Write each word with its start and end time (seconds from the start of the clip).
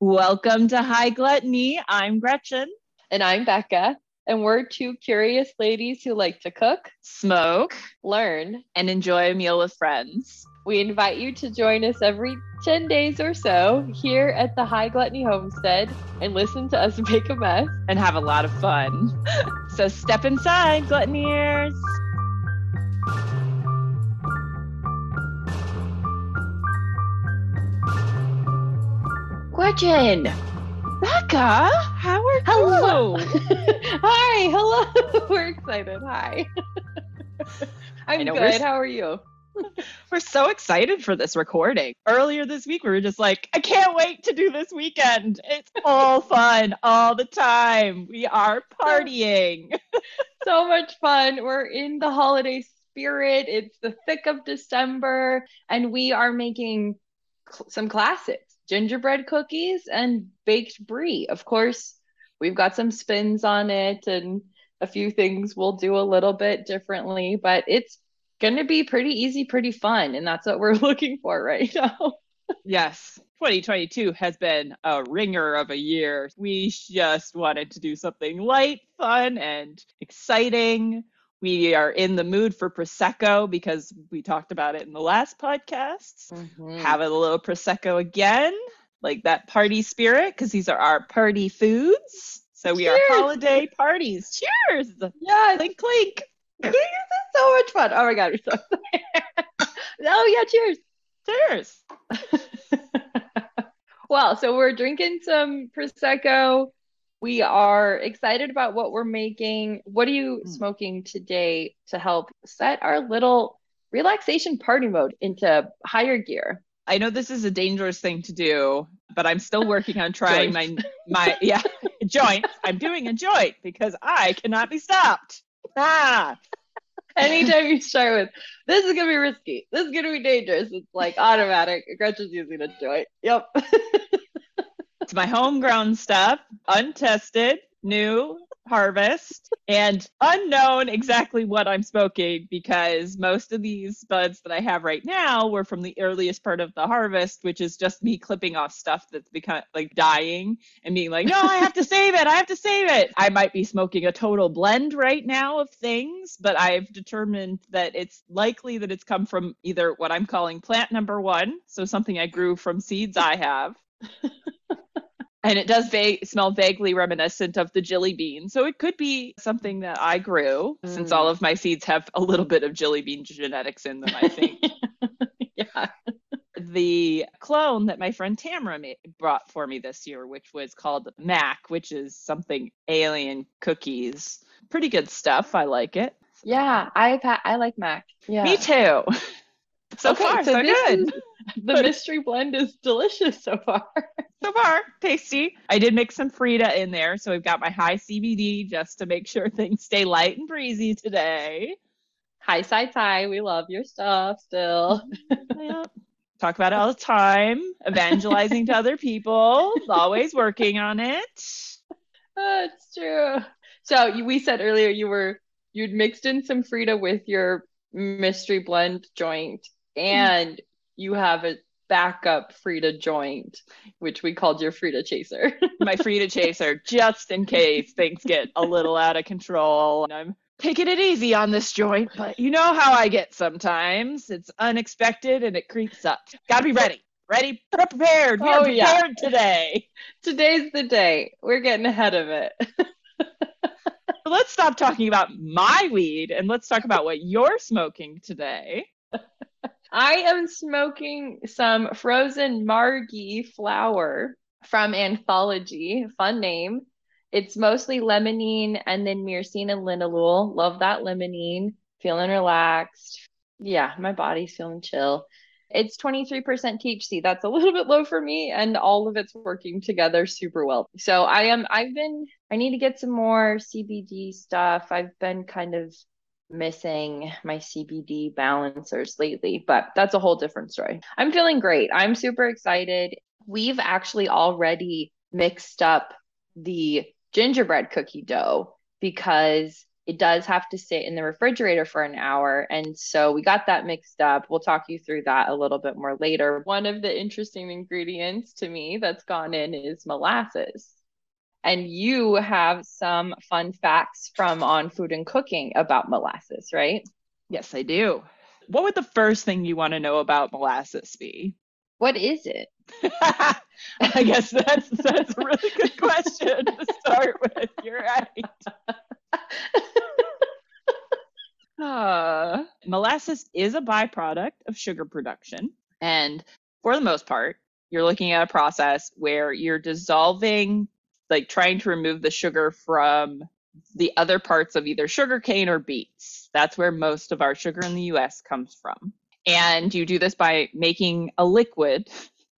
Welcome 0.00 0.68
to 0.68 0.82
High 0.82 1.08
Gluttony. 1.08 1.80
I'm 1.88 2.20
Gretchen. 2.20 2.68
And 3.10 3.22
I'm 3.22 3.46
Becca. 3.46 3.96
And 4.26 4.42
we're 4.42 4.66
two 4.66 4.94
curious 4.96 5.48
ladies 5.58 6.02
who 6.02 6.12
like 6.12 6.40
to 6.40 6.50
cook, 6.50 6.90
Smoke, 7.00 7.74
learn, 8.04 8.62
and 8.74 8.90
enjoy 8.90 9.30
a 9.30 9.34
meal 9.34 9.58
with 9.58 9.72
friends. 9.78 10.44
We 10.66 10.80
invite 10.80 11.16
you 11.16 11.32
to 11.36 11.48
join 11.50 11.82
us 11.82 12.02
every 12.02 12.36
10 12.62 12.88
days 12.88 13.20
or 13.20 13.32
so 13.32 13.88
here 13.94 14.28
at 14.36 14.54
the 14.54 14.66
High 14.66 14.90
Gluttony 14.90 15.22
Homestead 15.22 15.88
and 16.20 16.34
listen 16.34 16.68
to 16.70 16.78
us 16.78 16.98
make 17.10 17.30
a 17.30 17.36
mess. 17.36 17.66
and 17.88 17.98
have 17.98 18.16
a 18.16 18.20
lot 18.20 18.44
of 18.44 18.52
fun. 18.60 19.24
so 19.76 19.88
step 19.88 20.26
inside, 20.26 20.82
gluttoneers. 20.84 21.72
Gretchen, 29.66 30.22
Becca, 31.00 31.68
how 31.68 32.24
are 32.24 32.34
you? 32.34 32.40
Hello. 32.46 33.18
you? 33.18 33.26
Hi, 34.00 34.48
hello. 34.48 35.26
We're 35.28 35.48
excited. 35.48 36.00
Hi. 36.04 36.46
I'm 38.06 38.24
know, 38.24 38.34
good. 38.34 38.60
How 38.60 38.74
are 38.78 38.86
you? 38.86 39.18
We're 40.12 40.20
so 40.20 40.50
excited 40.50 41.02
for 41.02 41.16
this 41.16 41.34
recording. 41.34 41.94
Earlier 42.06 42.46
this 42.46 42.64
week, 42.64 42.84
we 42.84 42.90
were 42.90 43.00
just 43.00 43.18
like, 43.18 43.48
I 43.52 43.58
can't 43.58 43.96
wait 43.96 44.22
to 44.22 44.34
do 44.34 44.52
this 44.52 44.68
weekend. 44.72 45.40
It's 45.42 45.72
all 45.84 46.20
fun 46.20 46.76
all 46.84 47.16
the 47.16 47.24
time. 47.24 48.06
We 48.08 48.24
are 48.24 48.62
partying. 48.80 49.76
so 50.44 50.68
much 50.68 50.96
fun. 51.00 51.42
We're 51.42 51.66
in 51.66 51.98
the 51.98 52.12
holiday 52.12 52.62
spirit. 52.92 53.46
It's 53.48 53.76
the 53.82 53.96
thick 54.06 54.26
of 54.26 54.44
December, 54.44 55.44
and 55.68 55.90
we 55.90 56.12
are 56.12 56.32
making 56.32 56.94
cl- 57.50 57.68
some 57.68 57.88
classics 57.88 58.45
gingerbread 58.68 59.26
cookies 59.26 59.88
and 59.90 60.28
baked 60.44 60.84
brie. 60.84 61.26
Of 61.28 61.44
course, 61.44 61.94
we've 62.40 62.54
got 62.54 62.76
some 62.76 62.90
spins 62.90 63.44
on 63.44 63.70
it 63.70 64.06
and 64.06 64.42
a 64.80 64.86
few 64.86 65.10
things 65.10 65.56
we'll 65.56 65.72
do 65.72 65.96
a 65.96 66.00
little 66.00 66.32
bit 66.32 66.66
differently, 66.66 67.38
but 67.40 67.64
it's 67.66 67.98
going 68.40 68.56
to 68.56 68.64
be 68.64 68.84
pretty 68.84 69.22
easy, 69.22 69.44
pretty 69.44 69.72
fun. 69.72 70.14
And 70.14 70.26
that's 70.26 70.46
what 70.46 70.58
we're 70.60 70.74
looking 70.74 71.18
for 71.22 71.42
right 71.42 71.72
now. 71.74 72.14
Yes, 72.64 73.18
2022 73.40 74.12
has 74.12 74.36
been 74.36 74.74
a 74.84 75.02
ringer 75.02 75.54
of 75.54 75.70
a 75.70 75.76
year. 75.76 76.30
We 76.36 76.70
just 76.70 77.34
wanted 77.34 77.72
to 77.72 77.80
do 77.80 77.96
something 77.96 78.38
light, 78.38 78.80
fun, 78.98 79.38
and 79.38 79.82
exciting. 80.00 81.04
We 81.42 81.74
are 81.74 81.90
in 81.90 82.16
the 82.16 82.24
mood 82.24 82.54
for 82.54 82.70
Prosecco 82.70 83.48
because 83.48 83.92
we 84.10 84.22
talked 84.22 84.52
about 84.52 84.74
it 84.74 84.82
in 84.82 84.92
the 84.92 85.00
last 85.00 85.38
podcast. 85.38 86.32
Mm. 86.58 86.80
Have 86.80 87.00
a 87.00 87.08
little 87.08 87.38
Prosecco 87.38 87.98
again, 87.98 88.54
like 89.02 89.22
that 89.24 89.46
party 89.46 89.82
spirit, 89.82 90.34
because 90.34 90.50
these 90.50 90.68
are 90.68 90.78
our 90.78 91.06
party 91.06 91.48
foods. 91.48 92.42
So 92.54 92.74
we 92.74 92.88
are 92.88 92.98
holiday 93.08 93.68
parties. 93.76 94.40
Cheers! 94.70 94.92
Yes, 95.20 95.58
Clink, 95.58 95.76
clink. 95.76 96.22
this 96.60 96.74
is 96.74 96.80
so 97.34 97.56
much 97.56 97.70
fun. 97.70 97.90
Oh 97.92 98.04
my 98.04 98.14
God, 98.14 98.32
we're 98.32 98.52
so 98.52 98.58
oh, 100.06 100.36
yeah, 100.36 100.44
cheers. 100.48 100.78
Cheers! 101.26 101.82
Well, 104.08 104.36
so 104.36 104.56
we're 104.56 104.74
drinking 104.74 105.20
some 105.22 105.70
Prosecco. 105.76 106.70
We 107.20 107.42
are 107.42 107.96
excited 107.96 108.50
about 108.50 108.74
what 108.74 108.92
we're 108.92 109.04
making. 109.04 109.80
What 109.84 110.06
are 110.08 110.12
you 110.12 110.42
Mm. 110.44 110.48
smoking 110.48 111.04
today 111.04 111.74
to 111.88 111.98
help 111.98 112.30
set 112.44 112.82
our 112.82 113.00
little 113.08 113.58
relaxation 113.90 114.58
party 114.58 114.88
mode 114.88 115.14
into 115.20 115.68
higher 115.86 116.18
gear? 116.18 116.62
I 116.86 116.98
know 116.98 117.10
this 117.10 117.30
is 117.30 117.44
a 117.44 117.50
dangerous 117.50 118.00
thing 118.00 118.22
to 118.22 118.32
do, 118.32 118.86
but 119.14 119.26
I'm 119.26 119.38
still 119.38 119.66
working 119.66 119.98
on 119.98 120.12
trying 120.22 120.52
my 120.52 120.76
my 121.08 121.36
yeah 121.42 121.62
joint. 122.06 122.46
I'm 122.64 122.78
doing 122.78 123.08
a 123.08 123.12
joint 123.12 123.56
because 123.62 123.96
I 124.02 124.34
cannot 124.34 124.70
be 124.70 124.78
stopped. 124.78 125.42
Ah, 125.76 126.36
Anytime 127.16 127.66
you 127.66 127.80
start 127.80 128.12
with, 128.20 128.28
this 128.66 128.84
is 128.84 128.92
going 128.92 129.06
to 129.06 129.10
be 129.10 129.16
risky, 129.16 129.66
this 129.72 129.86
is 129.86 129.90
going 129.90 130.04
to 130.04 130.12
be 130.12 130.22
dangerous, 130.22 130.68
it's 130.70 130.86
like 130.92 131.14
automatic. 131.16 131.84
Gretchen's 131.96 132.30
using 132.30 132.60
a 132.60 132.68
joint. 132.78 133.08
Yep. 133.22 133.46
it's 135.06 135.14
my 135.14 135.24
homegrown 135.24 135.94
stuff, 135.94 136.40
untested, 136.66 137.60
new 137.84 138.36
harvest, 138.66 139.54
and 139.68 140.04
unknown 140.20 140.88
exactly 140.88 141.44
what 141.44 141.68
I'm 141.68 141.84
smoking 141.84 142.48
because 142.50 143.16
most 143.16 143.52
of 143.52 143.62
these 143.62 144.02
buds 144.02 144.40
that 144.40 144.50
I 144.50 144.58
have 144.58 144.82
right 144.82 145.04
now 145.04 145.46
were 145.46 145.62
from 145.62 145.82
the 145.82 145.94
earliest 146.00 146.42
part 146.42 146.58
of 146.58 146.74
the 146.74 146.88
harvest, 146.88 147.44
which 147.44 147.60
is 147.60 147.76
just 147.76 148.02
me 148.02 148.18
clipping 148.18 148.56
off 148.56 148.72
stuff 148.72 149.06
that's 149.12 149.28
become 149.28 149.62
like 149.76 149.94
dying 149.94 150.58
and 150.82 150.92
being 150.92 151.12
like, 151.12 151.28
no, 151.28 151.40
I 151.40 151.58
have 151.58 151.74
to 151.74 151.84
save 151.84 152.14
it. 152.14 152.26
I 152.26 152.34
have 152.34 152.46
to 152.46 152.56
save 152.56 152.90
it. 152.90 153.12
I 153.16 153.28
might 153.28 153.52
be 153.52 153.62
smoking 153.62 154.06
a 154.06 154.12
total 154.12 154.48
blend 154.48 154.92
right 154.92 155.24
now 155.24 155.60
of 155.60 155.70
things, 155.70 156.36
but 156.40 156.58
I've 156.58 156.92
determined 156.92 157.60
that 157.70 157.94
it's 157.94 158.24
likely 158.28 158.78
that 158.78 158.90
it's 158.90 159.04
come 159.04 159.24
from 159.24 159.54
either 159.62 159.94
what 159.98 160.10
I'm 160.10 160.26
calling 160.26 160.60
plant 160.60 160.90
number 160.90 161.20
one, 161.20 161.60
so 161.68 161.84
something 161.84 162.18
I 162.18 162.26
grew 162.26 162.56
from 162.56 162.80
seeds 162.80 163.16
I 163.16 163.36
have. 163.36 163.76
And 165.48 165.58
it 165.58 165.66
does 165.66 165.88
va- 165.90 166.24
smell 166.24 166.50
vaguely 166.50 166.94
reminiscent 166.94 167.56
of 167.56 167.72
the 167.72 167.80
jelly 167.80 168.14
bean. 168.14 168.48
So 168.48 168.66
it 168.66 168.78
could 168.78 168.96
be 168.96 169.34
something 169.38 169.80
that 169.80 169.98
I 170.00 170.18
grew, 170.18 170.78
since 170.84 171.10
Mm. 171.10 171.16
all 171.16 171.28
of 171.28 171.40
my 171.40 171.54
seeds 171.54 171.84
have 171.84 172.08
a 172.14 172.20
little 172.20 172.44
bit 172.46 172.62
of 172.64 172.72
jelly 172.72 173.02
bean 173.02 173.24
genetics 173.24 173.86
in 173.86 174.00
them, 174.00 174.14
I 174.14 174.28
think. 174.28 174.60
yeah. 175.56 175.86
the 176.58 177.26
clone 177.38 177.86
that 177.86 177.98
my 177.98 178.10
friend 178.10 178.36
Tamara 178.38 178.78
ma- 178.78 178.88
brought 179.18 179.50
for 179.52 179.66
me 179.66 179.78
this 179.78 180.06
year, 180.06 180.26
which 180.26 180.46
was 180.54 180.74
called 180.74 181.08
Mac, 181.18 181.58
which 181.68 181.92
is 181.92 182.16
something 182.16 182.70
alien 182.88 183.46
cookies. 183.60 184.42
Pretty 184.70 184.88
good 184.88 185.08
stuff. 185.08 185.54
I 185.54 185.64
like 185.64 185.96
it. 185.96 186.14
Yeah. 186.42 186.88
I've 186.94 187.22
had, 187.22 187.38
I 187.44 187.56
like 187.56 187.78
Mac. 187.78 188.06
Yeah. 188.26 188.44
Me 188.44 188.56
too. 188.56 189.02
So 189.98 190.10
Okay, 190.10 190.24
far, 190.24 190.44
so, 190.44 190.54
this 190.62 190.80
good. 190.88 190.98
is- 191.00 191.12
the 191.64 191.74
mystery 191.82 192.18
blend 192.20 192.56
is 192.56 192.74
delicious 192.82 193.44
so 193.44 193.58
far. 193.64 193.86
So 194.42 194.52
far, 194.52 194.82
tasty. 195.00 195.56
I 195.68 195.78
did 195.78 195.94
mix 195.94 196.14
some 196.14 196.30
Frida 196.30 196.80
in 196.80 196.90
there, 196.90 197.16
so 197.16 197.32
we've 197.32 197.42
got 197.42 197.60
my 197.60 197.70
high 197.70 197.96
CBD 197.96 198.68
just 198.68 198.98
to 198.98 199.06
make 199.06 199.26
sure 199.26 199.48
things 199.50 199.84
stay 199.84 200.04
light 200.04 200.36
and 200.38 200.46
breezy 200.46 200.94
today. 200.94 201.76
Hi, 202.40 202.62
Sai 202.62 202.86
Tai. 202.86 203.28
We 203.28 203.40
love 203.40 203.66
your 203.68 203.84
stuff 203.84 204.40
still. 204.40 205.02
Yeah. 205.58 205.84
Talk 206.38 206.54
about 206.56 206.74
it 206.74 206.76
all 206.76 206.88
the 206.88 207.00
time. 207.00 207.62
Evangelizing 207.88 208.66
to 208.66 208.76
other 208.76 208.98
people. 208.98 209.72
Always 209.88 210.34
working 210.34 210.78
on 210.78 211.00
it. 211.00 211.42
That's 212.36 212.94
true. 212.94 213.38
So 213.84 214.06
you, 214.08 214.26
we 214.26 214.38
said 214.38 214.60
earlier 214.60 214.90
you 214.90 215.08
were 215.08 215.40
you'd 215.72 215.94
mixed 215.94 216.26
in 216.26 216.44
some 216.44 216.62
Frida 216.62 216.98
with 216.98 217.22
your 217.26 217.64
mystery 217.92 218.58
blend 218.58 219.06
joint, 219.14 219.66
and 219.96 220.60
you 220.96 221.14
have 221.14 221.44
a 221.44 221.56
backup 221.88 222.52
Frida 222.52 222.98
joint, 222.98 223.60
which 223.98 224.22
we 224.22 224.34
called 224.34 224.60
your 224.60 224.72
Frida 224.72 225.02
chaser. 225.04 225.52
My 225.80 225.96
Frida 225.96 226.28
chaser, 226.28 226.80
just 226.86 227.30
in 227.30 227.44
case 227.46 227.92
things 227.92 228.22
get 228.24 228.48
a 228.56 228.62
little 228.62 228.96
out 228.96 229.16
of 229.16 229.24
control. 229.24 230.04
And 230.04 230.12
I'm 230.12 230.36
taking 230.58 230.88
it 230.88 230.98
easy 230.98 231.34
on 231.34 231.50
this 231.50 231.72
joint, 231.72 232.10
but 232.16 232.38
you 232.38 232.50
know 232.50 232.74
how 232.74 232.92
I 232.92 233.08
get 233.08 233.34
sometimes. 233.34 234.30
It's 234.30 234.50
unexpected 234.58 235.42
and 235.42 235.56
it 235.56 235.68
creeps 235.68 236.04
up. 236.04 236.20
Gotta 236.48 236.64
be 236.64 236.72
ready. 236.72 237.02
Ready, 237.28 237.60
prepared. 237.72 238.40
We 238.40 238.48
are 238.48 238.60
Oh, 238.60 238.66
yeah. 238.66 238.92
prepared 239.00 239.16
today. 239.18 239.88
Today's 240.22 240.70
the 240.72 240.84
day. 240.84 241.34
We're 241.42 241.58
getting 241.60 241.84
ahead 241.86 242.14
of 242.14 242.28
it. 242.28 242.52
Let's 244.26 244.50
stop 244.52 244.76
talking 244.76 245.06
about 245.08 245.28
my 245.38 245.88
weed 245.92 246.32
and 246.32 246.48
let's 246.48 246.66
talk 246.66 246.84
about 246.84 247.04
what 247.04 247.22
you're 247.22 247.58
smoking 247.60 248.18
today. 248.24 248.84
I 249.98 250.16
am 250.26 250.46
smoking 250.46 251.40
some 251.46 251.88
frozen 251.94 252.66
margie 252.66 253.44
flower 253.44 254.36
from 254.66 254.92
Anthology. 254.92 256.04
Fun 256.18 256.38
name. 256.38 256.82
It's 257.32 257.56
mostly 257.56 258.00
limonene 258.00 258.78
and 258.84 259.06
then 259.06 259.24
myrcene 259.24 259.72
and 259.72 259.86
linalool. 259.86 260.54
Love 260.54 260.80
that 260.80 261.00
limonene. 261.00 261.76
Feeling 262.02 262.28
relaxed. 262.28 263.26
Yeah, 263.58 263.94
my 263.98 264.12
body's 264.12 264.54
feeling 264.54 264.82
chill. 264.82 265.24
It's 265.70 265.96
23% 265.96 266.44
THC. 266.44 267.22
That's 267.22 267.44
a 267.44 267.48
little 267.48 267.72
bit 267.72 267.86
low 267.86 268.04
for 268.04 268.20
me, 268.20 268.50
and 268.50 268.76
all 268.76 269.08
of 269.08 269.16
it's 269.16 269.34
working 269.34 269.80
together 269.80 270.26
super 270.26 270.66
well. 270.66 270.90
So 270.98 271.24
I 271.24 271.44
am, 271.44 271.66
I've 271.70 271.94
been, 271.94 272.26
I 272.50 272.56
need 272.56 272.72
to 272.72 272.78
get 272.78 273.00
some 273.00 273.10
more 273.10 273.56
CBD 273.56 274.34
stuff. 274.34 274.88
I've 274.90 275.18
been 275.20 275.44
kind 275.44 275.74
of 275.74 275.96
missing 276.50 277.32
my 277.44 277.56
CBD 277.58 278.34
balancers 278.34 279.16
lately, 279.18 279.64
but 279.66 279.86
that's 279.94 280.14
a 280.14 280.18
whole 280.18 280.36
different 280.36 280.72
story. 280.72 281.00
I'm 281.16 281.32
feeling 281.32 281.60
great. 281.60 281.90
I'm 281.92 282.14
super 282.14 282.48
excited. 282.48 283.14
We've 283.46 283.78
actually 283.78 284.28
already 284.28 285.12
mixed 285.32 285.82
up 285.82 286.12
the 286.54 287.04
gingerbread 287.32 287.90
cookie 287.90 288.22
dough 288.22 288.76
because 289.00 289.84
it 290.06 290.18
does 290.18 290.46
have 290.46 290.68
to 290.68 290.78
sit 290.78 291.04
in 291.04 291.16
the 291.16 291.22
refrigerator 291.22 291.84
for 291.84 292.02
an 292.02 292.14
hour. 292.14 292.66
And 292.70 292.96
so 292.96 293.32
we 293.32 293.42
got 293.42 293.66
that 293.66 293.86
mixed 293.86 294.20
up. 294.20 294.46
We'll 294.48 294.60
talk 294.60 294.84
you 294.88 295.00
through 295.00 295.22
that 295.26 295.48
a 295.48 295.54
little 295.54 295.78
bit 295.78 295.96
more 295.96 296.16
later. 296.20 296.60
One 296.64 296.86
of 296.86 297.02
the 297.02 297.20
interesting 297.20 297.70
ingredients 297.70 298.52
to 298.54 298.68
me 298.68 298.98
that's 299.00 299.24
gone 299.24 299.52
in 299.52 299.74
is 299.74 300.06
molasses. 300.06 300.95
And 301.66 301.90
you 301.90 302.36
have 302.36 302.86
some 302.86 303.34
fun 303.50 303.72
facts 303.72 304.30
from 304.36 304.62
On 304.62 304.88
Food 304.88 305.10
and 305.10 305.26
Cooking 305.26 305.72
about 305.74 306.08
molasses, 306.08 306.70
right? 306.72 307.02
Yes, 307.50 307.74
I 307.74 307.82
do. 307.82 308.22
What 308.68 308.84
would 308.84 308.94
the 308.94 309.02
first 309.02 309.44
thing 309.44 309.64
you 309.64 309.74
want 309.74 309.92
to 309.92 309.98
know 309.98 310.18
about 310.20 310.52
molasses 310.52 311.16
be? 311.18 311.56
What 311.98 312.16
is 312.16 312.46
it? 312.46 312.68
I 314.00 314.22
guess 314.22 314.50
that's 314.50 314.88
that's 314.90 315.36
a 315.36 315.44
really 315.44 315.70
good 315.76 315.96
question 315.96 316.66
to 316.66 316.86
start 317.00 317.36
with. 317.42 317.70
You're 317.82 318.00
right. 318.00 318.28
Uh, 321.78 322.64
molasses 322.86 323.50
is 323.52 323.74
a 323.74 323.82
byproduct 323.82 324.52
of 324.66 324.78
sugar 324.78 325.04
production. 325.04 325.70
And 326.00 326.42
for 326.82 326.94
the 326.94 327.02
most 327.02 327.26
part, 327.26 327.56
you're 327.90 328.02
looking 328.02 328.32
at 328.32 328.42
a 328.42 328.50
process 328.50 329.10
where 329.14 329.52
you're 329.52 329.78
dissolving, 329.78 330.88
like 331.30 331.48
trying 331.48 331.78
to 331.80 331.90
remove 331.90 332.22
the 332.22 332.30
sugar 332.30 332.70
from 332.70 333.42
the 333.94 334.12
other 334.16 334.38
parts 334.38 334.76
of 334.76 334.86
either 334.86 335.08
sugarcane 335.08 335.68
or 335.68 335.78
beets. 335.78 336.48
That's 336.54 336.78
where 336.78 336.92
most 336.92 337.32
of 337.32 337.42
our 337.42 337.54
sugar 337.54 337.80
in 337.84 337.94
the 337.94 338.02
US 338.02 338.40
comes 338.40 338.76
from. 338.80 339.12
And 339.46 339.94
you 339.94 340.06
do 340.06 340.18
this 340.18 340.34
by 340.34 340.68
making 340.74 341.30
a 341.38 341.44
liquid 341.44 342.08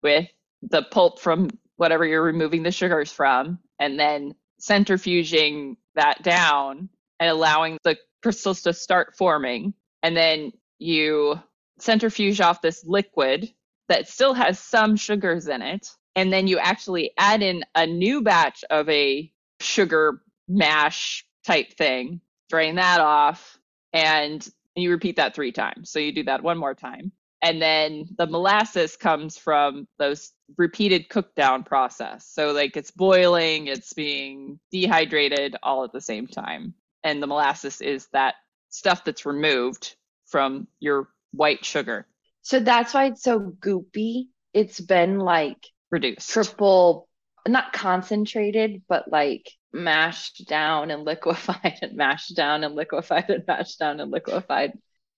with 0.02 0.28
the 0.62 0.82
pulp 0.82 1.20
from 1.20 1.50
whatever 1.76 2.04
you're 2.06 2.22
removing 2.22 2.62
the 2.62 2.72
sugars 2.72 3.12
from, 3.12 3.58
and 3.78 3.98
then 3.98 4.34
centrifuging 4.60 5.76
that 5.94 6.22
down 6.22 6.88
and 7.20 7.30
allowing 7.30 7.78
the 7.84 7.96
crystals 8.22 8.62
to 8.62 8.72
start 8.72 9.14
forming. 9.16 9.74
And 10.02 10.16
then 10.16 10.52
you 10.78 11.40
centrifuge 11.78 12.40
off 12.40 12.62
this 12.62 12.84
liquid 12.84 13.52
that 13.88 14.08
still 14.08 14.34
has 14.34 14.58
some 14.58 14.96
sugars 14.96 15.48
in 15.48 15.62
it. 15.62 15.88
And 16.18 16.32
then 16.32 16.48
you 16.48 16.58
actually 16.58 17.12
add 17.16 17.42
in 17.42 17.64
a 17.76 17.86
new 17.86 18.22
batch 18.22 18.64
of 18.70 18.88
a 18.88 19.30
sugar 19.60 20.20
mash 20.48 21.24
type 21.46 21.72
thing, 21.74 22.20
drain 22.50 22.74
that 22.74 23.00
off, 23.00 23.56
and 23.92 24.44
you 24.74 24.90
repeat 24.90 25.14
that 25.14 25.36
three 25.36 25.52
times. 25.52 25.90
So 25.90 26.00
you 26.00 26.12
do 26.12 26.24
that 26.24 26.42
one 26.42 26.58
more 26.58 26.74
time. 26.74 27.12
And 27.40 27.62
then 27.62 28.08
the 28.18 28.26
molasses 28.26 28.96
comes 28.96 29.38
from 29.38 29.86
those 30.00 30.32
repeated 30.56 31.08
cook 31.08 31.36
down 31.36 31.62
process. 31.62 32.26
So 32.26 32.50
like 32.50 32.76
it's 32.76 32.90
boiling, 32.90 33.68
it's 33.68 33.92
being 33.92 34.58
dehydrated 34.72 35.54
all 35.62 35.84
at 35.84 35.92
the 35.92 36.00
same 36.00 36.26
time 36.26 36.74
and 37.04 37.22
the 37.22 37.28
molasses 37.28 37.80
is 37.80 38.08
that 38.12 38.34
stuff 38.70 39.04
that's 39.04 39.24
removed 39.24 39.94
from 40.26 40.66
your 40.80 41.10
white 41.30 41.64
sugar. 41.64 42.08
So 42.42 42.58
that's 42.58 42.92
why 42.92 43.06
it's 43.06 43.22
so 43.22 43.38
goopy. 43.38 44.24
It's 44.52 44.80
been 44.80 45.20
like 45.20 45.64
reduced, 45.90 46.30
triple, 46.30 47.08
not 47.46 47.72
concentrated, 47.72 48.82
but 48.88 49.10
like 49.10 49.50
mashed 49.72 50.46
down 50.48 50.90
and 50.90 51.04
liquefied 51.04 51.78
and 51.82 51.96
mashed 51.96 52.36
down 52.36 52.64
and 52.64 52.74
liquefied 52.74 53.30
and 53.30 53.44
mashed 53.46 53.78
down 53.78 54.00
and 54.00 54.10
liquefied. 54.10 54.72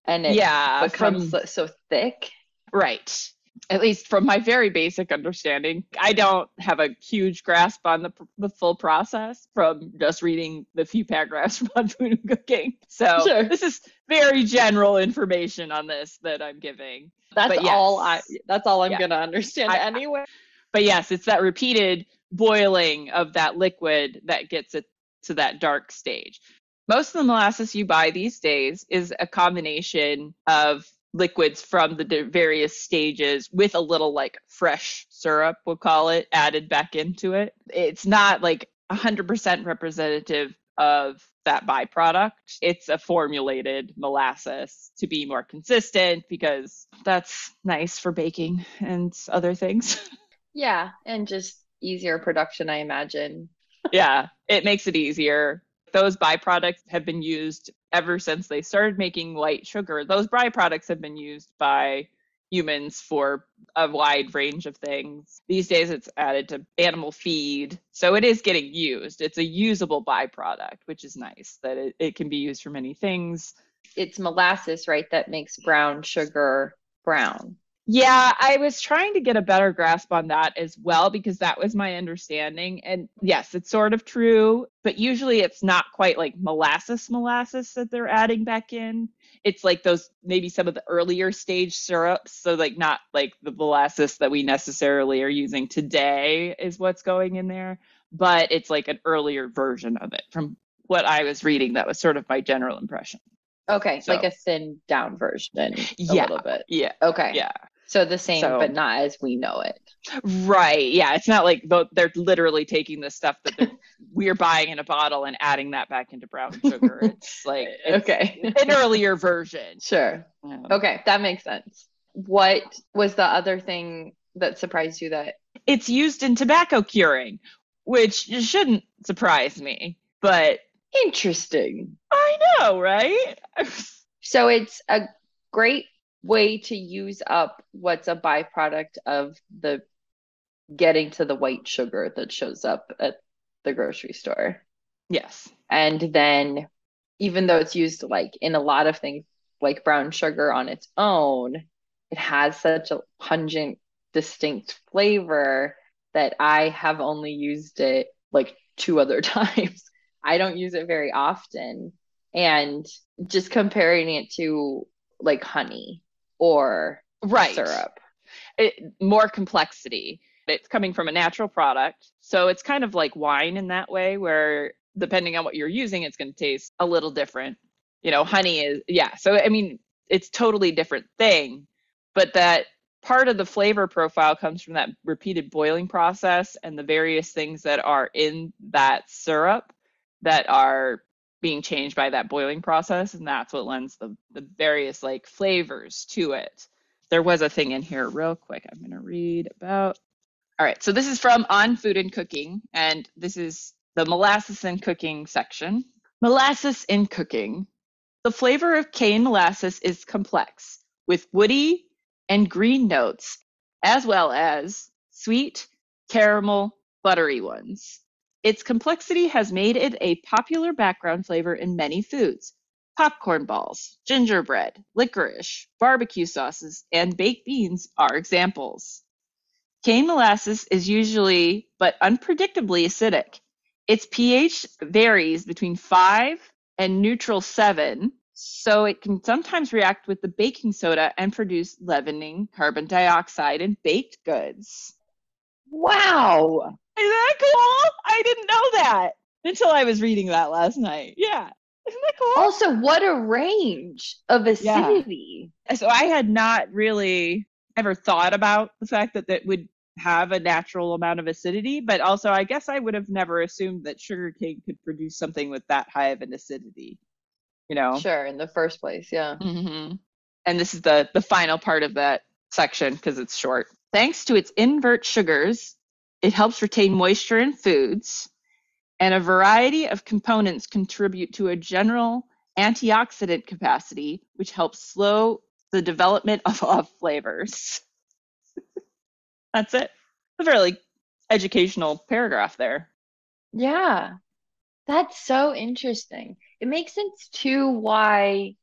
And 0.07 0.27
it 0.27 0.35
yeah, 0.35 0.87
becomes 0.87 1.31
from, 1.31 1.47
so 1.47 1.69
thick. 1.89 2.31
Right 2.73 3.33
at 3.69 3.81
least 3.81 4.09
from 4.09 4.25
my 4.25 4.39
very 4.39 4.71
basic 4.71 5.13
understanding, 5.13 5.85
I 5.99 6.13
don't 6.13 6.49
have 6.59 6.81
a 6.81 6.91
huge 7.01 7.43
grasp 7.43 7.81
on 7.85 8.03
the, 8.03 8.13
the 8.39 8.49
full 8.49 8.75
process 8.75 9.47
from 9.55 9.93
just 10.01 10.23
reading 10.23 10.67
the 10.75 10.85
few 10.85 11.05
paragraphs 11.05 11.59
from 11.59 11.69
on 11.77 11.89
food 11.89 12.13
and 12.13 12.29
cooking. 12.29 12.75
So 12.89 13.23
sure. 13.27 13.43
this 13.45 13.63
is 13.63 13.81
very 14.09 14.45
general 14.45 14.97
information 14.97 15.73
on 15.73 15.87
this 15.87 16.19
that 16.23 16.43
I'm 16.43 16.59
giving. 16.59 17.11
That's 17.35 17.55
yes, 17.55 17.67
all 17.69 17.99
I. 18.01 18.21
That's 18.47 18.67
all 18.67 18.83
I'm 18.83 18.93
yeah. 18.93 18.99
gonna 18.99 19.17
understand 19.17 19.71
I, 19.71 19.79
anyway. 19.79 20.25
But 20.73 20.85
yes, 20.85 21.11
it's 21.11 21.27
that 21.27 21.43
repeated 21.43 22.07
boiling 22.33 23.11
of 23.11 23.33
that 23.35 23.57
liquid 23.57 24.23
that 24.27 24.49
gets 24.49 24.75
it 24.75 24.85
to 25.25 25.35
that 25.35 25.61
dark 25.61 25.93
stage. 25.93 26.41
Most 26.89 27.15
of 27.15 27.21
the 27.21 27.25
molasses 27.25 27.75
you 27.75 27.85
buy 27.85 28.11
these 28.11 28.41
days 28.41 28.85
is 28.89 29.15
a 29.19 29.27
combination 29.27 30.35
of 30.47 30.85
liquids 31.13 31.63
from 31.63 31.97
the 31.97 32.29
various 32.31 32.81
stages 32.81 33.49
with 33.53 33.75
a 33.75 33.81
little 33.81 34.13
like 34.15 34.39
fresh 34.49 35.07
syrup, 35.11 35.57
we'll 35.67 35.77
call 35.77 36.09
it, 36.11 36.29
added 36.33 36.69
back 36.69 36.95
into 36.95 37.35
it. 37.35 37.55
It's 37.73 38.07
not 38.07 38.43
like 38.43 38.69
100% 38.91 39.65
representative 39.65 40.55
of 40.79 41.23
that 41.45 41.67
byproduct. 41.67 42.33
It's 42.63 42.89
a 42.89 42.99
formulated 42.99 43.95
molasses 43.97 44.91
to 44.99 45.07
be 45.07 45.27
more 45.27 45.43
consistent 45.43 46.25
because 46.29 46.87
that's 47.05 47.53
nice 47.65 47.99
for 47.99 48.13
baking 48.13 48.65
and 48.81 49.13
other 49.29 49.55
things. 49.55 50.01
Yeah, 50.55 50.91
and 51.06 51.29
just 51.29 51.61
easier 51.81 52.19
production, 52.19 52.69
I 52.69 52.79
imagine. 52.79 53.49
yeah, 53.93 54.29
it 54.49 54.64
makes 54.64 54.87
it 54.87 54.97
easier. 54.97 55.62
Those 55.93 56.17
byproducts 56.17 56.82
have 56.88 57.05
been 57.05 57.23
used 57.23 57.70
ever 57.93 58.19
since 58.19 58.47
they 58.47 58.62
started 58.62 58.99
making 58.99 59.35
white 59.35 59.67
sugar. 59.67 60.05
Those 60.05 60.29
byproducts 60.29 60.88
have 60.88 61.00
been 61.00 61.17
used 61.17 61.50
by 61.58 62.08
humans 62.50 63.00
for 63.00 63.47
a 63.76 63.88
wide 63.88 64.35
range 64.35 64.67
of 64.67 64.76
things. 64.76 65.41
These 65.49 65.69
days 65.69 65.91
it's 65.91 66.08
added 66.17 66.49
to 66.49 66.67
animal 66.79 67.12
feed. 67.12 67.79
So 67.93 68.14
it 68.14 68.25
is 68.25 68.43
getting 68.43 68.75
used. 68.75 69.20
It's 69.20 69.38
a 69.38 69.44
usable 69.44 70.05
byproduct, 70.05 70.79
which 70.87 71.05
is 71.05 71.17
nice 71.17 71.58
that 71.62 71.76
it, 71.76 71.94
it 71.99 72.14
can 72.17 72.29
be 72.29 72.38
used 72.38 72.62
for 72.62 72.70
many 72.70 72.94
things. 72.94 73.55
It's 73.97 74.19
molasses, 74.19 74.88
right, 74.88 75.06
that 75.11 75.29
makes 75.29 75.56
brown 75.58 76.02
sugar 76.02 76.75
brown. 77.05 77.56
Yeah, 77.87 78.32
I 78.38 78.59
was 78.59 78.81
trying 78.81 79.15
to 79.15 79.21
get 79.21 79.37
a 79.37 79.43
better 79.43 79.73
grasp 79.73 80.12
on 80.12 80.29
that 80.29 80.56
as 80.56 80.79
well 80.81 81.11
because 81.11 81.38
that 81.38 81.59
was 81.59 81.75
my 81.75 81.97
understanding. 81.97 82.85
And 82.85 83.09
yes, 83.21 83.55
it's 83.55 83.71
sort 83.71 83.94
of 83.94 84.05
true, 84.05 84.67
but 84.85 84.99
usually 84.99 85.41
it's 85.41 85.62
not 85.62 85.87
quite 85.93 86.17
like 86.17 86.35
molasses 86.38 87.11
molasses 87.11 87.75
that 87.75 87.91
they're 87.91 88.06
adding 88.06 88.44
back 88.44 88.73
in. 88.73 89.09
It's 89.43 89.65
like 89.65 89.82
those 89.82 90.11
maybe 90.23 90.49
some 90.50 90.69
of 90.69 90.75
the 90.75 90.85
earlier 90.87 91.32
stage 91.32 91.75
syrups. 91.75 92.32
So, 92.32 92.55
like, 92.55 92.79
not 92.79 93.00
like 93.12 93.32
the 93.43 93.50
molasses 93.50 94.19
that 94.19 94.31
we 94.31 94.43
necessarily 94.44 95.23
are 95.23 95.29
using 95.29 95.67
today 95.67 96.55
is 96.59 96.79
what's 96.79 97.03
going 97.03 97.37
in 97.37 97.49
there, 97.49 97.81
but 98.12 98.53
it's 98.53 98.71
like 98.71 98.88
an 98.88 99.00
earlier 99.05 99.49
version 99.49 99.97
of 99.97 100.12
it 100.12 100.23
from 100.31 100.56
what 100.87 101.06
I 101.06 101.25
was 101.25 101.43
reading. 101.43 101.73
That 101.73 101.87
was 101.88 101.99
sort 101.99 102.19
of 102.19 102.29
my 102.29 102.41
general 102.41 102.79
impression. 102.79 103.21
Okay, 103.69 104.00
so, 104.00 104.12
like 104.12 104.25
a 104.25 104.31
thin 104.31 104.81
down 104.88 105.17
version 105.17 105.50
Yeah. 105.97 106.12
a 106.12 106.15
yeah, 106.15 106.23
little 106.23 106.41
bit. 106.41 106.65
Yeah. 106.69 106.93
Okay. 107.00 107.33
Yeah. 107.35 107.53
So 107.91 108.05
the 108.05 108.19
same, 108.19 108.41
so, 108.41 108.61
but 108.61 108.73
not 108.73 109.01
as 109.01 109.17
we 109.21 109.35
know 109.35 109.63
it. 109.63 109.81
Right. 110.23 110.93
Yeah. 110.93 111.15
It's 111.15 111.27
not 111.27 111.45
like 111.45 111.65
they're 111.91 112.13
literally 112.15 112.65
taking 112.65 113.01
the 113.01 113.11
stuff 113.11 113.35
that 113.43 113.69
we're 114.12 114.37
buying 114.37 114.69
in 114.69 114.79
a 114.79 114.85
bottle 114.85 115.25
and 115.25 115.37
adding 115.41 115.73
that 115.73 115.88
back 115.88 116.12
into 116.12 116.29
brown 116.29 116.53
sugar. 116.53 117.00
It's 117.03 117.43
like 117.45 117.67
it's 117.85 118.09
okay, 118.09 118.53
an 118.62 118.71
earlier 118.71 119.17
version. 119.17 119.81
Sure. 119.81 120.25
Um, 120.45 120.69
okay, 120.71 121.03
that 121.05 121.21
makes 121.21 121.43
sense. 121.43 121.88
What 122.12 122.62
was 122.95 123.17
the 123.17 123.25
other 123.25 123.59
thing 123.59 124.12
that 124.37 124.61
surprised 124.61 125.00
you 125.00 125.11
that 125.11 125.35
it's 125.67 125.88
used 125.88 126.23
in 126.23 126.37
tobacco 126.37 126.83
curing, 126.83 127.41
which 127.83 128.14
shouldn't 128.14 128.85
surprise 129.05 129.61
me, 129.61 129.99
but 130.23 130.61
interesting. 131.05 131.97
I 132.12 132.38
know, 132.61 132.79
right? 132.79 133.37
so 134.21 134.47
it's 134.47 134.81
a 134.88 135.09
great 135.50 135.87
way 136.23 136.59
to 136.59 136.77
use 136.77 137.23
up 137.27 137.62
what's 137.73 138.09
a 138.09 138.17
byproduct 138.17 138.99
of 139.07 139.37
the 139.61 139.83
getting 140.75 141.11
to 141.11 141.25
the 141.25 141.35
white 141.35 141.67
sugar 141.67 142.12
that 142.17 142.33
shows 142.33 142.65
up 142.65 142.93
at 143.00 143.17
the 143.65 143.73
grocery 143.73 144.12
store. 144.12 144.62
Yes. 145.09 145.49
And 145.71 146.12
then 146.12 146.69
even 147.19 147.47
though 147.47 147.59
it's 147.59 147.77
used 147.77 148.03
like 148.03 148.33
in 148.41 148.55
a 148.55 148.61
lot 148.61 148.87
of 148.87 148.99
things 148.99 149.25
like 149.61 149.85
brown 149.85 150.11
sugar 150.11 150.53
on 150.53 150.69
its 150.69 150.89
own, 150.97 151.57
it 152.11 152.19
has 152.19 152.59
such 152.59 152.91
a 152.91 153.00
pungent, 153.19 153.79
distinct 154.12 154.81
flavor 154.91 155.77
that 156.15 156.35
I 156.41 156.71
have 156.71 157.00
only 157.00 157.33
used 157.33 157.81
it 157.81 158.09
like 158.33 158.57
two 158.77 159.00
other 159.00 159.21
times. 159.23 159.85
I 160.25 160.39
don't 160.39 160.59
use 160.59 160.75
it 160.75 160.87
very 160.87 161.12
often. 161.12 161.93
And 162.33 162.87
just 163.27 163.50
comparing 163.50 164.09
it 164.09 164.31
to 164.35 164.87
like 165.21 165.43
honey 165.43 166.03
or 166.40 167.00
right. 167.23 167.54
syrup. 167.54 168.00
It, 168.59 168.75
more 169.00 169.28
complexity. 169.28 170.20
It's 170.49 170.66
coming 170.66 170.92
from 170.92 171.06
a 171.06 171.12
natural 171.12 171.49
product. 171.49 172.11
So 172.20 172.49
it's 172.49 172.62
kind 172.62 172.82
of 172.82 172.94
like 172.94 173.14
wine 173.14 173.56
in 173.56 173.68
that 173.68 173.90
way, 173.90 174.16
where 174.16 174.73
depending 174.99 175.37
on 175.37 175.44
what 175.44 175.54
you're 175.54 175.68
using, 175.68 176.02
it's 176.02 176.16
going 176.16 176.32
to 176.32 176.37
taste 176.37 176.73
a 176.80 176.87
little 176.87 177.12
different. 177.12 177.56
You 178.02 178.11
know, 178.11 178.25
honey 178.25 178.61
is, 178.61 178.82
yeah. 178.88 179.14
So, 179.16 179.38
I 179.38 179.49
mean, 179.49 179.78
it's 180.09 180.30
totally 180.30 180.73
different 180.73 181.06
thing, 181.18 181.66
but 182.14 182.32
that 182.35 182.66
part 183.02 183.28
of 183.28 183.37
the 183.37 183.47
flavor 183.47 183.87
profile 183.87 184.35
comes 184.35 184.62
from 184.62 184.75
that 184.75 184.88
repeated 185.04 185.50
boiling 185.50 185.87
process 185.87 186.56
and 186.62 186.78
the 186.78 186.82
various 186.82 187.30
things 187.30 187.62
that 187.62 187.85
are 187.85 188.11
in 188.12 188.52
that 188.70 189.04
syrup 189.09 189.73
that 190.23 190.49
are 190.49 191.02
being 191.40 191.62
changed 191.62 191.97
by 191.97 192.11
that 192.11 192.28
boiling 192.28 192.62
process, 192.62 193.14
and 193.14 193.26
that's 193.26 193.52
what 193.52 193.64
lends 193.64 193.97
the, 193.97 194.16
the 194.32 194.47
various 194.56 195.02
like 195.02 195.26
flavors 195.26 196.06
to 196.11 196.32
it. 196.32 196.66
There 197.11 197.23
was 197.23 197.42
a 197.42 197.49
thing 197.49 197.73
in 197.73 197.82
here, 197.82 198.09
real 198.09 198.37
quick. 198.37 198.64
I'm 198.70 198.78
going 198.78 198.92
to 198.92 199.00
read 199.00 199.49
about. 199.56 199.99
All 200.59 200.66
right, 200.66 200.82
so 200.82 200.92
this 200.92 201.09
is 201.09 201.18
from 201.18 201.47
On 201.49 201.76
Food 201.76 201.97
and 201.97 202.12
Cooking, 202.12 202.61
and 202.73 203.09
this 203.16 203.37
is 203.37 203.73
the 203.97 204.04
molasses 204.04 204.64
in 204.64 204.78
cooking 204.78 205.26
section. 205.26 205.85
Molasses 206.20 206.85
in 206.85 207.06
cooking. 207.06 207.66
The 208.25 208.30
flavor 208.30 208.76
of 208.76 208.92
cane 208.92 209.25
molasses 209.25 209.80
is 209.80 210.04
complex, 210.04 210.78
with 211.06 211.26
woody 211.32 211.87
and 212.28 212.49
green 212.49 212.87
notes, 212.87 213.38
as 213.82 214.06
well 214.06 214.30
as 214.30 214.90
sweet, 215.11 215.66
caramel, 216.11 216.76
buttery 217.02 217.40
ones. 217.40 218.00
Its 218.42 218.62
complexity 218.62 219.26
has 219.28 219.52
made 219.52 219.76
it 219.76 219.97
a 220.00 220.16
popular 220.16 220.73
background 220.73 221.26
flavor 221.26 221.54
in 221.54 221.76
many 221.76 222.00
foods. 222.00 222.54
Popcorn 222.97 223.44
balls, 223.44 223.99
gingerbread, 224.06 224.82
licorice, 224.94 225.66
barbecue 225.78 226.26
sauces, 226.26 226.85
and 226.90 227.16
baked 227.16 227.44
beans 227.44 227.88
are 227.99 228.16
examples. 228.16 229.02
Cane 229.85 230.06
molasses 230.06 230.66
is 230.70 230.88
usually 230.88 231.68
but 231.78 231.97
unpredictably 232.00 232.85
acidic. 232.85 233.40
Its 233.87 234.06
pH 234.11 234.66
varies 234.82 235.44
between 235.44 235.76
5 235.76 236.38
and 236.78 237.02
neutral 237.02 237.40
7, 237.40 238.12
so 238.32 238.85
it 238.87 239.02
can 239.02 239.23
sometimes 239.23 239.73
react 239.73 240.06
with 240.09 240.20
the 240.23 240.28
baking 240.28 240.73
soda 240.73 241.12
and 241.18 241.32
produce 241.32 241.76
leavening 241.80 242.49
carbon 242.54 242.87
dioxide 242.87 243.61
in 243.61 243.76
baked 243.82 244.18
goods. 244.25 244.94
Wow. 245.70 246.78
Isn't 247.00 247.11
that 247.11 247.35
cool? 247.38 247.90
I 248.07 248.23
didn't 248.25 248.47
know 248.47 248.83
that 248.83 249.11
until 249.45 249.69
I 249.69 249.85
was 249.85 250.02
reading 250.02 250.26
that 250.26 250.50
last 250.50 250.76
night. 250.76 251.14
Yeah. 251.16 251.49
Isn't 251.88 252.00
that 252.02 252.14
cool? 252.21 252.42
Also, 252.42 252.76
what 252.76 253.02
a 253.02 253.21
range 253.21 254.16
of 254.28 254.47
acidity. 254.47 255.50
Yeah. 255.69 255.75
So 255.75 255.88
I 255.88 256.04
had 256.04 256.28
not 256.28 256.73
really 256.73 257.47
ever 257.76 257.95
thought 257.95 258.35
about 258.35 258.71
the 258.80 258.87
fact 258.87 259.14
that 259.14 259.28
that 259.28 259.47
would 259.47 259.69
have 259.99 260.33
a 260.33 260.40
natural 260.40 260.95
amount 260.95 261.21
of 261.21 261.26
acidity, 261.26 261.80
but 261.80 262.00
also 262.00 262.30
I 262.30 262.45
guess 262.45 262.69
I 262.69 262.78
would 262.78 262.95
have 262.95 263.09
never 263.09 263.40
assumed 263.40 263.85
that 263.85 264.00
sugarcane 264.00 264.62
could 264.64 264.80
produce 264.83 265.16
something 265.16 265.50
with 265.50 265.66
that 265.69 265.88
high 265.92 266.09
of 266.09 266.23
an 266.23 266.33
acidity. 266.33 266.99
You 267.69 267.76
know? 267.76 267.99
Sure, 267.99 268.26
in 268.26 268.37
the 268.37 268.49
first 268.49 268.80
place, 268.80 269.11
yeah. 269.12 269.37
Mm-hmm. 269.40 269.95
And 270.47 270.61
this 270.61 270.75
is 270.75 270.83
the 270.83 271.09
the 271.14 271.23
final 271.23 271.59
part 271.59 271.83
of 271.83 271.95
that 271.95 272.23
section 272.50 272.95
because 272.95 273.19
it's 273.19 273.37
short. 273.37 273.69
Thanks 273.92 274.26
to 274.26 274.37
its 274.37 274.50
invert 274.57 275.04
sugars, 275.04 275.76
it 276.23 276.33
helps 276.33 276.62
retain 276.62 276.93
moisture 276.93 277.39
in 277.39 277.53
foods, 277.53 278.29
and 278.99 279.15
a 279.15 279.21
variety 279.21 279.89
of 279.89 280.05
components 280.05 280.67
contribute 280.67 281.35
to 281.35 281.49
a 281.49 281.57
general 281.57 282.27
antioxidant 282.59 283.47
capacity, 283.47 284.23
which 284.35 284.50
helps 284.53 284.83
slow 284.83 285.41
the 285.73 285.83
development 285.83 286.43
of 286.45 286.62
off 286.62 286.91
flavors. 286.99 287.81
That's 289.55 289.75
it. 289.75 289.91
A 290.39 290.45
fairly 290.45 290.77
educational 291.31 292.05
paragraph 292.09 292.57
there. 292.57 292.89
Yeah. 293.53 294.15
That's 294.87 295.19
so 295.19 295.55
interesting. 295.55 296.37
It 296.61 296.69
makes 296.69 296.95
sense 296.95 297.29
too 297.33 297.69
why 297.71 298.57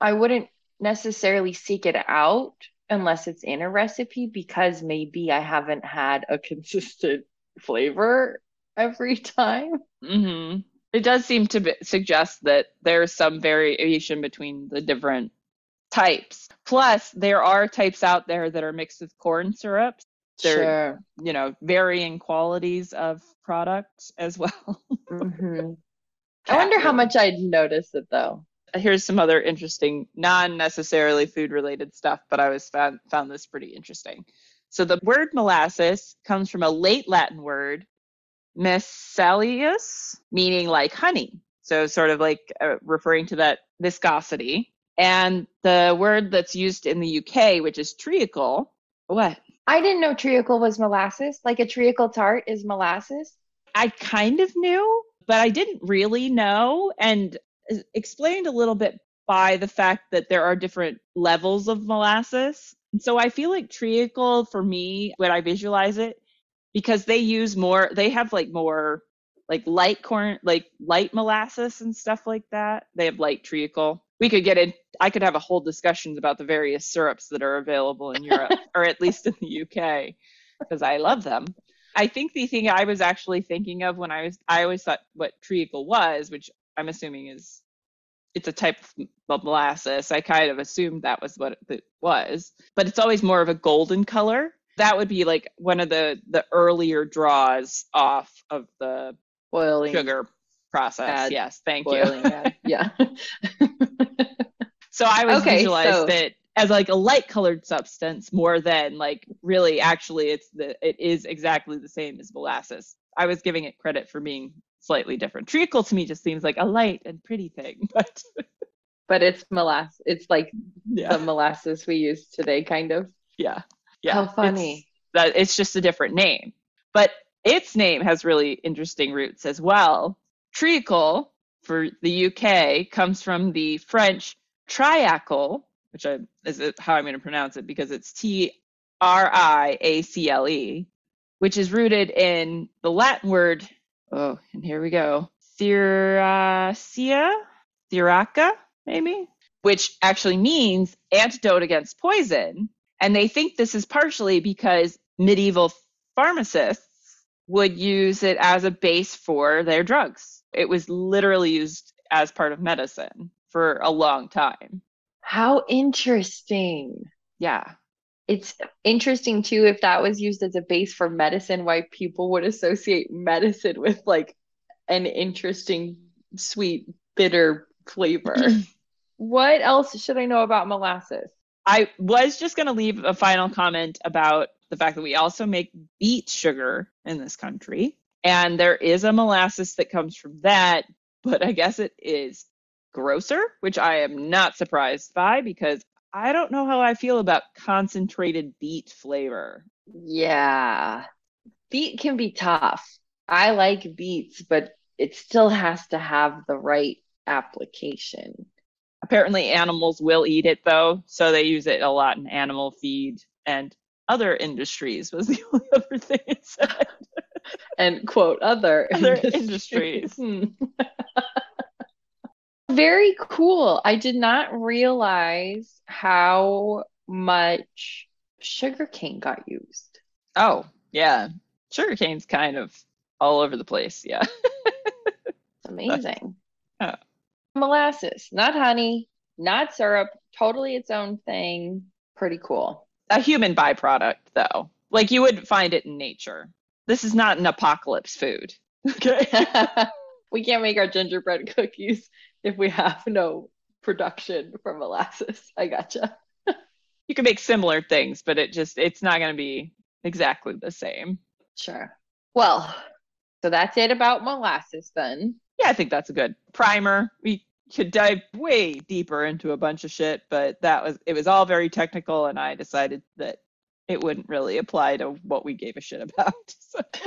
I 0.00 0.12
wouldn't 0.12 0.48
necessarily 0.78 1.54
seek 1.54 1.86
it 1.86 1.96
out 1.96 2.54
unless 2.90 3.26
it's 3.26 3.42
in 3.44 3.62
a 3.62 3.70
recipe 3.70 4.26
because 4.26 4.82
maybe 4.82 5.30
I 5.32 5.40
haven't 5.40 5.84
had 5.84 6.24
a 6.28 6.38
consistent 6.38 7.24
flavor 7.60 8.40
every 8.76 9.16
time. 9.16 9.72
Mm-hmm. 10.04 10.60
It 10.92 11.02
does 11.02 11.24
seem 11.24 11.46
to 11.48 11.60
be, 11.60 11.74
suggest 11.82 12.44
that 12.44 12.66
there's 12.82 13.12
some 13.12 13.40
variation 13.40 14.20
between 14.20 14.68
the 14.70 14.80
different 14.80 15.32
types. 15.90 16.48
Plus, 16.64 17.10
there 17.12 17.42
are 17.42 17.68
types 17.68 18.02
out 18.02 18.26
there 18.26 18.50
that 18.50 18.64
are 18.64 18.72
mixed 18.72 19.00
with 19.00 19.16
corn 19.18 19.52
syrups. 19.54 20.04
There, 20.42 20.64
Sure. 20.64 21.00
you 21.22 21.32
know, 21.32 21.54
varying 21.62 22.18
qualities 22.18 22.92
of 22.92 23.22
products 23.42 24.12
as 24.18 24.38
well. 24.38 24.82
hmm 25.08 25.72
I 26.48 26.56
wonder 26.56 26.78
how 26.78 26.92
much 26.92 27.16
I'd 27.16 27.38
notice 27.38 27.94
it 27.94 28.06
though. 28.10 28.44
Here's 28.78 29.04
some 29.04 29.18
other 29.18 29.40
interesting, 29.40 30.06
non-necessarily 30.14 31.26
food-related 31.26 31.94
stuff, 31.94 32.20
but 32.30 32.40
I 32.40 32.48
was 32.48 32.68
found 32.68 33.00
found 33.10 33.30
this 33.30 33.46
pretty 33.46 33.68
interesting. 33.68 34.24
So 34.70 34.84
the 34.84 35.00
word 35.02 35.28
molasses 35.32 36.16
comes 36.24 36.50
from 36.50 36.62
a 36.62 36.70
late 36.70 37.08
Latin 37.08 37.42
word, 37.42 37.86
messallius, 38.56 40.16
meaning 40.30 40.68
like 40.68 40.92
honey. 40.92 41.40
So 41.62 41.86
sort 41.86 42.10
of 42.10 42.20
like 42.20 42.40
uh, 42.60 42.76
referring 42.82 43.26
to 43.26 43.36
that 43.36 43.60
viscosity. 43.80 44.72
And 44.98 45.46
the 45.62 45.96
word 45.98 46.30
that's 46.30 46.54
used 46.54 46.86
in 46.86 47.00
the 47.00 47.18
UK, 47.18 47.62
which 47.62 47.78
is 47.78 47.94
treacle, 47.94 48.72
what? 49.06 49.38
I 49.66 49.80
didn't 49.80 50.00
know 50.00 50.14
treacle 50.14 50.60
was 50.60 50.78
molasses. 50.78 51.40
Like 51.44 51.60
a 51.60 51.66
treacle 51.66 52.08
tart 52.08 52.44
is 52.46 52.64
molasses. 52.64 53.32
I 53.74 53.88
kind 53.88 54.40
of 54.40 54.52
knew, 54.56 55.02
but 55.26 55.40
I 55.40 55.50
didn't 55.50 55.80
really 55.82 56.30
know. 56.30 56.92
And 56.98 57.36
explained 57.94 58.46
a 58.46 58.52
little 58.52 58.74
bit 58.74 58.98
by 59.26 59.56
the 59.56 59.68
fact 59.68 60.04
that 60.12 60.28
there 60.28 60.44
are 60.44 60.56
different 60.56 60.98
levels 61.14 61.68
of 61.68 61.84
molasses. 61.84 62.74
And 62.92 63.02
so 63.02 63.18
I 63.18 63.28
feel 63.28 63.50
like 63.50 63.70
treacle 63.70 64.44
for 64.44 64.62
me, 64.62 65.14
when 65.16 65.30
I 65.30 65.40
visualize 65.40 65.98
it, 65.98 66.20
because 66.72 67.04
they 67.04 67.18
use 67.18 67.56
more, 67.56 67.90
they 67.92 68.10
have 68.10 68.32
like 68.32 68.50
more 68.50 69.02
like 69.48 69.62
light 69.66 70.02
corn, 70.02 70.38
like 70.42 70.66
light 70.80 71.14
molasses 71.14 71.80
and 71.80 71.94
stuff 71.94 72.26
like 72.26 72.42
that. 72.50 72.86
They 72.94 73.04
have 73.04 73.18
light 73.18 73.44
treacle. 73.44 74.04
We 74.18 74.28
could 74.28 74.44
get 74.44 74.58
in, 74.58 74.72
I 75.00 75.10
could 75.10 75.22
have 75.22 75.34
a 75.34 75.40
whole 75.40 75.60
discussion 75.60 76.18
about 76.18 76.38
the 76.38 76.44
various 76.44 76.86
syrups 76.86 77.28
that 77.28 77.42
are 77.42 77.58
available 77.58 78.12
in 78.12 78.24
Europe, 78.24 78.52
or 78.74 78.84
at 78.84 79.00
least 79.00 79.26
in 79.26 79.34
the 79.40 79.62
UK, 79.62 80.14
because 80.58 80.82
I 80.82 80.96
love 80.96 81.22
them. 81.22 81.46
I 81.94 82.06
think 82.08 82.32
the 82.32 82.46
thing 82.46 82.68
I 82.68 82.84
was 82.84 83.00
actually 83.00 83.42
thinking 83.42 83.82
of 83.82 83.96
when 83.96 84.10
I 84.10 84.24
was, 84.24 84.38
I 84.48 84.62
always 84.64 84.82
thought 84.82 85.00
what 85.14 85.32
treacle 85.42 85.86
was, 85.86 86.30
which 86.30 86.50
I'm 86.76 86.88
assuming 86.88 87.28
is 87.28 87.62
it's 88.34 88.48
a 88.48 88.52
type 88.52 88.76
of 89.28 89.44
molasses. 89.44 90.12
I 90.12 90.20
kind 90.20 90.50
of 90.50 90.58
assumed 90.58 91.02
that 91.02 91.22
was 91.22 91.34
what 91.36 91.58
it 91.68 91.84
was, 92.02 92.52
but 92.74 92.86
it's 92.86 92.98
always 92.98 93.22
more 93.22 93.40
of 93.40 93.48
a 93.48 93.54
golden 93.54 94.04
color. 94.04 94.52
That 94.76 94.98
would 94.98 95.08
be 95.08 95.24
like 95.24 95.50
one 95.56 95.80
of 95.80 95.88
the 95.88 96.20
the 96.30 96.44
earlier 96.52 97.04
draws 97.06 97.86
off 97.94 98.30
of 98.50 98.66
the 98.78 99.16
Boiling. 99.52 99.92
sugar 99.94 100.28
process. 100.70 101.08
Add 101.08 101.32
yes, 101.32 101.62
thank 101.64 101.86
Boiling. 101.86 102.24
you. 102.24 102.30
yeah. 102.66 102.90
yeah. 103.00 103.68
So 104.90 105.04
I 105.08 105.24
was 105.26 105.42
Okay, 105.42 105.56
visualized 105.56 105.90
so- 105.90 106.06
it 106.14 106.34
as 106.56 106.70
like 106.70 106.88
a 106.88 106.94
light 106.94 107.28
colored 107.28 107.66
substance 107.66 108.32
more 108.32 108.60
than 108.60 108.96
like 108.96 109.26
really 109.42 109.78
actually 109.80 110.28
it's 110.30 110.48
the 110.54 110.74
it 110.86 110.98
is 110.98 111.26
exactly 111.26 111.76
the 111.78 111.88
same 111.88 112.18
as 112.18 112.32
molasses. 112.32 112.96
I 113.16 113.26
was 113.26 113.42
giving 113.42 113.64
it 113.64 113.78
credit 113.78 114.08
for 114.08 114.20
being 114.20 114.52
slightly 114.86 115.16
different. 115.16 115.48
Treacle 115.48 115.82
to 115.84 115.94
me 115.94 116.06
just 116.06 116.22
seems 116.22 116.42
like 116.42 116.56
a 116.58 116.64
light 116.64 117.02
and 117.04 117.22
pretty 117.22 117.48
thing, 117.48 117.88
but 117.94 118.22
but 119.08 119.22
it's 119.22 119.44
molasses. 119.50 120.00
It's 120.06 120.26
like 120.30 120.52
yeah, 120.90 121.16
the 121.16 121.18
molasses 121.24 121.86
we 121.86 121.96
use 121.96 122.26
today, 122.28 122.62
kind 122.62 122.92
of. 122.92 123.10
yeah, 123.38 123.62
yeah. 124.02 124.14
How 124.14 124.22
it's- 124.22 124.34
funny. 124.34 124.88
that 125.14 125.36
it's 125.36 125.56
just 125.56 125.76
a 125.76 125.80
different 125.80 126.14
name. 126.14 126.52
But 126.92 127.10
its 127.44 127.76
name 127.76 128.00
has 128.02 128.24
really 128.24 128.52
interesting 128.52 129.12
roots 129.12 129.44
as 129.46 129.60
well. 129.60 130.18
Treacle 130.52 131.32
for 131.62 131.88
the 132.02 132.26
UK 132.26 132.90
comes 132.90 133.22
from 133.22 133.52
the 133.52 133.78
French 133.78 134.36
triacle, 134.66 135.66
which 135.92 136.06
I, 136.06 136.18
is 136.44 136.60
how 136.78 136.94
I'm 136.94 137.04
going 137.04 137.14
to 137.14 137.20
pronounce 137.20 137.56
it 137.56 137.66
because 137.66 137.90
it's 137.90 138.12
T 138.12 138.52
R 139.00 139.30
I 139.32 139.76
A 139.80 140.02
C 140.02 140.30
L 140.30 140.48
E, 140.48 140.86
which 141.38 141.58
is 141.58 141.70
rooted 141.72 142.10
in 142.10 142.68
the 142.82 142.90
Latin 142.90 143.28
word. 143.30 143.68
Oh, 144.12 144.38
and 144.52 144.64
here 144.64 144.80
we 144.80 144.90
go. 144.90 145.30
Thyracea, 145.60 147.32
Thyraca, 147.92 148.52
maybe, 148.86 149.28
which 149.62 149.96
actually 150.02 150.36
means 150.36 150.96
antidote 151.12 151.62
against 151.62 151.98
poison. 151.98 152.68
And 153.00 153.14
they 153.14 153.28
think 153.28 153.56
this 153.56 153.74
is 153.74 153.84
partially 153.84 154.40
because 154.40 154.98
medieval 155.18 155.72
pharmacists 156.14 156.84
would 157.46 157.76
use 157.76 158.22
it 158.22 158.36
as 158.40 158.64
a 158.64 158.70
base 158.70 159.14
for 159.14 159.62
their 159.62 159.82
drugs. 159.82 160.42
It 160.52 160.68
was 160.68 160.88
literally 160.88 161.50
used 161.50 161.92
as 162.10 162.32
part 162.32 162.52
of 162.52 162.60
medicine 162.60 163.30
for 163.50 163.78
a 163.82 163.90
long 163.90 164.28
time. 164.28 164.82
How 165.20 165.64
interesting. 165.68 167.04
Yeah. 167.38 167.64
It's 168.28 168.54
interesting 168.82 169.42
too 169.42 169.66
if 169.66 169.82
that 169.82 170.02
was 170.02 170.20
used 170.20 170.42
as 170.42 170.56
a 170.56 170.62
base 170.62 170.92
for 170.92 171.08
medicine, 171.08 171.64
why 171.64 171.84
people 171.90 172.30
would 172.32 172.44
associate 172.44 173.10
medicine 173.10 173.80
with 173.80 174.02
like 174.06 174.36
an 174.88 175.06
interesting, 175.06 175.96
sweet, 176.36 176.86
bitter 177.14 177.68
flavor. 177.86 178.36
What 179.18 179.62
else 179.62 179.98
should 180.02 180.18
I 180.18 180.26
know 180.26 180.42
about 180.42 180.68
molasses? 180.68 181.30
I 181.64 181.88
was 181.98 182.38
just 182.38 182.56
going 182.56 182.66
to 182.66 182.72
leave 182.72 183.02
a 183.04 183.14
final 183.14 183.48
comment 183.48 183.98
about 184.04 184.48
the 184.70 184.76
fact 184.76 184.96
that 184.96 185.02
we 185.02 185.14
also 185.14 185.46
make 185.46 185.72
beet 185.98 186.28
sugar 186.28 186.90
in 187.04 187.18
this 187.18 187.36
country. 187.36 187.96
And 188.22 188.58
there 188.58 188.76
is 188.76 189.04
a 189.04 189.12
molasses 189.12 189.74
that 189.76 189.90
comes 189.90 190.16
from 190.16 190.40
that, 190.42 190.84
but 191.22 191.44
I 191.44 191.52
guess 191.52 191.78
it 191.78 191.92
is 191.98 192.44
grosser, 192.92 193.42
which 193.60 193.78
I 193.78 194.00
am 194.00 194.28
not 194.30 194.56
surprised 194.56 195.14
by 195.14 195.40
because 195.40 195.82
I 196.12 196.32
don't 196.32 196.50
know 196.50 196.66
how 196.66 196.80
I 196.80 196.94
feel 196.94 197.18
about 197.20 197.54
concentrated 197.54 198.58
beet 198.58 198.90
flavor. 198.90 199.64
Yeah. 199.86 201.04
Beet 201.70 202.00
can 202.00 202.16
be 202.16 202.32
tough. 202.32 202.86
I 203.28 203.52
like 203.52 203.96
beets, 203.96 204.42
but 204.42 204.72
it 204.98 205.16
still 205.16 205.48
has 205.48 205.86
to 205.88 205.98
have 205.98 206.42
the 206.46 206.56
right 206.56 206.98
application. 207.26 208.46
Apparently, 209.02 209.50
animals 209.50 210.00
will 210.00 210.26
eat 210.26 210.46
it 210.46 210.60
though, 210.64 211.02
so 211.06 211.30
they 211.30 211.42
use 211.42 211.66
it 211.66 211.80
a 211.82 211.90
lot 211.90 212.16
in 212.18 212.26
animal 212.26 212.72
feed 212.72 213.18
and 213.44 213.74
other 214.08 214.34
industries, 214.34 215.12
was 215.12 215.26
the 215.28 215.42
only 215.52 215.66
other 215.72 215.98
thing 215.98 216.20
it 216.26 216.44
said. 216.46 216.86
and 217.78 218.06
quote, 218.06 218.42
other, 218.42 218.88
other 218.92 219.20
industries. 219.32 219.32
industries. 219.32 220.18
Very 222.76 223.16
cool. 223.18 223.80
I 223.84 223.96
did 223.96 224.16
not 224.16 224.60
realize 224.60 225.80
how 225.86 226.84
much 227.06 228.06
sugarcane 228.38 229.18
got 229.18 229.44
used. 229.46 229.98
Oh, 230.36 230.66
yeah. 230.92 231.28
Sugarcane's 231.72 232.26
kind 232.26 232.58
of 232.58 232.76
all 233.18 233.40
over 233.40 233.56
the 233.56 233.64
place. 233.64 234.04
Yeah. 234.04 234.22
it's 235.06 235.68
amazing. 235.68 236.36
Oh. 236.78 236.92
Molasses, 237.54 238.28
not 238.32 238.52
honey, 238.52 239.08
not 239.38 239.74
syrup, 239.74 240.10
totally 240.38 240.76
its 240.76 240.90
own 240.90 241.16
thing. 241.16 241.84
Pretty 242.14 242.38
cool. 242.42 242.86
A 243.08 243.18
human 243.18 243.54
byproduct, 243.54 244.16
though. 244.34 244.68
Like 244.90 245.10
you 245.10 245.22
would 245.22 245.48
find 245.48 245.72
it 245.72 245.86
in 245.86 245.96
nature. 245.96 246.50
This 246.86 247.02
is 247.02 247.14
not 247.14 247.38
an 247.38 247.46
apocalypse 247.46 248.14
food. 248.14 248.52
Okay. 248.90 249.26
we 250.30 250.44
can't 250.44 250.62
make 250.62 250.76
our 250.76 250.86
gingerbread 250.86 251.54
cookies 251.56 252.10
if 252.46 252.56
we 252.56 252.68
have 252.70 253.02
no 253.08 253.50
production 253.82 254.54
from 254.62 254.78
molasses. 254.78 255.42
I 255.56 255.66
gotcha. 255.66 256.16
you 257.08 257.14
can 257.14 257.24
make 257.24 257.40
similar 257.40 257.82
things, 257.82 258.22
but 258.24 258.38
it 258.38 258.52
just 258.52 258.78
it's 258.78 259.02
not 259.02 259.18
going 259.18 259.34
to 259.34 259.36
be 259.36 259.72
exactly 260.04 260.54
the 260.60 260.70
same. 260.70 261.18
Sure. 261.56 261.92
Well, 262.34 262.74
so 263.42 263.50
that's 263.50 263.76
it 263.76 263.90
about 263.90 264.22
molasses 264.22 264.92
then. 264.94 265.34
Yeah, 265.58 265.68
I 265.68 265.72
think 265.72 265.90
that's 265.90 266.10
a 266.10 266.12
good 266.12 266.36
primer. 266.52 267.10
We 267.22 267.44
could 267.74 267.90
dive 267.90 268.20
way 268.32 268.74
deeper 268.74 269.24
into 269.24 269.50
a 269.50 269.56
bunch 269.56 269.82
of 269.82 269.90
shit, 269.90 270.22
but 270.30 270.60
that 270.62 270.84
was 270.84 270.98
it 271.04 271.14
was 271.14 271.26
all 271.26 271.46
very 271.46 271.68
technical 271.68 272.26
and 272.26 272.38
I 272.38 272.54
decided 272.54 273.02
that 273.16 273.38
it 273.88 274.02
wouldn't 274.02 274.28
really 274.28 274.58
apply 274.58 274.98
to 274.98 275.10
what 275.22 275.44
we 275.44 275.54
gave 275.54 275.76
a 275.76 275.80
shit 275.80 276.00
about. 276.00 276.34
So. 276.58 276.80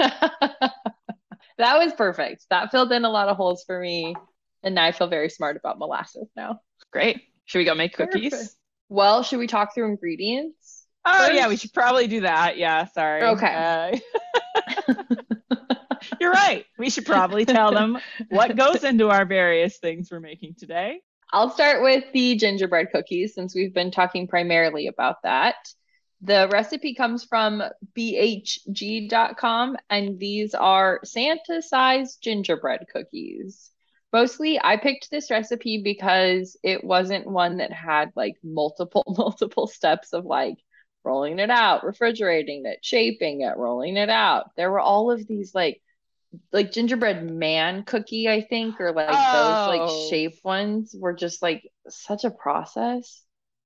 that 1.58 1.77
was 1.77 1.93
perfect. 1.93 2.46
That 2.50 2.72
filled 2.72 2.91
in 2.91 3.05
a 3.05 3.10
lot 3.10 3.27
of 3.27 3.38
holes 3.38 3.63
for 3.65 3.79
me. 3.79 4.15
And 4.63 4.75
now 4.75 4.85
I 4.85 4.91
feel 4.91 5.07
very 5.07 5.29
smart 5.29 5.57
about 5.57 5.79
molasses 5.79 6.27
now. 6.35 6.61
Great. 6.91 7.21
Should 7.45 7.59
we 7.59 7.65
go 7.65 7.75
make 7.75 7.93
cookies? 7.93 8.31
Perfect. 8.31 8.51
Well, 8.89 9.23
should 9.23 9.39
we 9.39 9.47
talk 9.47 9.73
through 9.73 9.89
ingredients? 9.89 10.85
Oh, 11.05 11.27
first? 11.27 11.35
yeah, 11.35 11.47
we 11.47 11.55
should 11.55 11.73
probably 11.73 12.07
do 12.07 12.21
that. 12.21 12.57
Yeah, 12.57 12.85
sorry. 12.85 13.23
Okay. 13.23 14.01
Uh, 14.87 14.93
you're 16.19 16.31
right. 16.33 16.65
We 16.77 16.89
should 16.89 17.05
probably 17.05 17.45
tell 17.45 17.71
them 17.71 17.97
what 18.29 18.55
goes 18.55 18.83
into 18.83 19.09
our 19.09 19.25
various 19.25 19.77
things 19.77 20.09
we're 20.11 20.19
making 20.19 20.55
today. 20.57 21.01
I'll 21.31 21.51
start 21.51 21.83
with 21.83 22.05
the 22.13 22.35
gingerbread 22.35 22.87
cookies 22.91 23.35
since 23.35 23.53
we've 23.53 23.73
been 23.73 23.91
talking 23.91 24.27
primarily 24.27 24.87
about 24.87 25.17
that. 25.23 25.55
The 26.21 26.49
recipe 26.51 26.95
comes 26.95 27.23
from 27.23 27.63
bhg.com, 27.97 29.77
and 29.89 30.19
these 30.19 30.53
are 30.53 30.99
Santa 31.05 31.61
sized 31.61 32.21
gingerbread 32.21 32.87
cookies. 32.91 33.71
Mostly, 34.11 34.59
I 34.61 34.77
picked 34.77 35.11
this 35.11 35.29
recipe 35.29 35.81
because 35.83 36.57
it 36.63 36.83
wasn't 36.83 37.27
one 37.29 37.57
that 37.57 37.71
had 37.71 38.11
like 38.15 38.35
multiple, 38.43 39.03
multiple 39.17 39.67
steps 39.67 40.13
of 40.13 40.25
like 40.25 40.55
rolling 41.03 41.39
it 41.39 41.49
out, 41.49 41.83
refrigerating 41.83 42.65
it, 42.65 42.79
shaping 42.81 43.41
it, 43.41 43.57
rolling 43.57 43.97
it 43.97 44.09
out. 44.09 44.51
There 44.55 44.71
were 44.71 44.79
all 44.79 45.11
of 45.11 45.25
these 45.27 45.53
like 45.53 45.81
like 46.51 46.71
gingerbread 46.71 47.29
man 47.29 47.83
cookie, 47.83 48.29
I 48.29 48.41
think, 48.41 48.79
or 48.79 48.91
like 48.91 49.09
oh. 49.09 49.33
those 49.33 49.67
like 49.67 49.89
oh. 49.89 50.10
shape 50.10 50.36
ones 50.43 50.95
were 50.97 51.13
just 51.13 51.41
like 51.41 51.63
such 51.88 52.23
a 52.23 52.31
process 52.31 53.23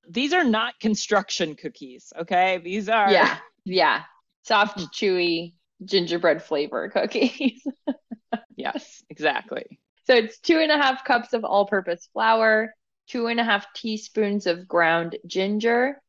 these 0.10 0.34
are 0.34 0.44
not 0.44 0.80
construction 0.80 1.56
cookies, 1.56 2.12
okay? 2.18 2.60
These 2.63 2.89
are 2.89 3.12
Yeah. 3.12 3.38
Yeah. 3.65 4.02
Soft, 4.44 4.80
mm. 4.80 4.88
chewy 4.91 5.54
gingerbread 5.84 6.44
flavor 6.44 6.89
cookies. 6.89 7.65
yes, 8.56 9.04
exactly. 9.10 9.80
So 10.06 10.16
it's 10.16 10.39
two 10.39 10.60
and 10.60 10.72
a 10.72 10.78
half 10.78 11.06
cups 11.06 11.34
of 11.34 11.46
all 11.46 11.66
purpose 11.66 12.10
flour, 12.12 12.74
two 13.08 13.28
and 13.28 13.39
a 13.39 13.44
half 13.44 13.72
teaspoons 13.74 14.48
of 14.48 14.68
ground 14.68 15.18
ginger, 15.26 16.02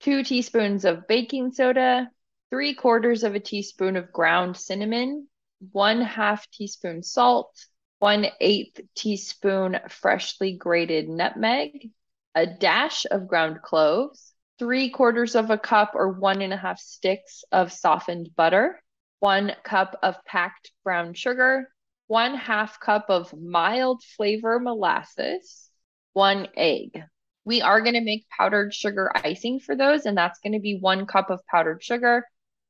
two 0.00 0.22
teaspoons 0.22 0.84
of 0.84 1.08
baking 1.08 1.52
soda, 1.52 2.08
three 2.50 2.74
quarters 2.74 3.24
of 3.24 3.34
a 3.34 3.40
teaspoon 3.40 3.96
of 3.96 4.12
ground 4.12 4.56
cinnamon, 4.56 5.28
one 5.72 6.00
half 6.00 6.48
teaspoon 6.50 7.02
salt, 7.02 7.52
one 7.98 8.26
eighth 8.40 8.80
teaspoon 8.94 9.78
freshly 9.88 10.52
grated 10.52 11.08
nutmeg, 11.08 11.90
a 12.34 12.46
dash 12.46 13.04
of 13.10 13.26
ground 13.26 13.62
cloves, 13.62 14.32
three 14.58 14.90
quarters 14.90 15.34
of 15.34 15.50
a 15.50 15.58
cup 15.58 15.92
or 15.94 16.08
one 16.12 16.40
and 16.40 16.52
a 16.52 16.56
half 16.56 16.78
sticks 16.78 17.44
of 17.50 17.72
softened 17.72 18.30
butter, 18.36 18.80
one 19.18 19.52
cup 19.64 19.98
of 20.02 20.24
packed 20.24 20.70
brown 20.84 21.14
sugar, 21.14 21.68
one 22.10 22.34
half 22.34 22.80
cup 22.80 23.06
of 23.08 23.32
mild 23.40 24.02
flavor 24.02 24.58
molasses, 24.58 25.70
one 26.12 26.48
egg. 26.56 27.00
We 27.44 27.62
are 27.62 27.80
going 27.80 27.94
to 27.94 28.00
make 28.00 28.28
powdered 28.36 28.74
sugar 28.74 29.12
icing 29.14 29.60
for 29.60 29.76
those, 29.76 30.06
and 30.06 30.18
that's 30.18 30.40
going 30.40 30.54
to 30.54 30.58
be 30.58 30.76
one 30.80 31.06
cup 31.06 31.30
of 31.30 31.46
powdered 31.46 31.84
sugar, 31.84 32.26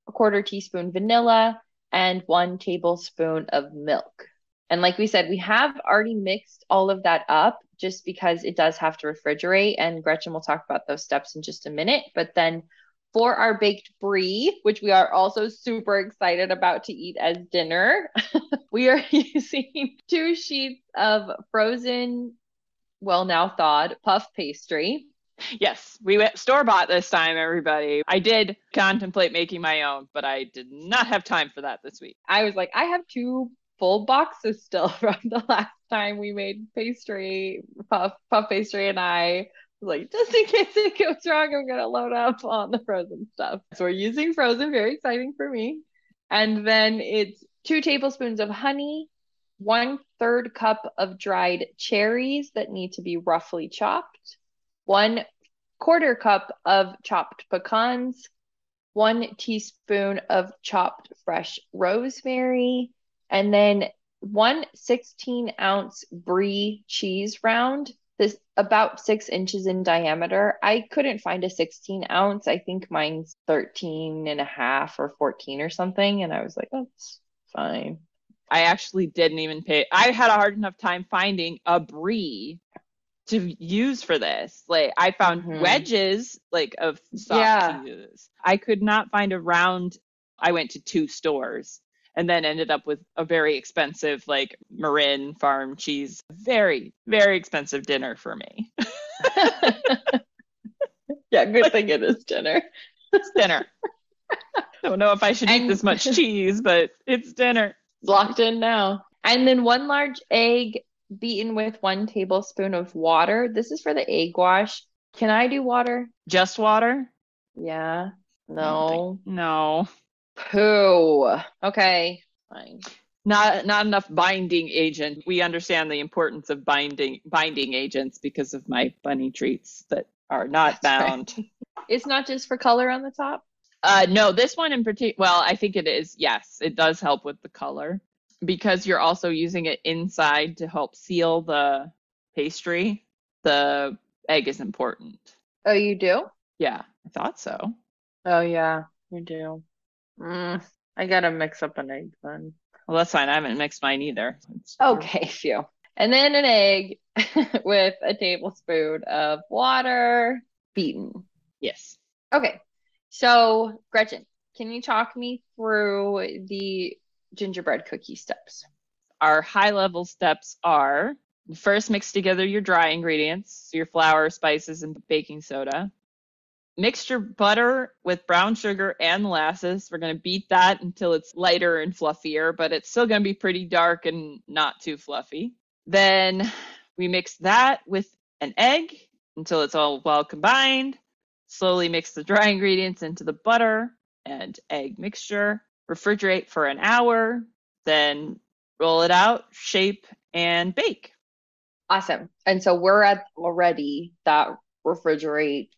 a 0.07 0.13
quarter 0.13 0.43
teaspoon 0.43 0.93
vanilla, 0.93 1.59
and 1.91 2.23
one 2.27 2.59
tablespoon 2.59 3.47
of 3.49 3.73
milk. 3.73 4.27
And 4.69 4.83
like 4.83 4.99
we 4.99 5.07
said, 5.07 5.31
we 5.31 5.39
have 5.39 5.75
already 5.89 6.15
mixed 6.15 6.67
all 6.69 6.91
of 6.91 7.05
that 7.05 7.25
up 7.31 7.61
just 7.81 8.05
because 8.05 8.45
it 8.45 8.57
does 8.57 8.77
have 8.77 8.99
to 8.99 9.07
refrigerate. 9.07 9.77
And 9.79 10.05
Gretchen 10.05 10.35
will 10.35 10.43
talk 10.43 10.67
about 10.69 10.87
those 10.87 11.03
steps 11.03 11.35
in 11.35 11.41
just 11.41 11.65
a 11.65 11.71
minute. 11.71 12.05
But 12.15 12.35
then 12.35 12.65
for 13.13 13.35
our 13.35 13.59
baked 13.59 13.91
brie, 14.01 14.59
which 14.63 14.83
we 14.83 14.91
are 14.91 15.13
also 15.13 15.49
super 15.49 15.99
excited 15.99 16.51
about 16.51 16.85
to 16.85 16.93
eat 16.93 17.17
as 17.19 17.37
dinner, 17.51 18.11
we 18.73 18.89
are 18.89 19.03
using 19.11 19.97
two 20.09 20.35
sheets 20.35 20.83
of 20.97 21.31
frozen, 21.51 22.35
well, 23.01 23.25
now 23.25 23.49
thawed 23.49 23.97
puff 24.05 24.29
pastry. 24.35 25.07
Yes, 25.59 25.99
we 26.03 26.19
went 26.19 26.39
store 26.39 26.65
bought 26.65 26.89
this 26.89 27.09
time, 27.09 27.37
everybody. 27.37 28.03
I 28.07 28.19
did 28.19 28.57
contemplate 28.75 29.33
making 29.33 29.63
my 29.63 29.83
own, 29.83 30.07
but 30.13 30.25
I 30.25 30.45
did 30.45 30.71
not 30.71 31.07
have 31.07 31.25
time 31.25 31.51
for 31.55 31.63
that 31.63 31.81
this 31.83 32.01
week. 32.01 32.17
I 32.29 32.45
was 32.45 32.55
like, 32.55 32.71
I 32.75 32.85
have 32.85 33.07
two 33.09 33.51
full 33.79 34.05
boxes 34.05 34.63
still 34.65 34.89
from 35.01 35.17
the 35.25 35.43
last 35.49 35.73
time 35.91 36.19
we 36.19 36.33
made 36.33 36.67
pastry, 36.75 37.63
puff, 37.91 38.13
puff 38.31 38.49
pastry, 38.49 38.89
and 38.89 39.01
I 39.01 39.49
like, 39.83 40.11
just 40.11 40.35
in 40.35 40.47
case 40.47 40.77
it 40.77 40.99
goes 40.99 41.27
wrong, 41.27 41.55
I'm 41.55 41.67
gonna 41.67 41.87
load 41.87 42.13
up 42.13 42.45
on 42.45 42.71
the 42.71 42.81
frozen 42.85 43.29
stuff. 43.33 43.61
So 43.75 43.85
we're 43.85 43.91
using 43.91 44.35
frozen, 44.35 44.71
very 44.71 44.95
exciting 44.95 45.35
for 45.37 45.49
me. 45.49 45.81
And 46.31 46.67
then 46.67 47.01
it's 47.01 47.45
two 47.65 47.81
tablespoons 47.81 48.41
of 48.41 48.49
honey, 48.49 49.09
one 49.59 49.99
third 50.19 50.55
cup 50.55 50.93
of 50.97 51.19
dried 51.19 51.67
cherries 51.77 52.51
that 52.55 52.71
need 52.71 52.93
to 52.95 53.03
be 53.03 53.17
roughly 53.17 53.69
chopped, 53.69 54.37
one 54.85 55.25
quarter 55.79 56.15
cup 56.15 56.55
of 56.65 56.95
chopped 57.03 57.47
pecans, 57.51 58.29
one 58.93 59.35
teaspoon 59.37 60.21
of 60.29 60.53
chopped 60.63 61.13
fresh 61.25 61.59
rosemary, 61.73 62.91
and 63.31 63.53
then 63.53 63.85
one 64.21 64.67
16 64.75 65.53
ounce 65.59 66.05
brie 66.13 66.85
cheese 66.87 67.41
round 67.43 67.91
this 68.21 68.37
about 68.59 69.01
six 69.01 69.31
inches 69.31 69.67
in 69.67 69.83
diameter. 69.83 70.59
I 70.63 70.85
couldn't 70.91 71.23
find 71.23 71.43
a 71.43 71.49
16 71.49 72.05
ounce. 72.11 72.47
I 72.47 72.59
think 72.59 72.91
mine's 72.91 73.35
13 73.47 74.29
and 74.29 74.39
a 74.39 74.45
half 74.45 74.99
or 74.99 75.15
14 75.19 75.63
or 75.63 75.71
something. 75.71 76.23
And 76.23 76.31
i 76.31 76.43
was 76.43 76.55
like 76.55 76.69
that's 76.71 77.19
fine. 77.57 78.01
I 78.51 78.65
actually 78.65 79.07
didn't 79.07 79.39
even 79.39 79.63
pay 79.63 79.87
i 79.91 80.11
had 80.11 80.29
a 80.29 80.35
hard 80.35 80.55
enough 80.55 80.77
time 80.77 81.07
finding 81.11 81.61
a 81.65 81.81
brie 81.81 82.61
to 83.29 83.57
use 83.59 84.03
for 84.03 84.19
this. 84.19 84.65
Like 84.69 84.93
i 84.99 85.13
found 85.13 85.43
mm-hmm. 85.43 85.63
wedges 85.63 86.39
like 86.53 86.75
of 86.77 87.01
soft 87.15 87.41
yeah. 87.41 87.83
cheeses 87.83 88.29
i 88.45 88.59
could 88.59 88.83
not 88.83 89.11
find 89.11 89.33
a 89.33 89.41
round. 89.41 89.97
I 90.39 90.53
went 90.53 90.73
to 90.73 90.83
two 90.83 91.09
stores 91.09 91.81
and 92.17 92.29
then 92.29 92.45
ended 92.45 92.71
up 92.71 92.87
with 92.87 93.01
a 93.17 93.25
very 93.25 93.57
expensive 93.57 94.25
like 94.27 94.57
Marin 94.71 95.35
farm 95.35 95.77
cheese. 95.77 96.23
Very, 96.33 96.93
very 97.07 97.37
expensive 97.37 97.83
dinner 97.85 98.17
for 98.17 98.37
me. 98.37 98.73
yeah, 101.31 101.45
good 101.45 101.73
thing 101.73 101.89
it 101.89 102.03
is 102.03 102.25
dinner. 102.25 102.63
it's 103.13 103.31
dinner. 103.37 103.65
Don't 104.83 104.99
know 104.99 105.13
if 105.13 105.23
I 105.23 105.33
should 105.33 105.51
and, 105.51 105.65
eat 105.65 105.69
this 105.69 105.83
much 105.83 106.05
cheese, 106.05 106.61
but 106.61 106.91
it's 107.07 107.33
dinner. 107.33 107.77
Locked 108.03 108.41
in 108.41 108.61
now. 108.61 109.05
And 109.23 109.47
then 109.47 109.63
one 109.63 109.87
large 109.89 110.21
egg, 110.31 110.81
beaten 111.17 111.55
with 111.55 111.77
one 111.81 112.07
tablespoon 112.07 112.73
of 112.75 112.95
water. 112.95 113.51
This 113.53 113.71
is 113.71 113.83
for 113.83 113.93
the 113.93 114.09
egg 114.09 114.39
wash. 114.39 114.83
Can 115.17 115.29
I 115.29 115.49
do 115.49 115.63
water? 115.63 116.09
Just 116.29 116.59
water? 116.59 117.11
Yeah. 117.57 118.11
No. 118.49 119.19
think- 119.25 119.35
No. 119.37 119.89
Poo. 120.51 121.37
Okay. 121.63 122.23
Fine. 122.49 122.81
Not 123.25 123.67
not 123.67 123.87
enough 123.87 124.07
binding 124.09 124.69
agent. 124.69 125.25
We 125.27 125.43
understand 125.43 125.91
the 125.91 126.01
importance 126.01 126.51
of 126.51 126.65
binding 126.65 127.21
binding 127.25 127.75
agents 127.75 128.19
because 128.19 128.55
of 128.55 128.69
my 128.69 128.95
bunny 129.03 129.31
treats 129.31 129.85
that 129.91 130.07
are 130.31 130.49
not 130.49 130.81
That's 130.83 131.01
right. 131.01 131.09
bound. 131.09 131.35
It's 131.89 132.07
not 132.07 132.25
just 132.25 132.47
for 132.47 132.57
color 132.57 132.89
on 132.89 133.03
the 133.03 133.11
top. 133.11 133.45
Uh, 133.83 134.07
no, 134.09 134.31
this 134.31 134.57
one 134.57 134.73
in 134.73 134.85
particular. 134.85 135.17
Well, 135.19 135.43
I 135.45 135.57
think 135.57 135.75
it 135.75 135.89
is. 135.89 136.15
Yes, 136.17 136.59
it 136.61 136.77
does 136.77 137.01
help 137.01 137.25
with 137.25 137.41
the 137.43 137.49
color 137.49 138.01
because 138.45 138.87
you're 138.87 139.01
also 139.01 139.29
using 139.31 139.67
it 139.67 139.81
inside 139.83 140.59
to 140.59 140.69
help 140.69 140.95
seal 140.95 141.43
the 141.43 141.91
pastry. 142.37 143.05
The 143.43 143.99
egg 144.29 144.47
is 144.47 144.61
important. 144.61 145.19
Oh, 145.65 145.73
you 145.73 145.97
do? 145.97 146.27
Yeah, 146.61 146.83
I 147.05 147.09
thought 147.09 147.41
so. 147.41 147.75
Oh, 148.25 148.41
yeah, 148.41 148.85
you 149.11 149.23
do. 149.23 149.63
Mm, 150.21 150.63
I 150.97 151.07
gotta 151.07 151.31
mix 151.31 151.63
up 151.63 151.79
an 151.79 151.91
egg 151.91 152.11
then. 152.23 152.53
Well, 152.87 152.99
that's 152.99 153.13
fine. 153.13 153.29
I 153.29 153.35
haven't 153.35 153.59
mixed 153.59 153.83
mine 153.83 154.03
either. 154.03 154.39
It's- 154.51 154.77
Okay, 154.81 155.27
phew. 155.31 155.65
And 155.97 156.13
then 156.13 156.35
an 156.35 156.45
egg 156.45 156.99
with 157.65 157.95
a 158.03 158.15
tablespoon 158.15 159.05
of 159.05 159.41
water 159.51 160.43
beaten. 160.75 161.25
Yes. 161.61 161.99
Okay, 162.33 162.61
so 163.11 163.83
Gretchen, 163.91 164.25
can 164.57 164.71
you 164.71 164.81
talk 164.83 165.17
me 165.17 165.43
through 165.57 166.45
the 166.49 166.97
gingerbread 167.35 167.87
cookie 167.87 168.17
steps? 168.17 168.65
Our 169.21 169.43
high 169.43 169.71
level 169.71 170.05
steps 170.05 170.57
are 170.65 171.15
first 171.57 171.91
mix 171.91 172.13
together 172.13 172.45
your 172.45 172.61
dry 172.61 172.89
ingredients, 172.89 173.69
so 173.71 173.77
your 173.77 173.87
flour, 173.87 174.31
spices, 174.31 174.83
and 174.83 174.97
baking 175.09 175.43
soda. 175.43 175.91
Mix 176.81 177.11
your 177.11 177.19
butter 177.19 177.93
with 178.05 178.27
brown 178.27 178.55
sugar 178.55 178.97
and 178.99 179.23
molasses. 179.23 179.91
We're 179.93 179.99
going 179.99 180.17
to 180.17 180.23
beat 180.23 180.49
that 180.49 180.81
until 180.81 181.13
it's 181.13 181.35
lighter 181.35 181.79
and 181.79 181.95
fluffier, 181.95 182.57
but 182.57 182.73
it's 182.73 182.91
still 182.91 183.07
going 183.07 183.21
to 183.21 183.29
be 183.29 183.35
pretty 183.35 183.67
dark 183.67 184.07
and 184.07 184.41
not 184.49 184.81
too 184.81 184.97
fluffy. 184.97 185.53
Then 185.87 186.51
we 186.97 187.07
mix 187.07 187.37
that 187.41 187.81
with 187.87 188.09
an 188.41 188.55
egg 188.57 188.97
until 189.37 189.61
it's 189.61 189.75
all 189.75 190.01
well 190.03 190.25
combined. 190.25 190.97
Slowly 191.49 191.91
mix 191.91 192.13
the 192.13 192.25
dry 192.25 192.49
ingredients 192.49 193.03
into 193.03 193.25
the 193.25 193.35
butter 193.35 193.91
and 194.25 194.59
egg 194.71 194.99
mixture. 194.99 195.63
Refrigerate 195.91 196.49
for 196.49 196.65
an 196.65 196.79
hour. 196.79 197.43
Then 197.85 198.41
roll 198.79 199.03
it 199.03 199.11
out, 199.11 199.45
shape, 199.51 200.07
and 200.33 200.75
bake. 200.75 201.13
Awesome. 201.91 202.31
And 202.47 202.63
so 202.63 202.75
we're 202.75 203.03
at 203.03 203.27
already 203.37 204.15
that 204.25 204.57
refrigerate. 204.87 205.69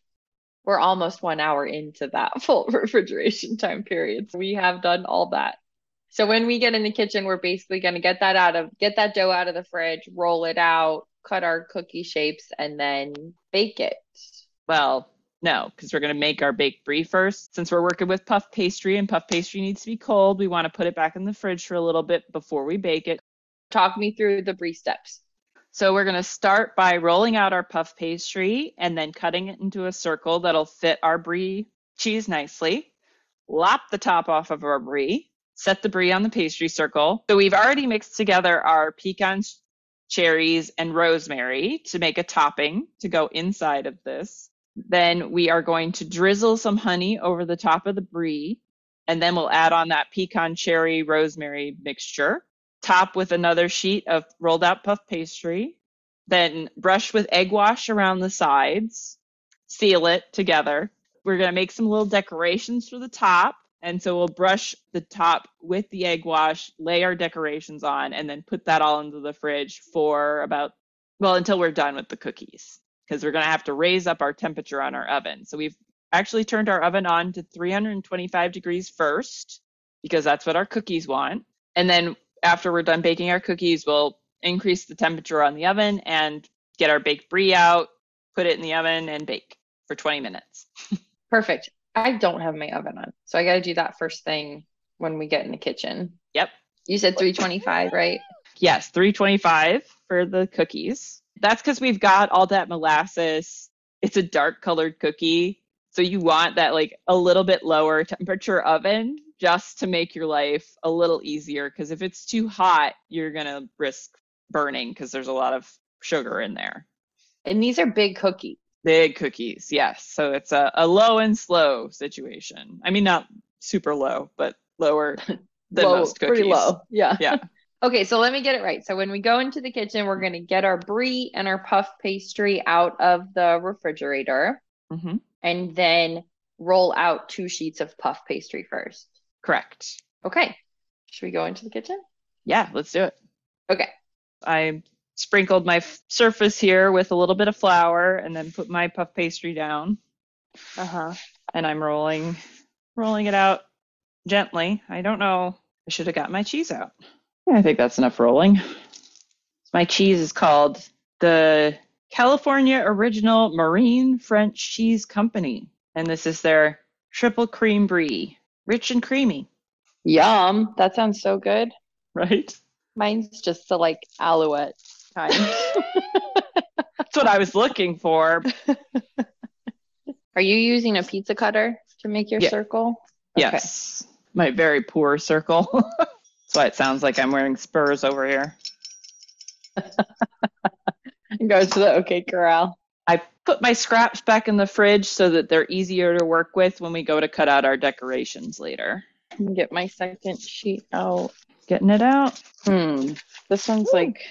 We're 0.65 0.79
almost 0.79 1.21
one 1.21 1.39
hour 1.39 1.65
into 1.65 2.07
that 2.07 2.41
full 2.41 2.67
refrigeration 2.71 3.57
time 3.57 3.83
period. 3.83 4.31
So 4.31 4.39
we 4.39 4.53
have 4.53 4.81
done 4.81 5.05
all 5.05 5.29
that. 5.29 5.55
So 6.09 6.27
when 6.27 6.45
we 6.45 6.59
get 6.59 6.75
in 6.75 6.83
the 6.83 6.91
kitchen, 6.91 7.25
we're 7.25 7.37
basically 7.37 7.79
going 7.79 7.95
to 7.95 7.99
get 7.99 8.19
that 8.19 8.35
out 8.35 8.55
of, 8.55 8.69
get 8.77 8.97
that 8.97 9.15
dough 9.15 9.31
out 9.31 9.47
of 9.47 9.55
the 9.55 9.63
fridge, 9.63 10.07
roll 10.13 10.45
it 10.45 10.59
out, 10.59 11.07
cut 11.27 11.43
our 11.43 11.65
cookie 11.65 12.03
shapes, 12.03 12.51
and 12.59 12.79
then 12.79 13.33
bake 13.51 13.79
it. 13.79 13.95
Well, 14.67 15.09
no, 15.41 15.71
because 15.75 15.91
we're 15.91 15.99
going 15.99 16.13
to 16.13 16.19
make 16.19 16.41
our 16.41 16.53
baked 16.53 16.85
brie 16.85 17.03
first. 17.03 17.55
Since 17.55 17.71
we're 17.71 17.81
working 17.81 18.07
with 18.07 18.25
puff 18.25 18.51
pastry 18.51 18.97
and 18.97 19.09
puff 19.09 19.23
pastry 19.27 19.59
needs 19.59 19.81
to 19.81 19.87
be 19.87 19.97
cold, 19.97 20.39
we 20.39 20.47
want 20.47 20.65
to 20.65 20.69
put 20.71 20.87
it 20.87 20.95
back 20.95 21.15
in 21.15 21.25
the 21.25 21.33
fridge 21.33 21.65
for 21.65 21.75
a 21.75 21.81
little 21.81 22.03
bit 22.03 22.31
before 22.31 22.63
we 22.63 22.77
bake 22.77 23.07
it. 23.07 23.19
Talk 23.71 23.97
me 23.97 24.15
through 24.15 24.43
the 24.43 24.53
brie 24.53 24.73
steps. 24.73 25.19
So 25.75 25.91
we're 25.91 26.03
going 26.03 26.15
to 26.15 26.21
start 26.21 26.75
by 26.75 26.97
rolling 26.97 27.35
out 27.35 27.51
our 27.51 27.63
puff 27.63 27.95
pastry 27.97 28.75
and 28.77 28.95
then 28.95 29.11
cutting 29.11 29.47
it 29.47 29.59
into 29.59 29.87
a 29.87 29.91
circle 29.91 30.41
that'll 30.41 30.67
fit 30.67 30.99
our 31.01 31.17
brie 31.17 31.67
cheese 31.97 32.27
nicely. 32.27 32.91
Lop 33.49 33.81
the 33.89 33.97
top 33.97 34.29
off 34.29 34.51
of 34.51 34.63
our 34.63 34.79
brie. 34.79 35.31
Set 35.55 35.81
the 35.81 35.89
brie 35.89 36.11
on 36.11 36.21
the 36.21 36.29
pastry 36.29 36.67
circle. 36.67 37.25
So 37.27 37.35
we've 37.35 37.55
already 37.55 37.87
mixed 37.87 38.15
together 38.17 38.63
our 38.63 38.91
pecans, 38.91 39.59
cherries, 40.09 40.69
and 40.77 40.93
rosemary 40.93 41.81
to 41.87 41.97
make 41.97 42.19
a 42.19 42.23
topping 42.23 42.85
to 42.99 43.09
go 43.09 43.25
inside 43.31 43.87
of 43.87 43.97
this. 44.05 44.51
Then 44.75 45.31
we 45.31 45.49
are 45.49 45.63
going 45.63 45.93
to 45.93 46.05
drizzle 46.05 46.57
some 46.57 46.77
honey 46.77 47.17
over 47.17 47.45
the 47.45 47.57
top 47.57 47.87
of 47.87 47.95
the 47.95 48.01
brie, 48.01 48.59
and 49.07 49.19
then 49.19 49.35
we'll 49.35 49.49
add 49.49 49.73
on 49.73 49.87
that 49.87 50.11
pecan, 50.13 50.53
cherry, 50.53 51.01
rosemary 51.01 51.75
mixture 51.81 52.45
top 52.83 53.15
with 53.15 53.31
another 53.31 53.69
sheet 53.69 54.07
of 54.07 54.25
rolled 54.39 54.63
out 54.63 54.83
puff 54.83 54.99
pastry, 55.09 55.75
then 56.27 56.69
brush 56.77 57.13
with 57.13 57.27
egg 57.31 57.51
wash 57.51 57.89
around 57.89 58.19
the 58.19 58.29
sides, 58.29 59.17
seal 59.67 60.05
it 60.05 60.23
together. 60.33 60.91
We're 61.23 61.37
going 61.37 61.49
to 61.49 61.55
make 61.55 61.71
some 61.71 61.87
little 61.87 62.05
decorations 62.05 62.89
for 62.89 62.99
the 62.99 63.07
top. 63.07 63.55
And 63.81 64.01
so 64.01 64.15
we'll 64.15 64.27
brush 64.27 64.75
the 64.93 65.01
top 65.01 65.49
with 65.61 65.89
the 65.89 66.05
egg 66.05 66.23
wash, 66.23 66.71
lay 66.79 67.03
our 67.03 67.15
decorations 67.15 67.83
on, 67.83 68.13
and 68.13 68.29
then 68.29 68.43
put 68.45 68.65
that 68.65 68.81
all 68.81 69.01
into 69.01 69.19
the 69.19 69.33
fridge 69.33 69.81
for 69.91 70.41
about, 70.41 70.71
well, 71.19 71.35
until 71.35 71.59
we're 71.59 71.71
done 71.71 71.95
with 71.95 72.07
the 72.07 72.15
cookies. 72.15 72.79
Because 73.05 73.23
we're 73.23 73.31
going 73.31 73.43
to 73.43 73.51
have 73.51 73.65
to 73.65 73.73
raise 73.73 74.07
up 74.07 74.21
our 74.21 74.31
temperature 74.31 74.81
on 74.81 74.95
our 74.95 75.05
oven. 75.05 75.43
So 75.45 75.57
we've 75.57 75.75
actually 76.13 76.45
turned 76.45 76.69
our 76.69 76.81
oven 76.81 77.05
on 77.05 77.33
to 77.33 77.43
325 77.43 78.53
degrees 78.53 78.89
first, 78.89 79.61
because 80.01 80.23
that's 80.23 80.45
what 80.45 80.55
our 80.55 80.65
cookies 80.65 81.05
want. 81.07 81.43
And 81.75 81.89
then 81.89 82.15
after 82.43 82.71
we're 82.71 82.83
done 82.83 83.01
baking 83.01 83.31
our 83.31 83.39
cookies, 83.39 83.85
we'll 83.85 84.17
increase 84.41 84.85
the 84.85 84.95
temperature 84.95 85.41
on 85.41 85.55
the 85.55 85.65
oven 85.67 85.99
and 85.99 86.47
get 86.77 86.89
our 86.89 86.99
baked 86.99 87.29
brie 87.29 87.53
out, 87.53 87.87
put 88.35 88.45
it 88.45 88.55
in 88.55 88.61
the 88.61 88.73
oven, 88.73 89.09
and 89.09 89.25
bake 89.25 89.57
for 89.87 89.95
20 89.95 90.19
minutes. 90.19 90.67
Perfect. 91.31 91.69
I 91.95 92.13
don't 92.13 92.41
have 92.41 92.55
my 92.55 92.69
oven 92.69 92.97
on, 92.97 93.13
so 93.25 93.37
I 93.37 93.45
got 93.45 93.53
to 93.53 93.61
do 93.61 93.75
that 93.75 93.97
first 93.97 94.23
thing 94.23 94.65
when 94.97 95.17
we 95.17 95.27
get 95.27 95.45
in 95.45 95.51
the 95.51 95.57
kitchen. 95.57 96.13
Yep. 96.33 96.49
You 96.87 96.97
said 96.97 97.17
325, 97.17 97.93
right? 97.93 98.19
Yes, 98.57 98.89
325 98.89 99.83
for 100.07 100.25
the 100.25 100.47
cookies. 100.47 101.21
That's 101.39 101.61
because 101.61 101.79
we've 101.79 101.99
got 101.99 102.29
all 102.29 102.47
that 102.47 102.67
molasses. 102.67 103.69
It's 104.01 104.17
a 104.17 104.23
dark 104.23 104.61
colored 104.61 104.99
cookie. 104.99 105.61
So 105.91 106.01
you 106.01 106.19
want 106.19 106.55
that 106.55 106.73
like 106.73 106.97
a 107.07 107.15
little 107.15 107.43
bit 107.43 107.63
lower 107.63 108.03
temperature 108.03 108.61
oven 108.61 109.17
just 109.43 109.79
to 109.79 109.87
make 109.87 110.15
your 110.15 110.25
life 110.25 110.65
a 110.83 110.89
little 110.89 111.19
easier. 111.21 111.69
Because 111.69 111.91
if 111.91 112.01
it's 112.01 112.25
too 112.25 112.47
hot, 112.47 112.93
you're 113.09 113.31
going 113.31 113.45
to 113.45 113.67
risk 113.77 114.09
burning 114.49 114.89
because 114.89 115.11
there's 115.11 115.27
a 115.27 115.33
lot 115.33 115.53
of 115.53 115.69
sugar 116.01 116.39
in 116.39 116.53
there. 116.53 116.87
And 117.43 117.61
these 117.61 117.77
are 117.77 117.85
big 117.85 118.15
cookies. 118.15 118.57
Big 118.85 119.15
cookies, 119.15 119.67
yes. 119.69 120.05
So 120.05 120.31
it's 120.31 120.53
a, 120.53 120.71
a 120.75 120.87
low 120.87 121.19
and 121.19 121.37
slow 121.37 121.89
situation. 121.89 122.79
I 122.85 122.91
mean, 122.91 123.03
not 123.03 123.27
super 123.59 123.93
low, 123.93 124.31
but 124.37 124.55
lower 124.79 125.17
than 125.71 125.85
low, 125.85 125.97
most 125.99 126.21
cookies. 126.21 126.27
pretty 126.29 126.49
low. 126.49 126.79
Yeah. 126.89 127.17
Yeah. 127.19 127.37
Okay, 127.83 128.05
so 128.05 128.17
let 128.17 128.31
me 128.31 128.41
get 128.41 128.55
it 128.55 128.63
right. 128.63 128.85
So 128.85 128.95
when 128.95 129.11
we 129.11 129.19
go 129.19 129.39
into 129.39 129.59
the 129.59 129.69
kitchen, 129.69 130.05
we're 130.05 130.21
going 130.21 130.31
to 130.31 130.39
get 130.39 130.63
our 130.63 130.77
brie 130.77 131.31
and 131.35 131.49
our 131.49 131.57
puff 131.57 131.89
pastry 132.01 132.63
out 132.65 133.01
of 133.01 133.33
the 133.33 133.59
refrigerator 133.61 134.61
hmm 134.89 135.17
and 135.41 135.75
then 135.75 136.23
roll 136.57 136.93
out 136.95 137.27
two 137.27 137.49
sheets 137.49 137.81
of 137.81 137.97
puff 137.97 138.21
pastry 138.25 138.63
first. 138.63 139.09
Correct. 139.43 140.01
Okay. 140.25 140.55
Should 141.11 141.25
we 141.27 141.31
go 141.31 141.45
into 141.45 141.63
the 141.63 141.69
kitchen? 141.69 142.01
Yeah, 142.45 142.69
let's 142.73 142.91
do 142.91 143.03
it. 143.03 143.13
Okay. 143.69 143.89
I 144.45 144.81
sprinkled 145.15 145.65
my 145.65 145.77
f- 145.77 145.99
surface 146.07 146.59
here 146.59 146.91
with 146.91 147.11
a 147.11 147.15
little 147.15 147.35
bit 147.35 147.47
of 147.47 147.55
flour 147.55 148.15
and 148.15 148.35
then 148.35 148.51
put 148.51 148.69
my 148.69 148.87
puff 148.87 149.13
pastry 149.13 149.53
down 149.53 149.97
Uh-huh. 150.77 151.13
and 151.53 151.67
I'm 151.67 151.81
rolling 151.83 152.35
rolling 152.95 153.25
it 153.27 153.33
out 153.33 153.61
gently. 154.27 154.81
I 154.89 155.01
don't 155.01 155.19
know. 155.19 155.57
I 155.87 155.91
should 155.91 156.07
have 156.07 156.15
got 156.15 156.31
my 156.31 156.43
cheese 156.43 156.71
out. 156.71 156.91
Yeah, 157.47 157.57
I 157.57 157.61
think 157.61 157.77
that's 157.77 157.97
enough 157.97 158.19
rolling. 158.19 158.59
My 159.73 159.85
cheese 159.85 160.19
is 160.19 160.31
called 160.31 160.81
the 161.19 161.77
California 162.11 162.81
Original 162.85 163.55
Marin 163.55 164.19
French 164.19 164.71
Cheese 164.73 165.05
Company 165.05 165.69
and 165.95 166.07
this 166.07 166.25
is 166.25 166.41
their 166.41 166.79
triple 167.11 167.47
cream 167.47 167.87
brie. 167.87 168.37
Rich 168.65 168.91
and 168.91 169.01
creamy, 169.03 169.47
Yum. 170.03 170.73
That 170.77 170.95
sounds 170.95 171.21
so 171.21 171.37
good. 171.37 171.71
right? 172.13 172.55
Mine's 172.95 173.41
just 173.41 173.67
the 173.69 173.77
like 173.77 173.99
alouette 174.19 174.75
kind. 175.15 175.33
That's 176.97 177.15
what 177.15 177.27
I 177.27 177.37
was 177.39 177.55
looking 177.55 177.97
for. 177.97 178.43
Are 180.35 180.41
you 180.41 180.55
using 180.55 180.97
a 180.97 181.03
pizza 181.03 181.35
cutter 181.35 181.77
to 181.99 182.07
make 182.07 182.31
your 182.31 182.39
Yeah. 182.41 182.49
circle? 182.49 182.95
Okay. 183.37 183.49
Yes. 183.51 184.05
My 184.33 184.51
very 184.51 184.81
poor 184.81 185.17
circle. 185.17 185.67
That's 185.99 186.53
why 186.53 186.65
it 186.67 186.75
sounds 186.75 187.03
like 187.03 187.19
I'm 187.19 187.31
wearing 187.31 187.55
spurs 187.57 188.03
over 188.03 188.27
here. 188.27 188.55
Go 191.47 191.65
to 191.65 191.79
the 191.79 191.93
OK 191.95 192.21
Corral. 192.29 192.77
I 193.07 193.21
put 193.45 193.61
my 193.61 193.73
scraps 193.73 194.21
back 194.21 194.47
in 194.47 194.57
the 194.57 194.67
fridge 194.67 195.05
so 195.07 195.29
that 195.31 195.49
they're 195.49 195.67
easier 195.69 196.17
to 196.17 196.25
work 196.25 196.55
with 196.55 196.79
when 196.81 196.93
we 196.93 197.03
go 197.03 197.19
to 197.19 197.27
cut 197.27 197.49
out 197.49 197.65
our 197.65 197.77
decorations 197.77 198.59
later. 198.59 199.03
Get 199.53 199.71
my 199.71 199.87
second 199.87 200.39
sheet 200.39 200.83
out. 200.93 201.31
Getting 201.67 201.89
it 201.89 202.01
out. 202.01 202.39
Hmm. 202.65 203.13
This 203.49 203.67
one's 203.67 203.89
Ooh. 203.89 203.97
like 203.97 204.21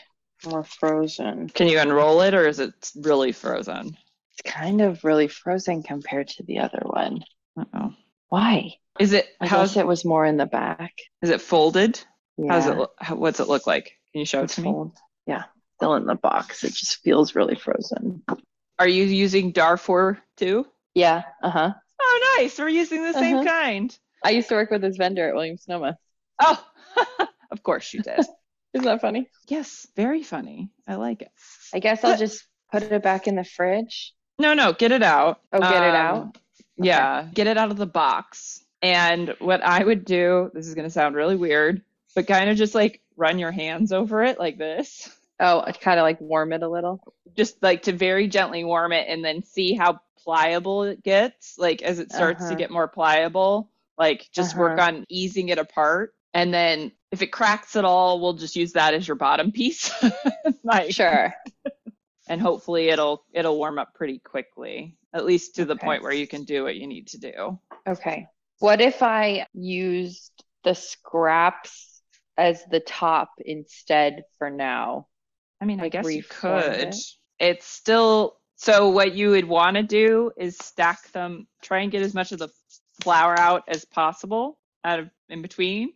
more 0.46 0.64
frozen. 0.64 1.48
Can 1.48 1.68
you 1.68 1.78
unroll 1.80 2.22
it 2.22 2.35
or 2.35 2.46
is 2.46 2.61
it 2.61 2.72
really 2.96 3.32
frozen? 3.32 3.96
It's 4.32 4.50
kind 4.52 4.80
of 4.80 5.04
really 5.04 5.28
frozen 5.28 5.82
compared 5.82 6.28
to 6.28 6.42
the 6.42 6.58
other 6.61 6.80
one. 6.85 7.24
Uh-oh. 7.58 7.94
Why? 8.28 8.74
Is 8.98 9.12
it 9.12 9.28
I 9.40 9.46
how's 9.46 9.74
guess 9.74 9.80
it 9.82 9.87
was 9.87 10.04
more 10.04 10.24
in 10.24 10.37
the 10.37 10.46
back. 10.46 10.94
is 11.22 11.30
it 11.30 11.40
folded? 11.40 12.00
Yeah. 12.38 12.52
How's 12.52 12.66
it 12.66 12.88
How, 12.98 13.16
what's 13.16 13.40
it 13.40 13.48
look 13.48 13.66
like? 13.66 13.92
Can 14.12 14.20
you 14.20 14.24
show 14.26 14.40
it 14.40 14.44
it's 14.44 14.54
to 14.56 14.62
me? 14.62 14.70
fold- 14.70 14.96
Yeah, 15.26 15.44
still 15.76 15.94
in 15.94 16.06
the 16.06 16.14
box. 16.14 16.64
It 16.64 16.74
just 16.74 17.02
feels 17.02 17.35
really 17.35 17.54
frozen. 17.56 18.22
Are 18.78 18.88
you 18.88 19.04
using 19.04 19.52
Dufour 19.52 20.18
too? 20.37 20.66
Yeah, 20.94 21.22
uh 21.42 21.50
huh. 21.50 21.72
Oh, 22.00 22.37
nice. 22.38 22.58
We're 22.58 22.68
using 22.68 23.04
the 23.04 23.12
same 23.12 23.37
Uh-huh. 23.37 23.44
kind. 23.44 23.98
I 24.24 24.30
used 24.30 24.48
to 24.48 24.54
work 24.54 24.70
with 24.70 24.82
this 24.82 24.96
vendor 24.96 25.28
at 25.28 25.35
Williams 25.35 25.64
Sonoma. 25.64 25.98
Oh, 26.40 26.64
of 27.50 27.62
course 27.62 27.92
you 27.94 28.02
did. 28.02 28.20
Isn't 28.74 28.87
that 28.87 29.00
funny? 29.00 29.28
yes, 29.48 29.87
very 29.96 30.22
funny. 30.22 30.70
I 30.88 30.94
like 30.94 31.22
it. 31.22 31.30
I 31.74 31.78
guess 31.78 32.02
I'll 32.04 32.16
just 32.16 32.44
put 32.70 32.82
it 32.82 33.02
back 33.02 33.26
in 33.28 33.37
the 33.37 33.44
fridge. 33.44 34.14
No, 34.38 34.54
no, 34.54 34.72
get 34.72 34.92
it 34.92 35.02
out. 35.02 35.40
Oh, 35.52 35.61
get 35.61 35.82
it 35.82 35.94
Um, 35.94 35.94
out? 35.94 36.38
Yeah, 36.78 37.28
get 37.35 37.46
it 37.46 37.58
out 37.58 37.70
of 37.70 37.76
the 37.76 37.87
box. 37.87 38.64
And 38.80 39.37
what 39.38 39.62
I 39.62 39.85
would 39.85 40.04
do, 40.04 40.50
this 40.54 40.66
is 40.66 40.74
going 40.74 40.87
to 40.87 40.90
sound 40.90 41.14
really 41.14 41.37
weird, 41.37 41.82
but 42.14 42.26
kind 42.26 42.48
of 42.50 42.56
just 42.56 42.74
like 42.74 43.00
run 43.16 43.38
your 43.38 43.52
hands 43.52 43.92
over 43.92 44.22
it 44.24 44.38
like 44.38 44.58
this. 44.58 45.08
Oh, 45.42 45.61
I 45.66 45.72
kind 45.72 45.98
of 45.98 46.05
like 46.05 46.20
warm 46.20 46.52
it 46.52 46.62
a 46.62 46.68
little. 46.68 47.00
Just 47.37 47.62
like 47.62 47.83
to 47.83 47.92
very 47.92 48.28
gently 48.28 48.64
warm 48.64 48.92
it 48.92 49.09
and 49.09 49.24
then 49.24 49.42
see 49.42 49.74
how 49.74 50.00
pliable 50.22 50.85
it 50.85 51.02
gets. 51.02 51.59
Like 51.59 51.83
as 51.83 51.98
it 51.98 52.12
starts 52.12 52.46
to 52.48 52.55
Uh-huh. 52.55 52.57
get 52.57 52.70
more 52.70 52.88
pliable, 52.88 53.70
like 53.98 54.28
just 54.33 54.57
work 54.57 54.78
Uh-huh. 54.78 54.88
on 54.88 55.05
easing 55.09 55.48
it 55.48 55.59
apart. 55.59 56.14
And 56.33 56.55
then 56.55 56.92
if 57.11 57.22
it 57.22 57.33
cracks 57.33 57.76
at 57.76 57.85
all, 57.85 58.20
we'll 58.20 58.35
just 58.35 58.57
use 58.57 58.72
that 58.72 58.94
as 58.94 59.07
your 59.07 59.16
bottom 59.16 59.52
piece. 59.52 59.90
like, 60.64 60.92
Sure. 60.92 61.35
and 62.28 62.40
hopefully 62.40 62.88
it'll 62.88 63.24
it'll 63.33 63.57
warm 63.59 63.78
up 63.78 63.94
pretty 63.94 64.18
quickly 64.20 64.96
at 65.12 65.24
least 65.26 65.57
to 65.57 65.64
the 65.64 65.76
point 65.76 66.02
where 66.02 66.12
you 66.12 66.26
can 66.26 66.44
do 66.44 66.62
what 66.62 66.76
you 66.76 66.87
need 66.87 67.09
to 67.09 67.18
do 67.18 67.59
Okay. 67.87 68.26
What 68.61 68.81
if 68.81 69.02
I 69.02 69.46
used 69.55 70.44
the 70.62 70.74
scraps 70.74 72.00
as 72.38 72.64
the 72.70 72.81
top 72.81 73.31
instead 73.44 74.22
for 74.38 74.50
now? 74.50 75.09
I 75.62 75.64
mean 75.64 75.81
i 75.81 75.88
guess 75.88 76.12
you 76.14 76.22
could 76.29 76.72
it? 76.75 76.96
it's 77.38 77.66
still 77.66 78.37
so 78.57 78.90
what 78.90 79.14
you 79.14 79.31
would 79.31 79.46
want 79.48 79.77
to 79.77 79.83
do 79.83 80.31
is 80.37 80.57
stack 80.59 81.11
them 81.12 81.46
try 81.62 81.81
and 81.81 81.92
get 81.92 82.03
as 82.03 82.14
much 82.14 82.33
of 82.33 82.38
the 82.38 82.48
flour 83.03 83.38
out 83.38 83.62
as 83.68 83.85
possible 83.85 84.59
out 84.85 84.98
of 84.98 85.11
in 85.29 85.40
between 85.40 85.92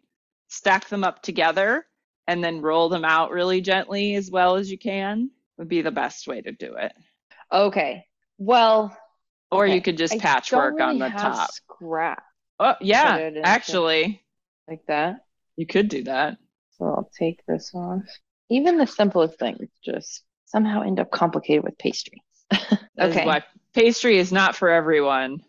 stack 0.49 0.89
them 0.89 1.05
up 1.05 1.23
together 1.23 1.85
and 2.29 2.43
then 2.43 2.63
roll 2.63 2.89
them 2.89 3.05
out 3.05 3.31
really 3.31 3.61
gently 3.61 4.15
as 4.15 4.31
well 4.31 4.57
as 4.57 4.71
you 4.71 4.79
can 4.79 5.31
would 5.59 5.69
be 5.69 5.83
the 5.83 5.91
best 5.91 6.27
way 6.27 6.41
to 6.41 6.53
do 6.53 6.75
it 6.77 6.93
Okay. 7.53 8.05
Well, 8.39 8.97
or 9.51 9.65
Okay. 9.65 9.75
you 9.77 9.81
could 9.81 9.97
just 9.97 10.15
I 10.15 10.19
patchwork 10.19 10.81
on 10.81 10.99
the 10.99 11.09
top 11.09 11.51
Scrap 11.53 12.23
oh 12.59 12.75
yeah 12.81 13.31
actually 13.45 14.23
like 14.69 14.85
that. 14.87 15.25
you 15.57 15.67
could 15.67 15.89
do 15.89 16.03
that 16.05 16.39
So 16.79 16.87
I'll 16.87 17.11
take 17.17 17.45
this 17.47 17.73
off. 17.75 18.03
Even 18.51 18.79
the 18.79 18.87
simplest 18.87 19.39
things 19.39 19.69
just 19.85 20.23
somehow 20.47 20.83
end 20.83 21.01
up 21.01 21.11
complicated 21.11 21.65
with 21.65 21.79
pastry. 21.79 22.23
Okay. 22.99 23.43
pastry 23.75 24.17
is 24.17 24.33
not 24.33 24.57
for 24.57 24.71
everyone. 24.71 25.43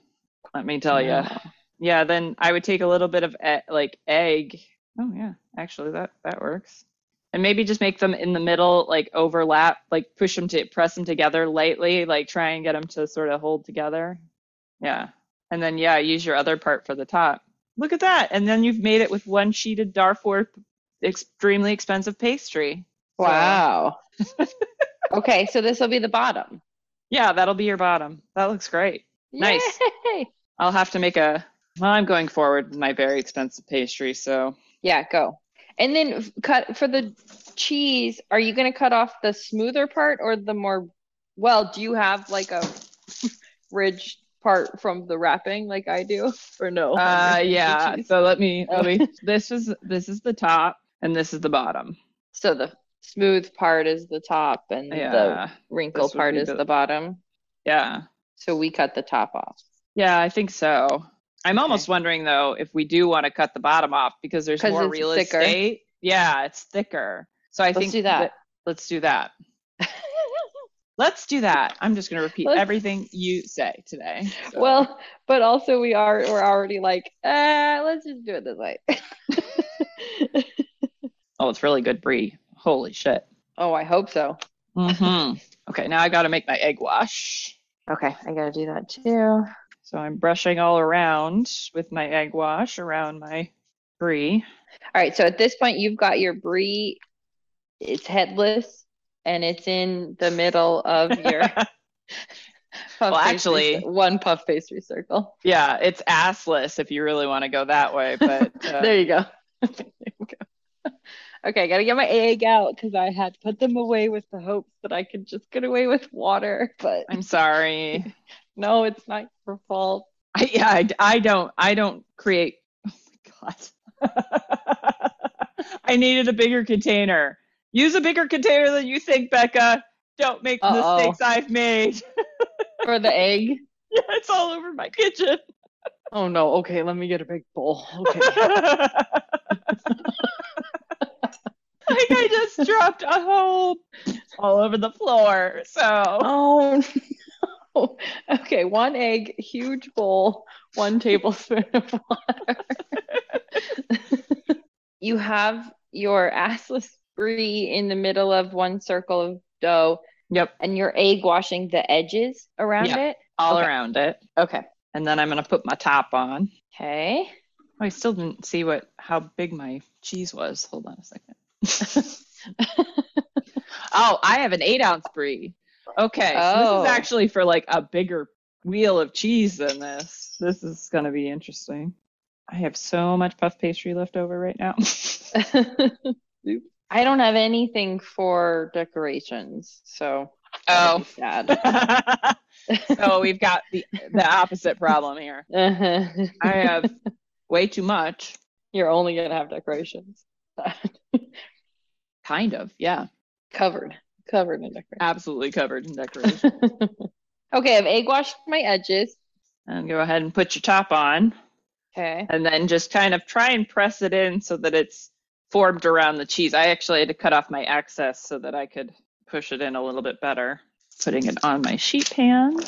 Let 0.54 0.66
me 0.66 0.82
tell 0.82 1.02
you. 1.02 1.08
No. 1.08 1.38
Yeah, 1.80 2.04
then 2.04 2.36
I 2.40 2.52
would 2.52 2.64
take 2.66 2.82
a 2.82 2.88
little 2.88 3.08
bit 3.08 3.24
of 3.24 3.36
e- 3.46 3.60
like 3.70 3.98
egg. 4.06 4.60
Oh 5.00 5.12
yeah, 5.16 5.34
actually 5.58 5.92
that 5.92 6.12
that 6.24 6.42
works. 6.42 6.84
And 7.34 7.44
maybe 7.44 7.64
just 7.64 7.82
make 7.82 8.00
them 8.00 8.14
in 8.14 8.34
the 8.34 8.40
middle, 8.40 8.86
like 8.90 9.10
overlap, 9.14 9.78
like 9.92 10.08
push 10.18 10.36
them 10.36 10.48
to 10.50 10.66
press 10.66 10.96
them 10.96 11.06
together 11.06 11.48
lightly, 11.48 12.06
like 12.06 12.28
try 12.28 12.52
and 12.52 12.64
get 12.64 12.74
them 12.74 12.88
to 12.88 13.08
sort 13.08 13.30
of 13.30 13.40
hold 13.42 13.66
together. 13.66 14.20
Yeah. 14.82 15.10
And 15.52 15.62
then 15.62 15.78
yeah, 15.78 15.98
use 15.98 16.26
your 16.26 16.36
other 16.36 16.58
part 16.58 16.86
for 16.86 16.96
the 16.96 17.06
top. 17.06 17.44
Look 17.78 17.94
at 17.94 18.00
that. 18.00 18.30
And 18.32 18.48
then 18.48 18.64
you've 18.64 18.80
made 18.80 19.02
it 19.02 19.12
with 19.12 19.28
one 19.28 19.52
sheeted 19.52 19.94
Dufour 19.94 20.50
extremely 21.04 21.74
expensive 21.74 22.18
pastry. 22.18 22.86
So, 23.20 23.24
Wow. 23.26 23.98
okay, 25.12 25.46
so 25.52 25.62
this 25.62 25.80
will 25.80 25.88
be 25.88 26.00
the 26.00 26.10
bottom. 26.10 26.62
yeah, 27.10 27.34
that'll 27.34 27.54
be 27.54 27.66
your 27.66 27.78
bottom. 27.78 28.22
That 28.36 28.46
looks 28.46 28.68
great. 28.68 29.06
Nice. 29.32 29.80
I'll 30.60 30.72
have 30.72 30.92
to 30.92 31.00
make 31.00 31.18
a. 31.18 31.46
Well, 31.80 31.92
I'm 31.92 32.06
going 32.06 32.28
forward 32.28 32.70
with 32.70 32.78
my 32.80 32.94
very 32.94 33.20
expensive 33.20 33.68
pastry, 33.68 34.14
so 34.14 34.56
Yeah, 34.82 35.04
go. 35.12 35.40
And 35.78 35.96
then 35.96 36.32
cut 36.42 36.76
for 36.76 36.88
the 36.88 37.14
cheese. 37.56 38.20
Are 38.32 38.40
you 38.40 38.54
going 38.56 38.72
to 38.72 38.78
cut 38.78 38.94
off 38.94 39.14
the 39.22 39.32
smoother 39.34 39.86
part 39.86 40.20
or 40.22 40.36
the 40.36 40.56
more? 40.56 40.88
Well, 41.36 41.72
do 41.72 41.82
you 41.82 41.94
have 41.94 42.30
like 42.32 42.50
a 42.52 42.64
ridge 43.72 44.18
part 44.42 44.82
from 44.82 45.06
the 45.08 45.18
wrapping 45.20 45.68
like 45.68 45.88
I 45.88 46.02
do, 46.04 46.34
or 46.60 46.72
no? 46.72 46.96
uh, 46.98 47.40
yeah. 47.44 47.98
So 48.04 48.22
let 48.22 48.40
me 48.40 48.66
let 48.72 48.86
me. 48.86 49.08
This 49.22 49.52
is 49.52 49.72
this 49.84 50.10
is 50.10 50.22
the 50.22 50.34
top, 50.34 50.78
and 51.02 51.16
this 51.16 51.34
is 51.34 51.42
the 51.42 51.50
bottom. 51.50 51.96
So 52.32 52.54
the 52.54 52.72
smooth 53.02 53.54
part 53.54 53.88
is 53.88 54.08
the 54.08 54.20
top, 54.20 54.66
and 54.72 54.92
the 54.92 54.98
Yeah, 54.98 55.50
wrinkle 55.70 56.04
this 56.08 56.14
part 56.16 56.36
is 56.36 56.48
the- 56.48 56.56
the 56.56 56.66
bottom. 56.66 57.22
yeah, 57.66 58.04
So 58.36 58.56
we 58.56 58.70
cut 58.72 58.94
the 58.96 59.02
top 59.02 59.32
off. 59.36 59.62
yeah. 59.96 60.20
I 60.20 60.30
think 60.30 60.50
so. 60.52 61.06
I'm 61.46 61.60
almost 61.60 61.88
wondering 61.88 62.24
though 62.24 62.54
if 62.60 62.74
we 62.74 62.84
do 62.86 63.08
want 63.08 63.26
to 63.26 63.32
cut 63.32 63.54
the 63.54 63.60
bottom 63.60 63.94
off 63.94 64.14
because 64.22 64.46
there's 64.46 64.64
more 64.64 64.90
real 64.90 65.14
thicker. 65.14 65.40
estate. 65.40 65.82
Yeah, 66.02 66.44
it's 66.46 66.64
thicker. 66.64 67.28
So 67.52 67.64
I 67.64 67.68
Let's 67.68 67.80
think 67.80 67.92
do 67.92 68.02
that. 68.04 68.34
let's 68.66 68.88
do 68.88 69.00
that. 69.00 69.32
Let's 71.00 71.28
do 71.28 71.42
that. 71.42 71.78
I'm 71.80 71.94
just 71.96 72.10
gonna 72.10 72.24
repeat 72.24 72.48
Let's- 72.48 72.60
everything 72.60 73.08
you 73.12 73.44
say 73.44 73.84
today. 73.88 74.24
So- 74.52 74.60
Well, 74.60 75.00
but 75.28 75.42
also 75.44 75.80
we 75.80 75.94
are 75.94 76.20
we're 76.28 76.44
already 76.44 76.80
like, 76.80 77.10
uh, 77.24 77.82
let's 77.86 78.06
just 78.06 78.26
do 78.26 78.34
it 78.36 78.44
this 78.44 78.58
way. 78.58 78.78
oh, 81.40 81.50
it's 81.50 81.64
really 81.64 81.82
good 81.82 82.02
brie. 82.02 82.38
Holy 82.56 82.94
shit. 82.94 83.26
oh, 83.58 83.74
I 83.74 83.84
hope 83.84 84.10
so. 84.10 84.38
hmm 84.76 85.34
Okay, 85.70 85.88
now 85.90 86.02
I 86.02 86.08
got 86.10 86.22
to 86.24 86.30
make 86.30 86.48
my 86.48 86.56
egg 86.56 86.80
wash. 86.80 87.60
Okay, 87.92 88.16
I 88.26 88.34
gotta 88.34 88.52
do 88.54 88.66
that 88.68 88.88
too. 88.90 89.44
So 89.84 89.98
I'm 89.98 90.16
brushing 90.16 90.60
all 90.60 90.80
around 90.80 91.52
with 91.74 91.92
my 91.92 92.08
egg 92.08 92.34
wash 92.34 92.80
around 92.80 93.20
my 93.20 93.50
brie. 94.00 94.44
All 94.96 95.02
right, 95.02 95.16
so 95.16 95.26
at 95.26 95.38
this 95.38 95.56
point 95.56 95.78
you've 95.80 95.98
got 95.98 96.20
your 96.20 96.34
brie. 96.34 97.00
It's 97.82 98.08
headless 98.08 98.86
and 99.26 99.44
it's 99.44 99.68
in 99.68 100.16
the 100.20 100.32
middle 100.32 100.80
of 100.82 101.12
your 101.26 101.42
puff 101.50 101.68
Well, 103.02 103.16
actually- 103.16 103.80
one 103.80 104.20
puff 104.20 104.46
pastry 104.48 104.80
circle. 104.82 105.36
yeah, 105.44 105.78
it's 105.82 106.02
assless 106.08 106.80
if 106.80 106.92
you 106.92 107.04
really 107.04 107.28
want 107.28 107.44
to 107.44 107.50
go 107.50 107.66
that 107.66 107.94
way, 107.94 108.16
but 108.20 108.52
uh, 108.66 108.82
There 108.82 108.98
you 109.00 109.06
go. 109.06 109.26
There 111.44 111.50
you 111.50 111.54
go. 111.54 111.62
Okay, 111.62 111.64
I 111.64 111.68
gotta 111.68 111.86
get 111.86 111.96
my 111.96 112.08
egg 112.08 112.44
out 112.44 112.76
because 112.76 112.96
I 112.96 113.12
had 113.12 113.38
put 113.42 113.60
them 113.60 113.76
away 113.76 114.10
with 114.10 114.26
the 114.32 114.40
hopes 114.40 114.72
that 114.84 114.92
I 114.92 115.04
could 115.04 115.26
just 115.26 115.50
get 115.52 115.64
away 115.64 115.88
with 115.88 116.12
water. 116.12 116.74
But 116.80 117.06
I'm 117.10 117.22
sorry. 117.22 118.14
no, 118.56 118.84
it's 118.84 119.08
not 119.08 119.28
your 119.46 119.60
fault. 119.68 120.08
I, 120.36 120.50
yeah, 120.52 120.68
I, 120.68 120.88
I 121.00 121.20
don't 121.20 121.52
I 121.58 121.74
don't 121.74 122.06
create. 122.16 122.58
Oh 122.88 122.92
my 123.42 123.50
god. 124.02 124.12
I 125.84 125.96
needed 125.96 126.28
a 126.28 126.34
bigger 126.34 126.66
container. 126.66 127.38
Use 127.72 127.96
a 127.96 128.02
bigger 128.02 128.28
container 128.28 128.72
than 128.72 128.88
you 128.88 129.00
think, 129.00 129.32
Becca. 129.32 129.84
Don't 130.18 130.44
make 130.44 130.62
the 130.62 130.72
mistakes 130.72 131.22
I've 131.22 131.50
made. 131.50 132.02
For 132.84 133.00
the 133.00 133.16
egg? 133.16 133.50
yeah, 133.92 134.02
it's 134.10 134.30
all 134.30 134.52
over 134.52 134.74
my 134.74 134.90
kitchen. 134.90 135.38
Oh 136.12 136.28
no, 136.28 136.56
okay, 136.56 136.84
let 136.84 136.96
me 136.96 137.08
get 137.08 137.22
a 137.22 137.26
big 137.26 137.44
bowl. 137.54 137.86
Okay. 138.00 138.20
like 141.90 142.08
I 142.12 142.28
just 142.32 142.64
dropped 142.66 143.04
a 143.04 143.22
whole 143.22 143.78
all 144.38 144.60
over 144.60 144.78
the 144.78 144.92
floor. 144.92 145.64
So 145.66 146.20
Oh 146.20 146.84
no. 147.76 147.98
Okay, 148.30 148.66
one 148.66 148.96
egg, 148.96 149.36
huge 149.38 149.94
bowl, 149.96 150.46
one 150.74 151.00
tablespoon 151.00 151.66
of 151.74 151.94
water. 152.10 152.58
you 155.00 155.18
have 155.18 155.72
your 155.92 156.30
assless 156.32 156.90
brie 157.16 157.72
in 157.74 157.88
the 157.88 157.96
middle 157.96 158.32
of 158.32 158.54
one 158.54 158.82
circle 158.82 159.22
of 159.22 159.42
dough, 159.62 160.00
yep, 160.30 160.54
and 160.60 160.78
you're 160.78 160.94
egg 160.96 161.24
washing 161.24 161.68
the 161.70 161.90
edges 161.90 162.48
around 162.60 162.90
Yeah. 162.90 162.98
it. 162.98 163.18
all 163.40 163.58
Okay. 163.58 163.68
around 163.68 163.98
it. 163.98 164.18
Okay. 164.38 164.64
And 164.94 165.06
then 165.06 165.20
I'm 165.20 165.30
gonna 165.30 165.44
put 165.44 165.66
my 165.66 165.76
top 165.76 166.14
on. 166.14 166.52
Okay. 166.76 167.30
Oh, 167.80 167.86
I 167.86 167.90
still 167.90 168.14
didn't 168.14 168.46
see 168.46 168.64
what 168.64 168.92
how 169.00 169.20
big 169.20 169.52
my 169.52 169.82
cheese 170.04 170.32
was. 170.34 170.66
Hold 170.66 170.86
on 170.86 170.98
a 171.00 171.04
second. 171.04 171.36
Oh, 173.94 174.20
I 174.24 174.40
have 174.40 174.54
an 174.54 174.62
eight 174.62 174.82
ounce 174.82 175.06
brie. 175.14 175.54
Okay, 175.98 176.34
so 176.34 176.40
Oh. 176.40 176.60
this 176.60 176.68
is 176.68 176.92
oh. 176.92 176.96
actually 176.96 177.28
for 177.28 177.44
like 177.46 177.66
a 177.68 177.82
bigger 177.82 178.30
wheel 178.64 179.00
of 179.00 179.14
cheese 179.14 179.58
than 179.58 179.80
this. 179.80 180.36
This 180.40 180.64
is 180.64 180.90
gonna 180.92 181.12
be 181.12 181.30
interesting. 181.30 181.94
I 182.50 182.56
have 182.56 182.78
so 182.78 183.18
much 183.18 183.38
puff 183.38 183.60
pastry 183.60 183.94
left 183.94 184.16
over 184.16 184.38
right 184.40 184.58
now. 184.58 184.76
I 186.90 187.04
don't 187.04 187.20
have 187.20 187.36
anything 187.36 188.00
for 188.00 188.72
decorations, 188.74 189.82
so 189.84 190.32
Oh. 190.70 191.06
sad. 191.16 192.38
so 192.88 192.96
oh, 193.00 193.20
we've 193.22 193.40
got 193.40 193.64
the 193.72 193.86
the 194.14 194.26
opposite 194.26 194.78
problem 194.80 195.18
here. 195.18 195.46
I 196.42 196.52
have 196.52 196.90
way 197.50 197.68
too 197.68 197.84
much. 197.84 198.36
You're 198.72 198.90
only 198.90 199.16
gonna 199.16 199.34
have 199.36 199.50
decorations. 199.50 200.24
Kind 202.28 202.54
of, 202.54 202.74
yeah. 202.78 203.08
covered, 203.54 203.96
covered 204.30 204.62
in 204.62 204.74
decorations. 204.74 204.98
Absolutely 205.00 205.52
covered 205.52 205.86
in 205.86 205.96
decoration. 205.96 206.52
okay, 207.54 207.78
I've 207.78 207.86
egg 207.86 208.06
washed 208.06 208.36
my 208.48 208.60
edges. 208.60 209.16
and 209.66 209.88
go 209.88 210.02
ahead 210.02 210.22
and 210.22 210.34
put 210.34 210.56
your 210.56 210.62
top 210.62 210.92
on. 210.92 211.34
Okay. 211.98 212.28
and 212.30 212.46
then 212.46 212.68
just 212.68 212.92
kind 212.92 213.16
of 213.16 213.26
try 213.26 213.52
and 213.52 213.68
press 213.68 214.04
it 214.04 214.14
in 214.14 214.40
so 214.42 214.56
that 214.58 214.76
it's 214.76 215.10
formed 215.50 215.86
around 215.86 216.18
the 216.18 216.28
cheese. 216.28 216.54
I 216.54 216.68
actually 216.68 217.00
had 217.00 217.08
to 217.08 217.16
cut 217.16 217.34
off 217.34 217.50
my 217.50 217.64
excess 217.64 218.22
so 218.22 218.38
that 218.40 218.54
I 218.54 218.68
could 218.68 218.94
push 219.26 219.52
it 219.52 219.62
in 219.62 219.76
a 219.76 219.84
little 219.84 220.04
bit 220.04 220.22
better. 220.22 220.60
Putting 221.04 221.26
it 221.26 221.44
on 221.44 221.62
my 221.64 221.76
sheet 221.78 222.12
pan. 222.12 222.60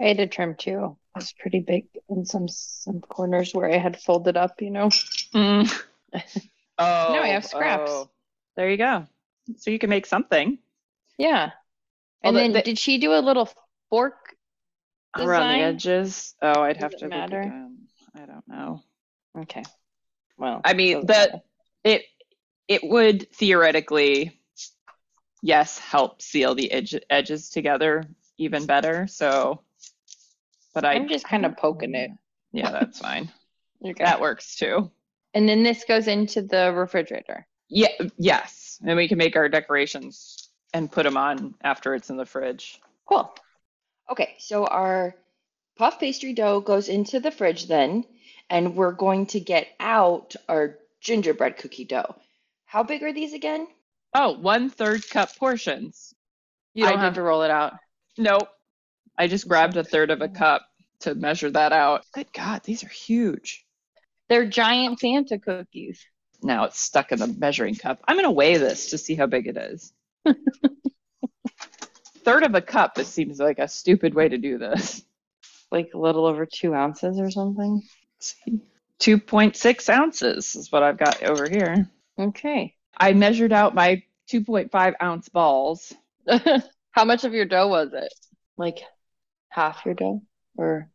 I 0.00 0.04
had 0.04 0.16
to 0.18 0.26
trim 0.26 0.54
too. 0.54 0.96
It 1.14 1.18
was 1.18 1.32
pretty 1.38 1.60
big 1.60 1.88
in 2.08 2.24
some 2.24 2.48
some 2.48 3.00
corners 3.00 3.54
where 3.54 3.70
I 3.70 3.76
had 3.78 4.00
folded 4.00 4.36
up, 4.36 4.62
you 4.62 4.70
know. 4.70 4.88
Mm. 5.34 5.82
Oh, 6.76 7.12
no, 7.12 7.22
I 7.22 7.28
have 7.28 7.44
scraps. 7.44 7.88
oh. 7.88 8.10
There 8.56 8.70
you 8.70 8.76
go. 8.76 9.06
So 9.56 9.70
you 9.70 9.78
can 9.78 9.90
make 9.90 10.06
something 10.06 10.58
Yeah. 11.18 11.50
And 12.22 12.34
the- 12.36 12.40
then 12.40 12.52
the- 12.52 12.62
did 12.62 12.78
she 12.78 12.98
do 12.98 13.12
a 13.14 13.20
little 13.20 13.48
fork? 13.90 14.34
around 15.16 15.58
the 15.58 15.64
edges. 15.64 16.34
Oh, 16.42 16.62
I'd 16.62 16.76
have 16.78 16.90
to 16.90 16.96
it 16.96 17.02
look 17.02 17.10
matter? 17.10 17.40
again. 17.40 17.86
I 18.16 18.26
don't 18.26 18.48
know. 18.48 18.82
Okay. 19.38 19.62
Well, 20.36 20.60
I 20.64 20.74
mean, 20.74 21.06
the 21.06 21.40
it 21.84 22.04
it 22.66 22.82
would 22.82 23.30
theoretically, 23.32 24.40
yes, 25.40 25.78
help 25.78 26.20
seal 26.20 26.56
the 26.56 26.72
edge, 26.72 26.96
edges 27.10 27.50
together 27.50 28.02
even 28.38 28.66
better. 28.66 29.06
So, 29.06 29.62
but 30.74 30.84
I, 30.84 30.94
I'm 30.94 31.06
just 31.08 31.26
kind 31.26 31.46
of 31.46 31.56
poking 31.56 31.94
it. 31.94 32.10
Yeah, 32.52 32.70
that's 32.72 32.98
fine. 32.98 33.30
That 33.98 34.20
works 34.20 34.56
too. 34.56 34.90
And 35.34 35.46
then 35.46 35.62
this 35.62 35.84
goes 35.84 36.08
into 36.08 36.40
the 36.40 36.72
refrigerator. 36.72 37.46
Yeah, 37.68 37.88
yes, 38.18 38.78
and 38.84 38.96
we 38.96 39.08
can 39.08 39.18
make 39.18 39.36
our 39.36 39.48
decorations 39.48 40.48
and 40.72 40.90
put 40.90 41.04
them 41.04 41.16
on 41.16 41.54
after 41.62 41.94
it's 41.94 42.10
in 42.10 42.16
the 42.16 42.26
fridge. 42.26 42.80
Cool. 43.06 43.34
Okay, 44.10 44.34
so 44.38 44.66
our 44.66 45.14
puff 45.76 45.98
pastry 45.98 46.32
dough 46.32 46.60
goes 46.60 46.88
into 46.88 47.20
the 47.20 47.30
fridge 47.30 47.66
then, 47.66 48.04
and 48.50 48.76
we're 48.76 48.92
going 48.92 49.26
to 49.26 49.40
get 49.40 49.68
out 49.80 50.34
our 50.48 50.78
gingerbread 51.00 51.56
cookie 51.56 51.84
dough. 51.84 52.16
How 52.66 52.82
big 52.82 53.02
are 53.02 53.12
these 53.12 53.32
again? 53.32 53.66
Oh, 54.14 54.32
one 54.38 54.70
third 54.70 55.08
cup 55.08 55.34
portions. 55.36 56.14
You 56.74 56.84
don't 56.84 56.94
did 56.94 57.00
have 57.00 57.14
to 57.14 57.22
roll 57.22 57.42
it 57.42 57.50
out. 57.50 57.74
Nope. 58.18 58.48
I 59.16 59.28
just 59.28 59.48
grabbed 59.48 59.76
a 59.76 59.84
third 59.84 60.10
of 60.10 60.22
a 60.22 60.28
cup 60.28 60.62
to 61.00 61.14
measure 61.14 61.50
that 61.50 61.72
out. 61.72 62.04
Good 62.12 62.32
God, 62.32 62.62
these 62.64 62.82
are 62.84 62.88
huge. 62.88 63.64
They're 64.28 64.46
giant 64.46 64.98
Santa 65.00 65.38
cookies. 65.38 66.04
Now 66.44 66.64
it's 66.64 66.78
stuck 66.78 67.10
in 67.10 67.18
the 67.18 67.26
measuring 67.26 67.74
cup. 67.74 68.00
I'm 68.06 68.16
going 68.16 68.24
to 68.26 68.30
weigh 68.30 68.58
this 68.58 68.90
to 68.90 68.98
see 68.98 69.14
how 69.14 69.24
big 69.26 69.46
it 69.46 69.56
is. 69.56 69.92
third 72.18 72.42
of 72.42 72.54
a 72.54 72.60
cup, 72.60 72.98
it 72.98 73.06
seems 73.06 73.40
like 73.40 73.58
a 73.58 73.66
stupid 73.66 74.14
way 74.14 74.28
to 74.28 74.36
do 74.36 74.58
this. 74.58 75.02
Like 75.72 75.92
a 75.94 75.98
little 75.98 76.26
over 76.26 76.44
two 76.46 76.74
ounces 76.74 77.18
or 77.18 77.30
something. 77.30 77.82
2.6 79.00 79.88
ounces 79.88 80.54
is 80.54 80.70
what 80.70 80.82
I've 80.82 80.98
got 80.98 81.22
over 81.22 81.48
here. 81.48 81.90
Okay. 82.18 82.74
I 82.96 83.14
measured 83.14 83.52
out 83.52 83.74
my 83.74 84.02
2.5 84.30 84.94
ounce 85.02 85.28
balls. 85.30 85.92
How 86.92 87.04
much 87.04 87.24
of 87.24 87.32
your 87.32 87.46
dough 87.46 87.68
was 87.68 87.92
it? 87.94 88.12
Like 88.56 88.78
half 89.48 89.84
your 89.84 89.94
dough? 89.94 90.22
Or 90.56 90.90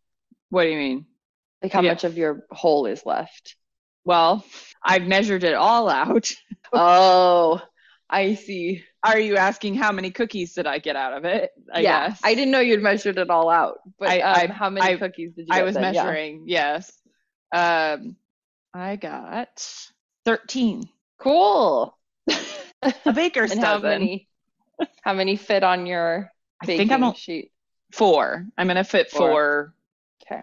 What 0.49 0.63
do 0.63 0.69
you 0.69 0.77
mean? 0.77 1.05
like 1.62 1.73
how 1.73 1.81
Yeah. 1.81 1.89
much 1.91 2.05
of 2.05 2.17
your 2.17 2.45
whole 2.51 2.85
is 2.85 3.05
left? 3.05 3.55
Well, 4.09 4.43
I've 4.83 5.03
measured 5.03 5.43
it 5.43 5.53
all 5.53 5.87
out. 5.87 6.31
Oh, 6.73 7.59
I 8.11 8.35
see. 8.35 8.83
Are 9.03 9.19
you 9.19 9.37
asking 9.37 9.73
how 9.73 9.91
many 9.91 10.11
cookies 10.11 10.53
did 10.53 10.67
I 10.67 10.77
get 10.77 10.95
out 10.95 11.13
of 11.17 11.25
it? 11.25 11.49
I 11.73 11.79
yeah, 11.79 12.09
guess. 12.09 12.19
I 12.23 12.35
didn't 12.35 12.51
know 12.51 12.59
you'd 12.59 12.81
measured 12.83 13.17
it 13.17 13.29
all 13.31 13.49
out. 13.49 13.79
But 13.97 14.09
I- 14.09 14.19
um, 14.21 14.51
I- 14.51 14.53
how 14.53 14.69
many 14.69 14.93
I- 14.93 14.97
cookies 14.97 15.33
did 15.33 15.47
you 15.47 15.53
get? 15.53 15.57
I 15.57 15.63
was 15.63 15.73
then? 15.75 15.93
Yeah. 15.95 16.03
measuring, 16.03 16.43
yes. 16.47 16.91
Um, 17.51 18.15
I 18.71 18.97
got 18.97 19.63
13. 20.25 20.87
Cool. 21.19 21.97
A 22.27 23.13
baker's 23.13 23.51
And 23.53 23.59
how 23.59 23.73
dozen. 23.79 23.89
many? 23.89 24.27
How 25.01 25.13
many 25.13 25.35
fit 25.35 25.63
on 25.63 25.87
your 25.87 26.31
I 26.61 26.65
think 26.67 26.91
I'm 26.91 27.01
a, 27.03 27.15
sheet? 27.15 27.51
four. 27.91 28.45
I'm 28.57 28.67
to 28.67 28.83
fit 28.83 29.09
Four. 29.09 29.19
four 29.19 29.73
Okay. 30.23 30.41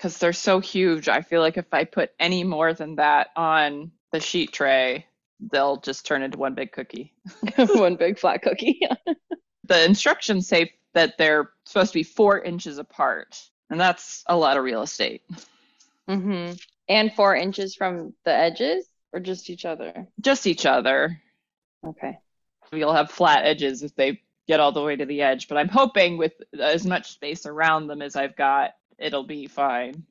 Because 0.00 0.16
they're 0.16 0.32
so 0.32 0.60
huge. 0.60 1.10
I 1.10 1.20
feel 1.20 1.42
like 1.42 1.58
if 1.58 1.66
I 1.74 1.84
put 1.84 2.12
any 2.18 2.42
more 2.42 2.72
than 2.72 2.96
that 2.96 3.28
on 3.36 3.90
the 4.12 4.20
sheet 4.20 4.50
tray, 4.50 5.04
they'll 5.52 5.76
just 5.76 6.06
turn 6.06 6.22
into 6.22 6.38
one 6.38 6.54
big 6.54 6.72
cookie. 6.72 7.12
One 7.56 7.96
big 7.96 8.18
flat 8.18 8.42
cookie. 8.42 8.80
The 9.64 9.84
instructions 9.84 10.48
say 10.48 10.72
that 10.94 11.16
they're 11.16 11.50
supposed 11.64 11.92
to 11.92 11.98
be 11.98 12.02
four 12.02 12.40
inches 12.40 12.78
apart, 12.78 13.40
and 13.68 13.78
that's 13.78 14.24
a 14.26 14.36
lot 14.36 14.56
of 14.56 14.64
real 14.64 14.82
estate. 14.82 15.22
hmm 16.08 16.52
And 16.88 17.14
four 17.14 17.36
inches 17.36 17.76
from 17.76 18.14
the 18.24 18.32
edges, 18.32 18.84
or 19.12 19.20
just 19.20 19.48
each 19.48 19.64
other? 19.64 20.08
Just 20.20 20.48
each 20.48 20.66
other. 20.66 21.20
Okay. 21.86 22.18
You'll 22.72 22.94
have 22.94 23.12
flat 23.12 23.44
edges 23.44 23.84
if 23.84 23.94
they 23.94 24.22
get 24.48 24.58
all 24.58 24.72
the 24.72 24.82
way 24.82 24.96
to 24.96 25.06
the 25.06 25.22
edge, 25.22 25.46
but 25.46 25.56
I'm 25.56 25.68
hoping 25.68 26.18
with 26.18 26.32
as 26.58 26.84
much 26.84 27.12
space 27.12 27.46
around 27.46 27.86
them 27.86 28.02
as 28.02 28.16
I've 28.16 28.34
got, 28.34 28.72
it'll 29.00 29.24
be 29.24 29.46
fine. 29.46 30.04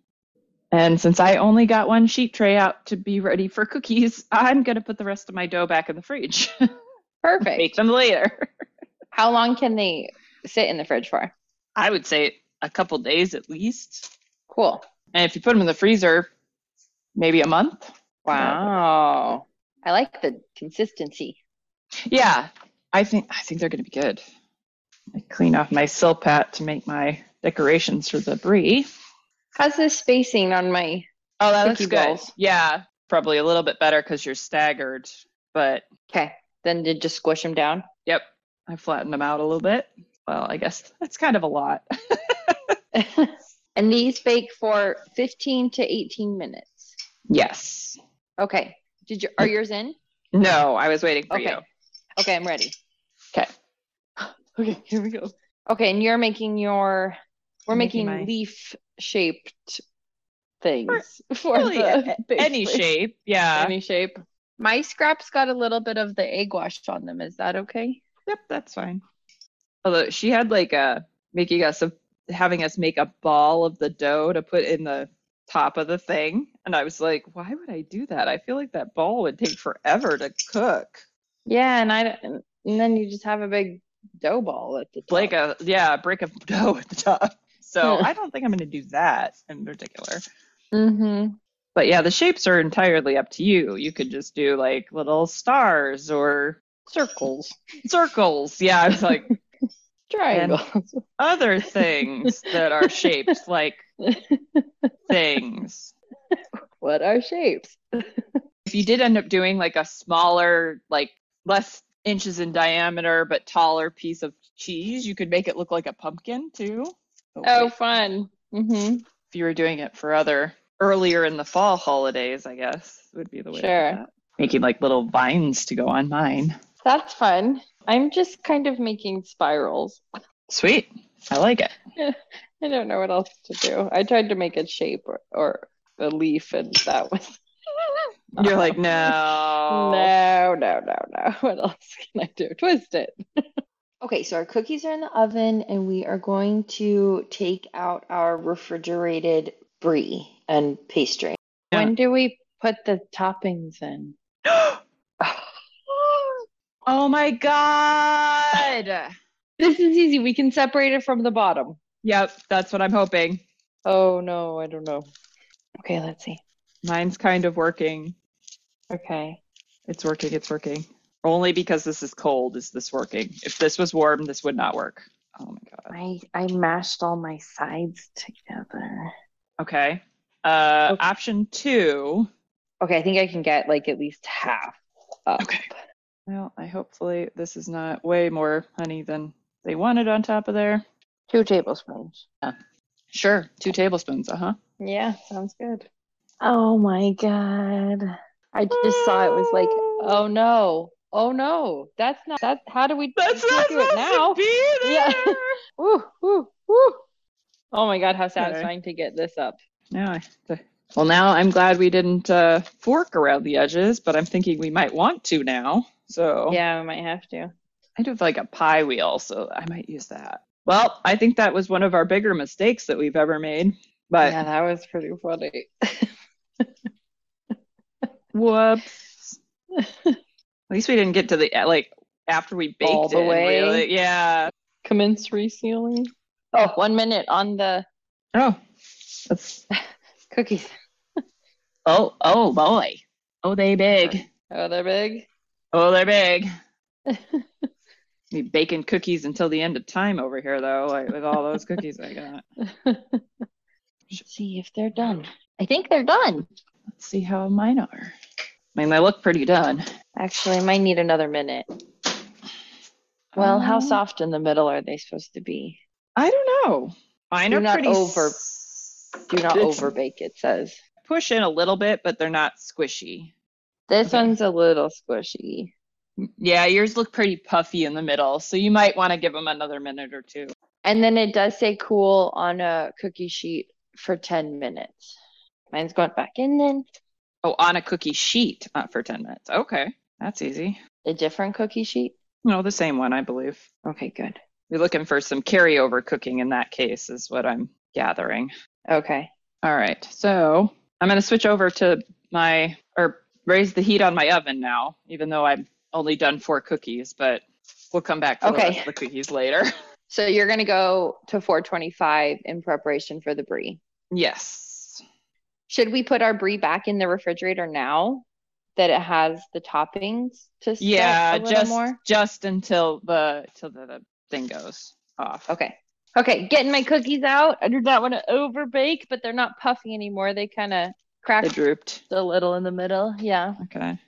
And 0.71 0.99
since 1.01 1.19
I 1.19 1.37
only 1.37 1.65
got 1.65 1.87
one 1.87 2.07
sheet 2.07 2.33
tray 2.33 2.55
out 2.55 2.85
to 2.87 2.95
be 2.97 3.21
ready 3.21 3.47
for 3.47 3.65
cookies, 3.65 4.25
I'm 4.31 4.63
going 4.63 4.75
to 4.75 4.81
put 4.81 4.97
the 4.97 5.05
rest 5.05 5.29
of 5.29 5.35
my 5.35 5.47
dough 5.47 5.65
back 5.65 5.89
in 5.89 5.95
the 5.95 6.01
fridge. 6.01 6.51
Bake 6.59 6.69
Perfect. 7.23 7.75
them 7.75 7.87
later. 7.87 8.49
How 9.09 9.31
long 9.31 9.55
can 9.55 9.75
they 9.75 10.11
sit 10.45 10.69
in 10.69 10.77
the 10.77 10.85
fridge 10.85 11.09
for? 11.09 11.33
I 11.75 11.89
would 11.89 12.05
say 12.05 12.37
a 12.61 12.69
couple 12.69 12.97
days 12.99 13.33
at 13.33 13.49
least. 13.49 14.15
Cool. 14.47 14.83
And 15.13 15.25
if 15.25 15.35
you 15.35 15.41
put 15.41 15.53
them 15.53 15.61
in 15.61 15.67
the 15.67 15.73
freezer, 15.73 16.27
maybe 17.15 17.41
a 17.41 17.47
month. 17.47 17.89
Wow. 18.25 19.47
I 19.83 19.91
like 19.91 20.21
the 20.21 20.41
consistency. 20.55 21.37
Yeah, 22.05 22.49
I 22.93 23.03
think 23.03 23.27
I 23.31 23.41
think 23.41 23.59
they're 23.59 23.69
going 23.69 23.83
to 23.83 23.89
be 23.89 23.99
good. 23.99 24.21
I 25.15 25.23
clean 25.29 25.55
off 25.55 25.71
my 25.71 25.85
silpat 25.85 26.51
to 26.53 26.63
make 26.63 26.85
my 26.85 27.23
decorations 27.43 28.09
for 28.09 28.19
the 28.19 28.35
brie. 28.35 28.85
How's 29.53 29.75
the 29.75 29.89
spacing 29.89 30.53
on 30.53 30.71
my? 30.71 31.03
Oh, 31.39 31.51
that 31.51 31.67
looks 31.67 31.85
good. 31.85 31.91
balls. 31.95 32.31
Yeah, 32.37 32.83
probably 33.07 33.37
a 33.37 33.43
little 33.43 33.63
bit 33.63 33.79
better 33.79 34.01
because 34.01 34.25
you're 34.25 34.35
staggered. 34.35 35.09
But 35.53 35.83
Okay. 36.11 36.33
Then 36.63 36.83
did 36.83 37.01
just 37.01 37.15
squish 37.15 37.41
them 37.43 37.53
down? 37.53 37.83
yep, 38.05 38.21
I 38.67 38.75
flattened 38.75 39.13
them 39.13 39.21
out 39.21 39.39
a 39.39 39.43
little 39.43 39.61
bit. 39.61 39.87
Well, 40.27 40.45
I 40.49 40.57
guess 40.57 40.91
that's 40.99 41.17
kind 41.17 41.35
of 41.37 41.43
a 41.43 41.47
lot. 41.47 41.83
and 43.75 43.91
these 43.91 44.19
bake 44.19 44.51
for 44.59 44.97
15 45.15 45.71
to 45.71 45.83
18 45.83 46.37
minutes. 46.37 46.95
yes. 47.29 47.97
Okay. 48.39 48.75
Did 49.07 49.23
you 49.23 49.29
are 49.37 49.47
yours 49.47 49.71
in? 49.71 49.95
No, 50.31 50.75
I 50.75 50.89
was 50.89 51.01
waiting 51.01 51.25
for 51.25 51.37
Okay. 51.37 51.49
you. 51.49 51.57
Okay, 52.19 52.35
I'm 52.35 52.45
ready. 52.45 52.71
Okay. 53.35 53.49
Okay, 54.59 54.81
here 54.85 55.01
we 55.01 55.09
go. 55.09 55.29
Okay, 55.69 55.89
and 55.89 56.03
you're 56.03 56.17
making 56.17 56.57
your 56.57 57.15
we're 57.67 57.75
making, 57.75 58.05
making 58.05 58.21
my- 58.21 58.25
leaf 58.25 58.75
shaped 58.99 59.81
things 60.61 61.21
for 61.35 61.55
Really, 61.57 61.77
the 61.77 62.15
any 62.37 62.65
shape. 62.65 63.17
Yeah. 63.25 63.63
Any 63.65 63.79
shape. 63.79 64.17
My 64.57 64.81
scraps 64.81 65.29
got 65.29 65.47
a 65.47 65.53
little 65.53 65.79
bit 65.79 65.97
of 65.97 66.15
the 66.15 66.25
egg 66.25 66.53
wash 66.53 66.81
on 66.89 67.05
them. 67.05 67.21
Is 67.21 67.37
that 67.37 67.55
okay? 67.55 68.01
Yep, 68.27 68.39
that's 68.49 68.73
fine. 68.73 69.01
Although 69.85 70.09
she 70.09 70.29
had 70.29 70.51
like 70.51 70.73
a 70.73 71.05
making 71.33 71.63
us 71.63 71.81
a 71.81 71.93
having 72.27 72.63
us 72.63 72.77
make 72.77 72.97
a 72.97 73.13
ball 73.21 73.65
of 73.65 73.79
the 73.79 73.89
dough 73.89 74.33
to 74.33 74.41
put 74.41 74.65
in 74.65 74.83
the 74.83 75.09
top 75.49 75.77
of 75.77 75.87
the 75.87 75.97
thing, 75.97 76.47
and 76.65 76.75
I 76.75 76.83
was 76.83 76.99
like, 76.99 77.23
why 77.33 77.49
would 77.49 77.69
I 77.69 77.81
do 77.81 78.05
that? 78.07 78.27
I 78.27 78.37
feel 78.37 78.55
like 78.57 78.73
that 78.73 78.93
ball 78.93 79.23
would 79.23 79.39
take 79.39 79.57
forever 79.57 80.17
to 80.17 80.31
cook. 80.51 80.99
Yeah, 81.45 81.81
and 81.81 81.91
I 81.91 82.01
and 82.21 82.43
then 82.65 82.97
you 82.97 83.09
just 83.09 83.23
have 83.23 83.41
a 83.41 83.47
big 83.47 83.81
dough 84.19 84.41
ball 84.41 84.77
at 84.77 84.91
the 84.91 85.01
top. 85.01 85.11
Like 85.11 85.33
a 85.33 85.55
yeah, 85.61 85.93
a 85.93 85.97
brick 85.97 86.21
of 86.21 86.33
dough 86.45 86.77
at 86.77 86.89
the 86.89 86.95
top. 86.95 87.31
So 87.69 87.97
I 87.97 88.13
don't 88.13 88.31
think 88.31 88.45
I'm 88.45 88.51
going 88.51 88.59
to 88.59 88.65
do 88.65 88.81
that 88.89 89.35
in 89.47 89.63
particular. 89.63 90.19
mm-hmm. 90.73 91.33
But 91.75 91.85
yeah, 91.87 92.01
the 92.01 92.09
shapes 92.09 92.47
are 92.47 92.59
entirely 92.59 93.15
up 93.15 93.29
to 93.31 93.43
you. 93.43 93.75
You 93.75 93.91
could 93.91 94.09
just 94.09 94.33
do 94.33 94.55
like 94.55 94.91
little 94.91 95.27
stars 95.27 96.09
or 96.09 96.63
circles, 96.89 97.53
circles. 97.85 98.59
Yeah, 98.59 98.81
I 98.81 98.87
was 98.89 99.03
like 99.03 99.29
triangles. 100.11 100.95
other 101.19 101.59
things 101.59 102.41
that 102.53 102.71
are 102.71 102.89
shaped 102.89 103.47
like 103.47 103.77
things. 105.07 105.93
what 106.79 107.01
are 107.01 107.21
shapes? 107.21 107.77
If 108.65 108.75
you 108.75 108.85
did 108.85 109.01
end 109.01 109.17
up 109.17 109.27
doing 109.29 109.57
like 109.57 109.75
a 109.75 109.83
smaller, 109.83 110.79
like 110.91 111.09
less 111.43 111.81
inches 112.05 112.39
in 112.39 112.51
diameter 112.51 113.25
but 113.25 113.47
taller 113.47 113.89
piece 113.89 114.21
of 114.21 114.33
cheese. 114.55 115.07
You 115.07 115.15
could 115.15 115.29
make 115.31 115.47
it 115.47 115.57
look 115.57 115.71
like 115.71 115.87
a 115.87 115.93
pumpkin 115.93 116.51
too. 116.53 116.85
Oh, 117.45 117.69
fun. 117.69 118.29
Mm-hmm. 118.53 118.95
If 118.95 119.35
you 119.35 119.43
were 119.43 119.53
doing 119.53 119.79
it 119.79 119.95
for 119.95 120.13
other 120.13 120.53
earlier 120.79 121.25
in 121.25 121.37
the 121.37 121.45
fall 121.45 121.77
holidays, 121.77 122.45
I 122.45 122.55
guess 122.55 122.99
would 123.13 123.29
be 123.29 123.41
the 123.41 123.51
way. 123.51 123.61
Sure. 123.61 124.05
Making 124.37 124.61
like 124.61 124.81
little 124.81 125.07
vines 125.07 125.65
to 125.67 125.75
go 125.75 125.87
on 125.87 126.09
mine. 126.09 126.57
That's 126.83 127.13
fun. 127.13 127.61
I'm 127.87 128.11
just 128.11 128.43
kind 128.43 128.67
of 128.67 128.79
making 128.79 129.23
spirals. 129.23 130.01
Sweet. 130.49 130.89
I 131.29 131.37
like 131.37 131.61
it. 131.61 131.71
I 132.63 132.67
don't 132.67 132.87
know 132.87 132.99
what 132.99 133.11
else 133.11 133.29
to 133.45 133.53
do. 133.67 133.89
I 133.91 134.03
tried 134.03 134.29
to 134.29 134.35
make 134.35 134.57
a 134.57 134.67
shape 134.67 135.03
or, 135.05 135.21
or 135.31 135.67
a 135.97 136.09
leaf, 136.09 136.53
and 136.53 136.73
that 136.85 137.11
was. 137.11 137.39
You're 138.43 138.57
like, 138.57 138.77
no. 138.77 139.91
No, 139.91 140.55
no, 140.55 140.79
no, 140.85 140.95
no. 141.09 141.35
What 141.41 141.59
else 141.59 141.95
can 142.13 142.23
I 142.23 142.29
do? 142.35 142.49
Twist 142.57 142.95
it. 142.95 143.11
Okay, 144.01 144.23
so 144.23 144.37
our 144.37 144.45
cookies 144.45 144.85
are 144.85 144.93
in 144.93 145.01
the 145.01 145.11
oven, 145.11 145.63
and 145.63 145.87
we 145.87 146.05
are 146.05 146.17
going 146.17 146.63
to 146.65 147.25
take 147.29 147.67
out 147.73 148.05
our 148.09 148.37
refrigerated 148.37 149.53
brie 149.81 150.29
and 150.47 150.77
pastry. 150.87 151.35
Yeah. 151.71 151.85
When 151.85 151.95
do 151.95 152.11
we 152.11 152.39
put 152.61 152.75
the 152.85 153.01
toppings 153.15 153.81
in? 153.81 154.13
oh 156.85 157.07
my 157.09 157.31
god. 157.31 159.13
This 159.59 159.77
is 159.77 159.97
easy. 159.97 160.19
We 160.19 160.33
can 160.33 160.53
separate 160.53 160.93
it 160.93 161.03
from 161.03 161.21
the 161.21 161.31
bottom. 161.31 161.75
yep, 162.01 162.31
that's 162.49 162.71
what 162.71 162.81
I'm 162.81 162.93
hoping. 162.93 163.41
Oh 163.83 164.21
no, 164.21 164.57
I 164.57 164.67
don't 164.67 164.87
know. 164.87 165.03
Okay, 165.79 165.99
let's 165.99 166.23
see. 166.23 166.37
Mine's 166.85 167.17
kind 167.17 167.43
of 167.43 167.57
working. 167.57 168.15
Okay. 168.89 169.41
It's 169.85 170.05
working. 170.05 170.31
It's 170.31 170.49
working. 170.49 170.85
Only 171.23 171.51
because 171.51 171.83
this 171.83 172.01
is 172.01 172.13
cold 172.13 172.55
is 172.55 172.71
this 172.71 172.93
working. 172.93 173.29
If 173.43 173.57
this 173.57 173.77
was 173.77 173.93
warm, 173.93 174.25
this 174.25 174.43
would 174.43 174.55
not 174.55 174.75
work. 174.75 175.01
Oh 175.39 175.45
my 175.51 175.59
god. 175.71 175.95
I 176.33 176.43
I 176.43 176.47
mashed 176.47 177.03
all 177.03 177.15
my 177.15 177.37
sides 177.37 178.09
together. 178.15 179.11
Okay. 179.61 180.01
Uh, 180.43 180.89
Okay. 180.93 181.05
option 181.05 181.47
two. 181.51 182.27
Okay, 182.81 182.97
I 182.97 183.01
think 183.03 183.17
I 183.17 183.27
can 183.27 183.41
get 183.41 183.67
like 183.67 183.89
at 183.89 183.99
least 183.99 184.25
half 184.25 184.75
up. 185.25 185.41
Okay. 185.41 185.63
Well, 186.25 186.53
I 186.57 186.67
hopefully 186.67 187.29
this 187.35 187.57
is 187.57 187.67
not 187.67 188.05
way 188.05 188.29
more 188.29 188.65
honey 188.77 189.01
than 189.01 189.33
they 189.65 189.75
wanted 189.75 190.07
on 190.07 190.21
top 190.23 190.47
of 190.47 190.53
there. 190.53 190.85
Two 191.29 191.43
tablespoons. 191.43 192.27
Yeah. 192.41 192.53
Sure, 193.07 193.49
two 193.59 193.71
tablespoons. 193.71 194.29
Uh 194.29 194.35
huh. 194.37 194.53
Yeah, 194.79 195.15
sounds 195.27 195.55
good. 195.59 195.89
Oh 196.39 196.77
my 196.77 197.11
god. 197.11 198.03
I 198.53 198.65
just 198.65 199.05
saw 199.05 199.25
it 199.25 199.31
was 199.31 199.47
like, 199.51 199.69
oh 200.09 200.27
no. 200.27 200.91
Oh 201.11 201.31
no. 201.31 201.89
That's 201.97 202.19
not 202.27 202.41
that 202.41 202.59
how 202.67 202.87
do 202.87 202.95
we 202.95 203.13
That's 203.15 203.43
not 203.49 203.67
do 203.67 203.79
it 203.79 203.95
now? 203.95 204.33
to 204.33 204.35
be 204.35 204.63
there. 204.83 204.93
Yeah. 204.93 205.33
Woo, 205.77 206.03
woo, 206.21 206.47
woo. 206.67 206.93
Oh 207.71 207.87
my 207.87 207.99
god, 207.99 208.15
how 208.15 208.27
satisfying 208.27 208.81
to 208.81 208.93
get 208.93 209.15
this 209.15 209.37
up. 209.37 209.55
Now 209.91 210.11
I. 210.11 210.21
Well, 210.95 211.05
now 211.05 211.29
I'm 211.29 211.51
glad 211.51 211.77
we 211.77 211.89
didn't 211.89 212.29
uh, 212.29 212.61
fork 212.79 213.15
around 213.15 213.43
the 213.43 213.57
edges, 213.57 213.99
but 213.99 214.15
I'm 214.15 214.25
thinking 214.25 214.59
we 214.59 214.71
might 214.71 214.93
want 214.93 215.23
to 215.25 215.43
now. 215.43 215.85
So 216.09 216.49
Yeah, 216.51 216.81
we 216.81 216.87
might 216.87 217.03
have 217.03 217.27
to. 217.29 217.53
I 217.97 218.03
do 218.03 218.11
have 218.11 218.21
like 218.21 218.37
a 218.37 218.45
pie 218.45 218.83
wheel, 218.83 219.19
so 219.19 219.49
I 219.53 219.65
might 219.69 219.87
use 219.87 220.07
that. 220.07 220.41
Well, 220.65 220.99
I 221.05 221.15
think 221.15 221.37
that 221.37 221.53
was 221.53 221.69
one 221.69 221.83
of 221.83 221.93
our 221.93 222.05
bigger 222.05 222.33
mistakes 222.33 222.87
that 222.87 222.97
we've 222.97 223.15
ever 223.15 223.39
made. 223.39 223.75
But 224.09 224.33
yeah, 224.33 224.43
that 224.43 224.61
was 224.61 224.85
pretty 224.87 225.11
funny. 225.21 225.67
whoops. 228.33 229.39
At 230.69 230.75
least 230.75 230.87
we 230.87 230.95
didn't 230.95 231.13
get 231.13 231.29
to 231.29 231.37
the 231.37 231.51
like 231.65 231.91
after 232.27 232.55
we 232.55 232.75
baked 232.79 232.91
All 232.91 233.09
the 233.09 233.19
it. 233.19 233.27
way? 233.27 233.61
Really. 233.61 233.93
Yeah. 233.93 234.49
Commence 234.83 235.29
resealing. 235.29 236.05
Oh, 236.53 236.71
one 236.75 236.95
minute 236.95 237.25
on 237.27 237.57
the 237.57 237.85
Oh. 238.33 238.55
That's 239.27 239.65
cookies. 240.31 240.67
oh 241.85 242.15
oh 242.21 242.53
boy. 242.53 242.95
Oh 243.43 243.55
they 243.55 243.75
big. 243.75 244.29
Oh, 244.51 244.67
they're 244.67 244.83
big. 244.83 245.25
Oh 245.73 245.91
they're 245.91 246.05
big. 246.05 246.47
Be 248.31 248.43
baking 248.43 248.83
cookies 248.83 249.25
until 249.25 249.49
the 249.49 249.61
end 249.61 249.75
of 249.75 249.87
time 249.87 250.19
over 250.19 250.39
here 250.39 250.61
though, 250.61 250.85
like 250.87 251.09
with 251.09 251.23
all 251.23 251.43
those 251.43 251.65
cookies 251.65 251.99
I 251.99 252.13
got. 252.13 252.43
Let's 252.85 254.33
see 254.33 254.59
if 254.59 254.71
they're 254.75 254.91
done. 254.91 255.25
I 255.59 255.65
think 255.65 255.89
they're 255.89 256.03
done. 256.03 256.47
Let's 256.87 257.07
see 257.07 257.21
how 257.21 257.47
mine 257.49 257.79
are. 257.79 258.13
I 258.75 258.81
mean 258.81 258.89
they 258.89 258.99
look 258.99 259.21
pretty 259.21 259.45
done. 259.45 259.83
Actually, 260.17 260.57
I 260.57 260.61
might 260.61 260.81
need 260.81 260.99
another 260.99 261.27
minute. 261.27 261.65
Well, 263.35 263.59
how 263.59 263.75
Um, 263.75 263.81
soft 263.81 264.21
in 264.21 264.31
the 264.31 264.39
middle 264.39 264.67
are 264.67 264.81
they 264.81 264.97
supposed 264.97 265.33
to 265.33 265.41
be? 265.41 265.79
I 266.15 266.29
don't 266.29 266.67
know. 266.69 266.91
Mine 267.31 267.51
Do 267.51 267.57
are 267.57 267.61
not 267.61 267.73
pretty 267.73 267.89
over- 267.89 268.27
s- 268.27 269.11
Do 269.29 269.37
not 269.37 269.57
It's- 269.57 269.77
overbake, 269.79 270.21
it 270.21 270.37
says. 270.37 270.75
push 271.07 271.31
in 271.31 271.41
a 271.41 271.49
little 271.49 271.75
bit, 271.77 272.01
but 272.03 272.19
they're 272.19 272.29
not 272.29 272.53
squishy. 272.57 273.33
This 273.87 274.09
Okay. 274.09 274.17
one's 274.17 274.41
a 274.41 274.49
little 274.51 274.89
squishy. 274.89 275.73
Yeah, 276.37 276.65
yours 276.65 276.95
look 276.97 277.11
pretty 277.11 277.37
puffy 277.37 277.85
in 277.85 277.93
the 277.95 278.01
middle, 278.03 278.39
so 278.39 278.57
you 278.57 278.69
might 278.69 278.95
want 278.95 279.11
to 279.13 279.17
give 279.17 279.33
them 279.33 279.47
another 279.47 279.79
minute 279.79 280.13
or 280.13 280.21
two. 280.21 280.47
And 280.83 281.03
then 281.03 281.17
it 281.17 281.33
does 281.33 281.57
say 281.57 281.75
cool 281.77 282.31
on 282.35 282.61
a 282.61 282.91
cookie 282.99 283.27
sheet 283.29 283.69
for 283.97 284.17
10 284.17 284.59
minutes. 284.59 285.17
Mine's 285.71 285.93
going 285.93 286.11
back 286.15 286.33
in 286.35 286.57
then. 286.59 286.85
Oh, 287.43 287.55
on 287.57 287.75
a 287.75 287.81
cookie 287.81 288.13
sheet, 288.13 288.67
not 288.75 288.91
for 288.91 289.01
10 289.01 289.23
minutes. 289.23 289.49
Okay, 289.49 289.93
that's 290.19 290.41
easy. 290.41 290.77
A 291.05 291.13
different 291.13 291.55
cookie 291.55 291.83
sheet? 291.85 292.13
No, 292.43 292.61
the 292.61 292.71
same 292.71 292.97
one, 292.97 293.13
I 293.13 293.21
believe. 293.21 293.57
Okay, 293.87 294.09
good. 294.09 294.39
You're 294.69 294.79
looking 294.81 295.05
for 295.05 295.21
some 295.21 295.41
carryover 295.41 296.05
cooking 296.05 296.39
in 296.39 296.49
that 296.49 296.71
case, 296.71 297.09
is 297.09 297.29
what 297.29 297.45
I'm 297.45 297.69
gathering. 297.95 298.51
Okay. 298.89 299.29
All 299.63 299.75
right, 299.75 300.03
so 300.11 300.71
I'm 301.01 301.07
going 301.07 301.19
to 301.19 301.25
switch 301.25 301.45
over 301.45 301.69
to 301.71 302.01
my, 302.31 302.77
or 302.97 303.21
raise 303.45 303.73
the 303.73 303.81
heat 303.81 304.01
on 304.01 304.13
my 304.15 304.29
oven 304.31 304.59
now, 304.59 304.97
even 305.07 305.29
though 305.29 305.45
I've 305.45 305.65
only 305.93 306.15
done 306.15 306.39
four 306.39 306.61
cookies, 306.61 307.13
but 307.13 307.41
we'll 307.93 308.01
come 308.01 308.19
back 308.19 308.41
to 308.41 308.49
Okay. 308.49 308.81
the 308.85 308.93
cookies 308.93 309.31
later. 309.31 309.63
So 310.11 310.25
you're 310.25 310.47
going 310.47 310.57
to 310.57 310.65
go 310.65 311.19
to 311.27 311.39
425 311.39 312.39
in 312.43 312.63
preparation 312.63 313.21
for 313.21 313.35
the 313.35 313.43
brie. 313.43 313.79
yes. 314.11 314.65
Should 315.69 315.91
we 315.91 316.03
put 316.03 316.21
our 316.21 316.33
brie 316.33 316.57
back 316.57 316.87
in 316.87 316.97
the 316.97 317.07
refrigerator 317.07 317.67
now 317.67 318.23
that 318.75 318.89
it 318.89 319.01
has 319.01 319.41
the 319.53 319.61
toppings 319.61 320.47
to 320.61 320.75
Yeah, 320.79 321.35
a 321.35 321.39
just 321.39 321.69
more? 321.69 321.97
just 322.05 322.43
until 322.45 323.01
the 323.03 323.45
till 323.55 323.69
the, 323.71 323.85
the 323.85 324.01
thing 324.29 324.47
goes 324.47 324.93
off. 325.17 325.49
Okay. 325.49 325.75
Okay, 326.17 326.47
getting 326.47 326.71
my 326.71 326.81
cookies 326.83 327.23
out. 327.23 327.57
I 327.61 327.67
do 327.67 327.79
not 327.81 328.01
want 328.01 328.15
to 328.15 328.31
overbake, 328.31 329.05
but 329.09 329.21
they're 329.21 329.31
not 329.31 329.59
puffy 329.59 329.93
anymore. 329.93 330.33
They 330.33 330.47
kind 330.47 330.73
of 330.73 330.89
cracked, 331.23 331.49
They 331.49 331.53
drooped. 331.53 332.03
a 332.11 332.21
little 332.23 332.55
in 332.55 332.63
the 332.63 332.71
middle. 332.71 333.13
Yeah. 333.19 333.53
Okay. 333.65 333.99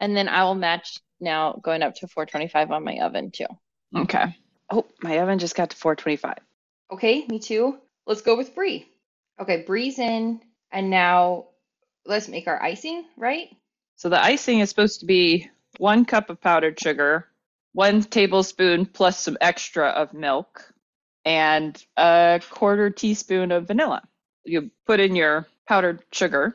And 0.00 0.16
then 0.16 0.28
I 0.28 0.44
will 0.44 0.54
match 0.54 0.98
now 1.20 1.60
going 1.62 1.82
up 1.82 1.94
to 1.96 2.08
425 2.08 2.70
on 2.70 2.84
my 2.84 2.98
oven 3.00 3.30
too. 3.30 3.46
Okay. 3.94 4.34
Oh, 4.70 4.86
my 5.02 5.18
oven 5.20 5.38
just 5.38 5.54
got 5.54 5.70
to 5.70 5.76
425. 5.76 6.38
Okay, 6.92 7.26
me 7.28 7.38
too. 7.38 7.78
Let's 8.06 8.22
go 8.22 8.36
with 8.36 8.54
brie. 8.54 8.88
Okay, 9.40 9.62
brie's 9.66 9.98
in, 9.98 10.40
and 10.76 10.90
now 10.90 11.46
let's 12.04 12.28
make 12.28 12.46
our 12.46 12.62
icing, 12.62 13.06
right? 13.16 13.48
So 13.96 14.10
the 14.10 14.22
icing 14.22 14.60
is 14.60 14.68
supposed 14.68 15.00
to 15.00 15.06
be 15.06 15.48
one 15.78 16.04
cup 16.04 16.28
of 16.28 16.38
powdered 16.38 16.78
sugar, 16.78 17.26
one 17.72 18.02
tablespoon 18.02 18.84
plus 18.84 19.18
some 19.18 19.38
extra 19.40 19.88
of 19.88 20.12
milk, 20.12 20.70
and 21.24 21.82
a 21.96 22.42
quarter 22.50 22.90
teaspoon 22.90 23.52
of 23.52 23.68
vanilla. 23.68 24.02
You 24.44 24.70
put 24.86 25.00
in 25.00 25.16
your 25.16 25.46
powdered 25.66 26.04
sugar, 26.12 26.54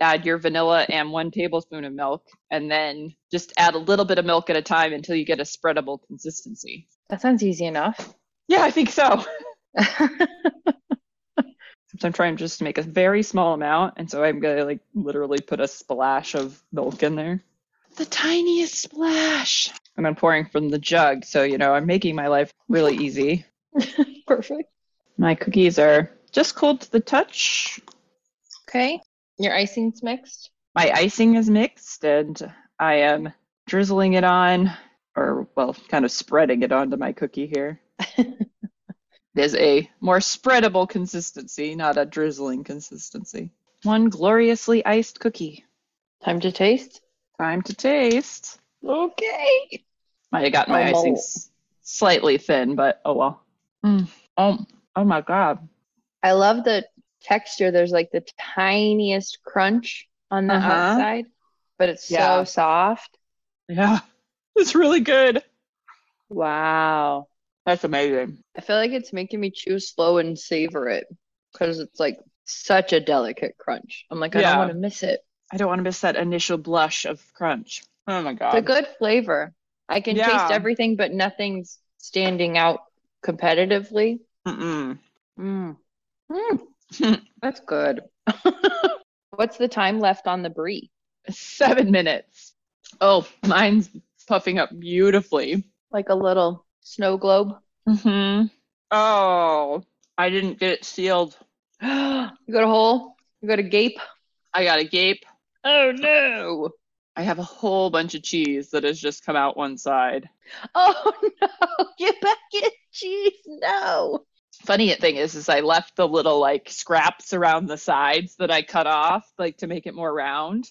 add 0.00 0.24
your 0.24 0.38
vanilla 0.38 0.86
and 0.88 1.12
one 1.12 1.30
tablespoon 1.30 1.84
of 1.84 1.92
milk, 1.92 2.26
and 2.50 2.70
then 2.70 3.14
just 3.30 3.52
add 3.58 3.74
a 3.74 3.78
little 3.78 4.06
bit 4.06 4.18
of 4.18 4.24
milk 4.24 4.48
at 4.48 4.56
a 4.56 4.62
time 4.62 4.94
until 4.94 5.14
you 5.14 5.26
get 5.26 5.40
a 5.40 5.44
spreadable 5.44 5.98
consistency. 6.06 6.88
That 7.10 7.20
sounds 7.20 7.42
easy 7.42 7.66
enough. 7.66 8.14
Yeah, 8.48 8.62
I 8.62 8.70
think 8.70 8.88
so. 8.88 9.22
So 11.98 12.06
I'm 12.06 12.12
trying 12.12 12.36
just 12.36 12.58
to 12.58 12.64
make 12.64 12.78
a 12.78 12.82
very 12.82 13.22
small 13.22 13.54
amount, 13.54 13.94
and 13.96 14.10
so 14.10 14.22
I'm 14.22 14.40
gonna 14.40 14.64
like 14.64 14.80
literally 14.94 15.40
put 15.40 15.60
a 15.60 15.66
splash 15.66 16.34
of 16.34 16.62
milk 16.72 17.02
in 17.02 17.16
there. 17.16 17.42
The 17.96 18.04
tiniest 18.04 18.76
splash. 18.76 19.70
And 19.96 20.06
I'm 20.06 20.14
pouring 20.14 20.46
from 20.46 20.68
the 20.68 20.78
jug, 20.78 21.24
so 21.24 21.42
you 21.42 21.58
know 21.58 21.74
I'm 21.74 21.86
making 21.86 22.14
my 22.14 22.28
life 22.28 22.52
really 22.68 22.96
easy. 22.96 23.44
Perfect. 24.26 24.70
My 25.16 25.34
cookies 25.34 25.78
are 25.80 26.10
just 26.30 26.54
cold 26.54 26.82
to 26.82 26.92
the 26.92 27.00
touch. 27.00 27.80
Okay. 28.68 29.00
Your 29.38 29.54
icing's 29.54 30.02
mixed. 30.02 30.50
My 30.74 30.92
icing 30.92 31.34
is 31.34 31.50
mixed, 31.50 32.04
and 32.04 32.52
I 32.78 32.94
am 32.94 33.32
drizzling 33.66 34.12
it 34.12 34.24
on, 34.24 34.70
or 35.16 35.48
well, 35.56 35.74
kind 35.88 36.04
of 36.04 36.12
spreading 36.12 36.62
it 36.62 36.70
onto 36.70 36.96
my 36.96 37.12
cookie 37.12 37.46
here. 37.46 37.80
Is 39.38 39.54
a 39.54 39.88
more 40.00 40.18
spreadable 40.18 40.88
consistency, 40.88 41.74
not 41.76 41.96
a 41.96 42.04
drizzling 42.04 42.64
consistency. 42.64 43.50
One 43.84 44.08
gloriously 44.08 44.84
iced 44.84 45.20
cookie. 45.20 45.64
Time 46.24 46.40
to 46.40 46.50
taste. 46.50 47.00
Time 47.38 47.62
to 47.62 47.74
taste. 47.74 48.58
Okay. 48.84 49.84
Might 50.32 50.42
have 50.44 50.52
gotten 50.52 50.72
my 50.72 50.82
Oh. 50.92 50.98
icing 50.98 51.14
s- 51.14 51.50
slightly 51.82 52.38
thin, 52.38 52.74
but 52.74 53.00
oh 53.04 53.14
well. 53.14 53.42
Mm. 53.86 54.08
Oh, 54.36 54.58
oh 54.96 55.04
my 55.04 55.20
god. 55.20 55.66
I 56.22 56.32
love 56.32 56.64
the 56.64 56.84
texture. 57.22 57.70
There's 57.70 57.92
like 57.92 58.10
the 58.10 58.24
tiniest 58.56 59.38
crunch 59.44 60.08
on 60.32 60.48
the 60.48 60.54
Uh-huh. 60.54 60.70
outside, 60.72 61.26
but 61.78 61.88
it's 61.90 62.10
Yeah. 62.10 62.38
so 62.38 62.44
soft. 62.44 63.16
Yeah, 63.68 64.00
it's 64.56 64.74
really 64.74 65.00
good. 65.00 65.42
Wow. 66.28 67.28
That's 67.68 67.84
amazing. 67.84 68.38
I 68.56 68.62
feel 68.62 68.76
like 68.76 68.92
it's 68.92 69.12
making 69.12 69.40
me 69.40 69.50
chew 69.50 69.78
slow 69.78 70.16
and 70.16 70.38
savor 70.38 70.88
it 70.88 71.06
because 71.52 71.80
it's 71.80 72.00
like 72.00 72.18
such 72.46 72.94
a 72.94 73.00
delicate 73.00 73.56
crunch. 73.58 74.06
I'm 74.10 74.18
like, 74.18 74.34
I 74.34 74.40
Yeah. 74.40 74.50
don't 74.50 74.56
want 74.58 74.70
to 74.70 74.74
miss 74.74 75.02
it. 75.02 75.20
I 75.52 75.58
don't 75.58 75.68
want 75.68 75.80
to 75.80 75.82
miss 75.82 76.00
that 76.00 76.16
initial 76.16 76.56
blush 76.56 77.04
of 77.04 77.22
crunch. 77.34 77.84
Oh 78.06 78.22
my 78.22 78.32
It's 78.32 78.54
a 78.54 78.62
good 78.62 78.86
flavor. 78.98 79.52
I 79.86 80.00
can 80.00 80.16
Yeah. 80.16 80.30
taste 80.30 80.50
everything, 80.50 80.96
but 80.96 81.12
nothing's 81.12 81.78
standing 81.98 82.56
out 82.56 82.80
competitively. 83.22 84.20
Mm-mm. 84.46 84.98
Mm. 85.38 85.76
Mm. 86.32 87.22
That's 87.42 87.60
good. 87.60 88.00
What's 89.30 89.58
the 89.58 89.68
time 89.68 90.00
left 90.00 90.26
on 90.26 90.42
the 90.42 90.50
brie? 90.50 90.90
Seven 91.30 91.90
minutes. 91.90 92.54
Oh, 93.00 93.26
mine's 93.46 93.90
puffing 94.26 94.58
up 94.58 94.70
beautifully. 94.78 95.64
Like 95.90 96.08
a 96.08 96.14
little 96.14 96.66
snow 96.88 97.16
globe. 97.16 97.54
Mm-hmm. 97.88 98.46
Oh, 98.90 99.82
I 100.16 100.30
didn't 100.30 100.58
get 100.58 100.70
it 100.70 100.84
sealed. 100.84 101.36
you 101.82 101.88
got 101.88 102.64
a 102.64 102.66
hole? 102.66 103.16
You 103.40 103.48
got 103.48 103.58
a 103.58 103.62
gape? 103.62 103.98
I 104.54 104.64
got 104.64 104.78
a 104.78 104.84
gape. 104.84 105.24
Oh 105.64 105.92
no. 105.94 106.70
I 107.14 107.22
have 107.22 107.38
a 107.38 107.44
whole 107.44 107.90
bunch 107.90 108.14
of 108.14 108.22
cheese 108.22 108.70
that 108.70 108.84
has 108.84 108.98
just 108.98 109.24
come 109.24 109.36
out 109.36 109.56
one 109.56 109.76
side. 109.76 110.28
Oh 110.74 111.12
no. 111.42 111.86
Get 111.98 112.20
back 112.20 112.38
in 112.54 112.70
cheese. 112.92 113.32
No. 113.46 114.24
Funny 114.64 114.92
thing 114.94 115.16
is, 115.16 115.34
is 115.34 115.48
I 115.48 115.60
left 115.60 115.94
the 115.96 116.08
little 116.08 116.40
like 116.40 116.70
scraps 116.70 117.32
around 117.32 117.66
the 117.66 117.78
sides 117.78 118.36
that 118.36 118.50
I 118.50 118.62
cut 118.62 118.86
off, 118.86 119.30
like 119.38 119.58
to 119.58 119.66
make 119.66 119.86
it 119.86 119.94
more 119.94 120.12
round. 120.12 120.70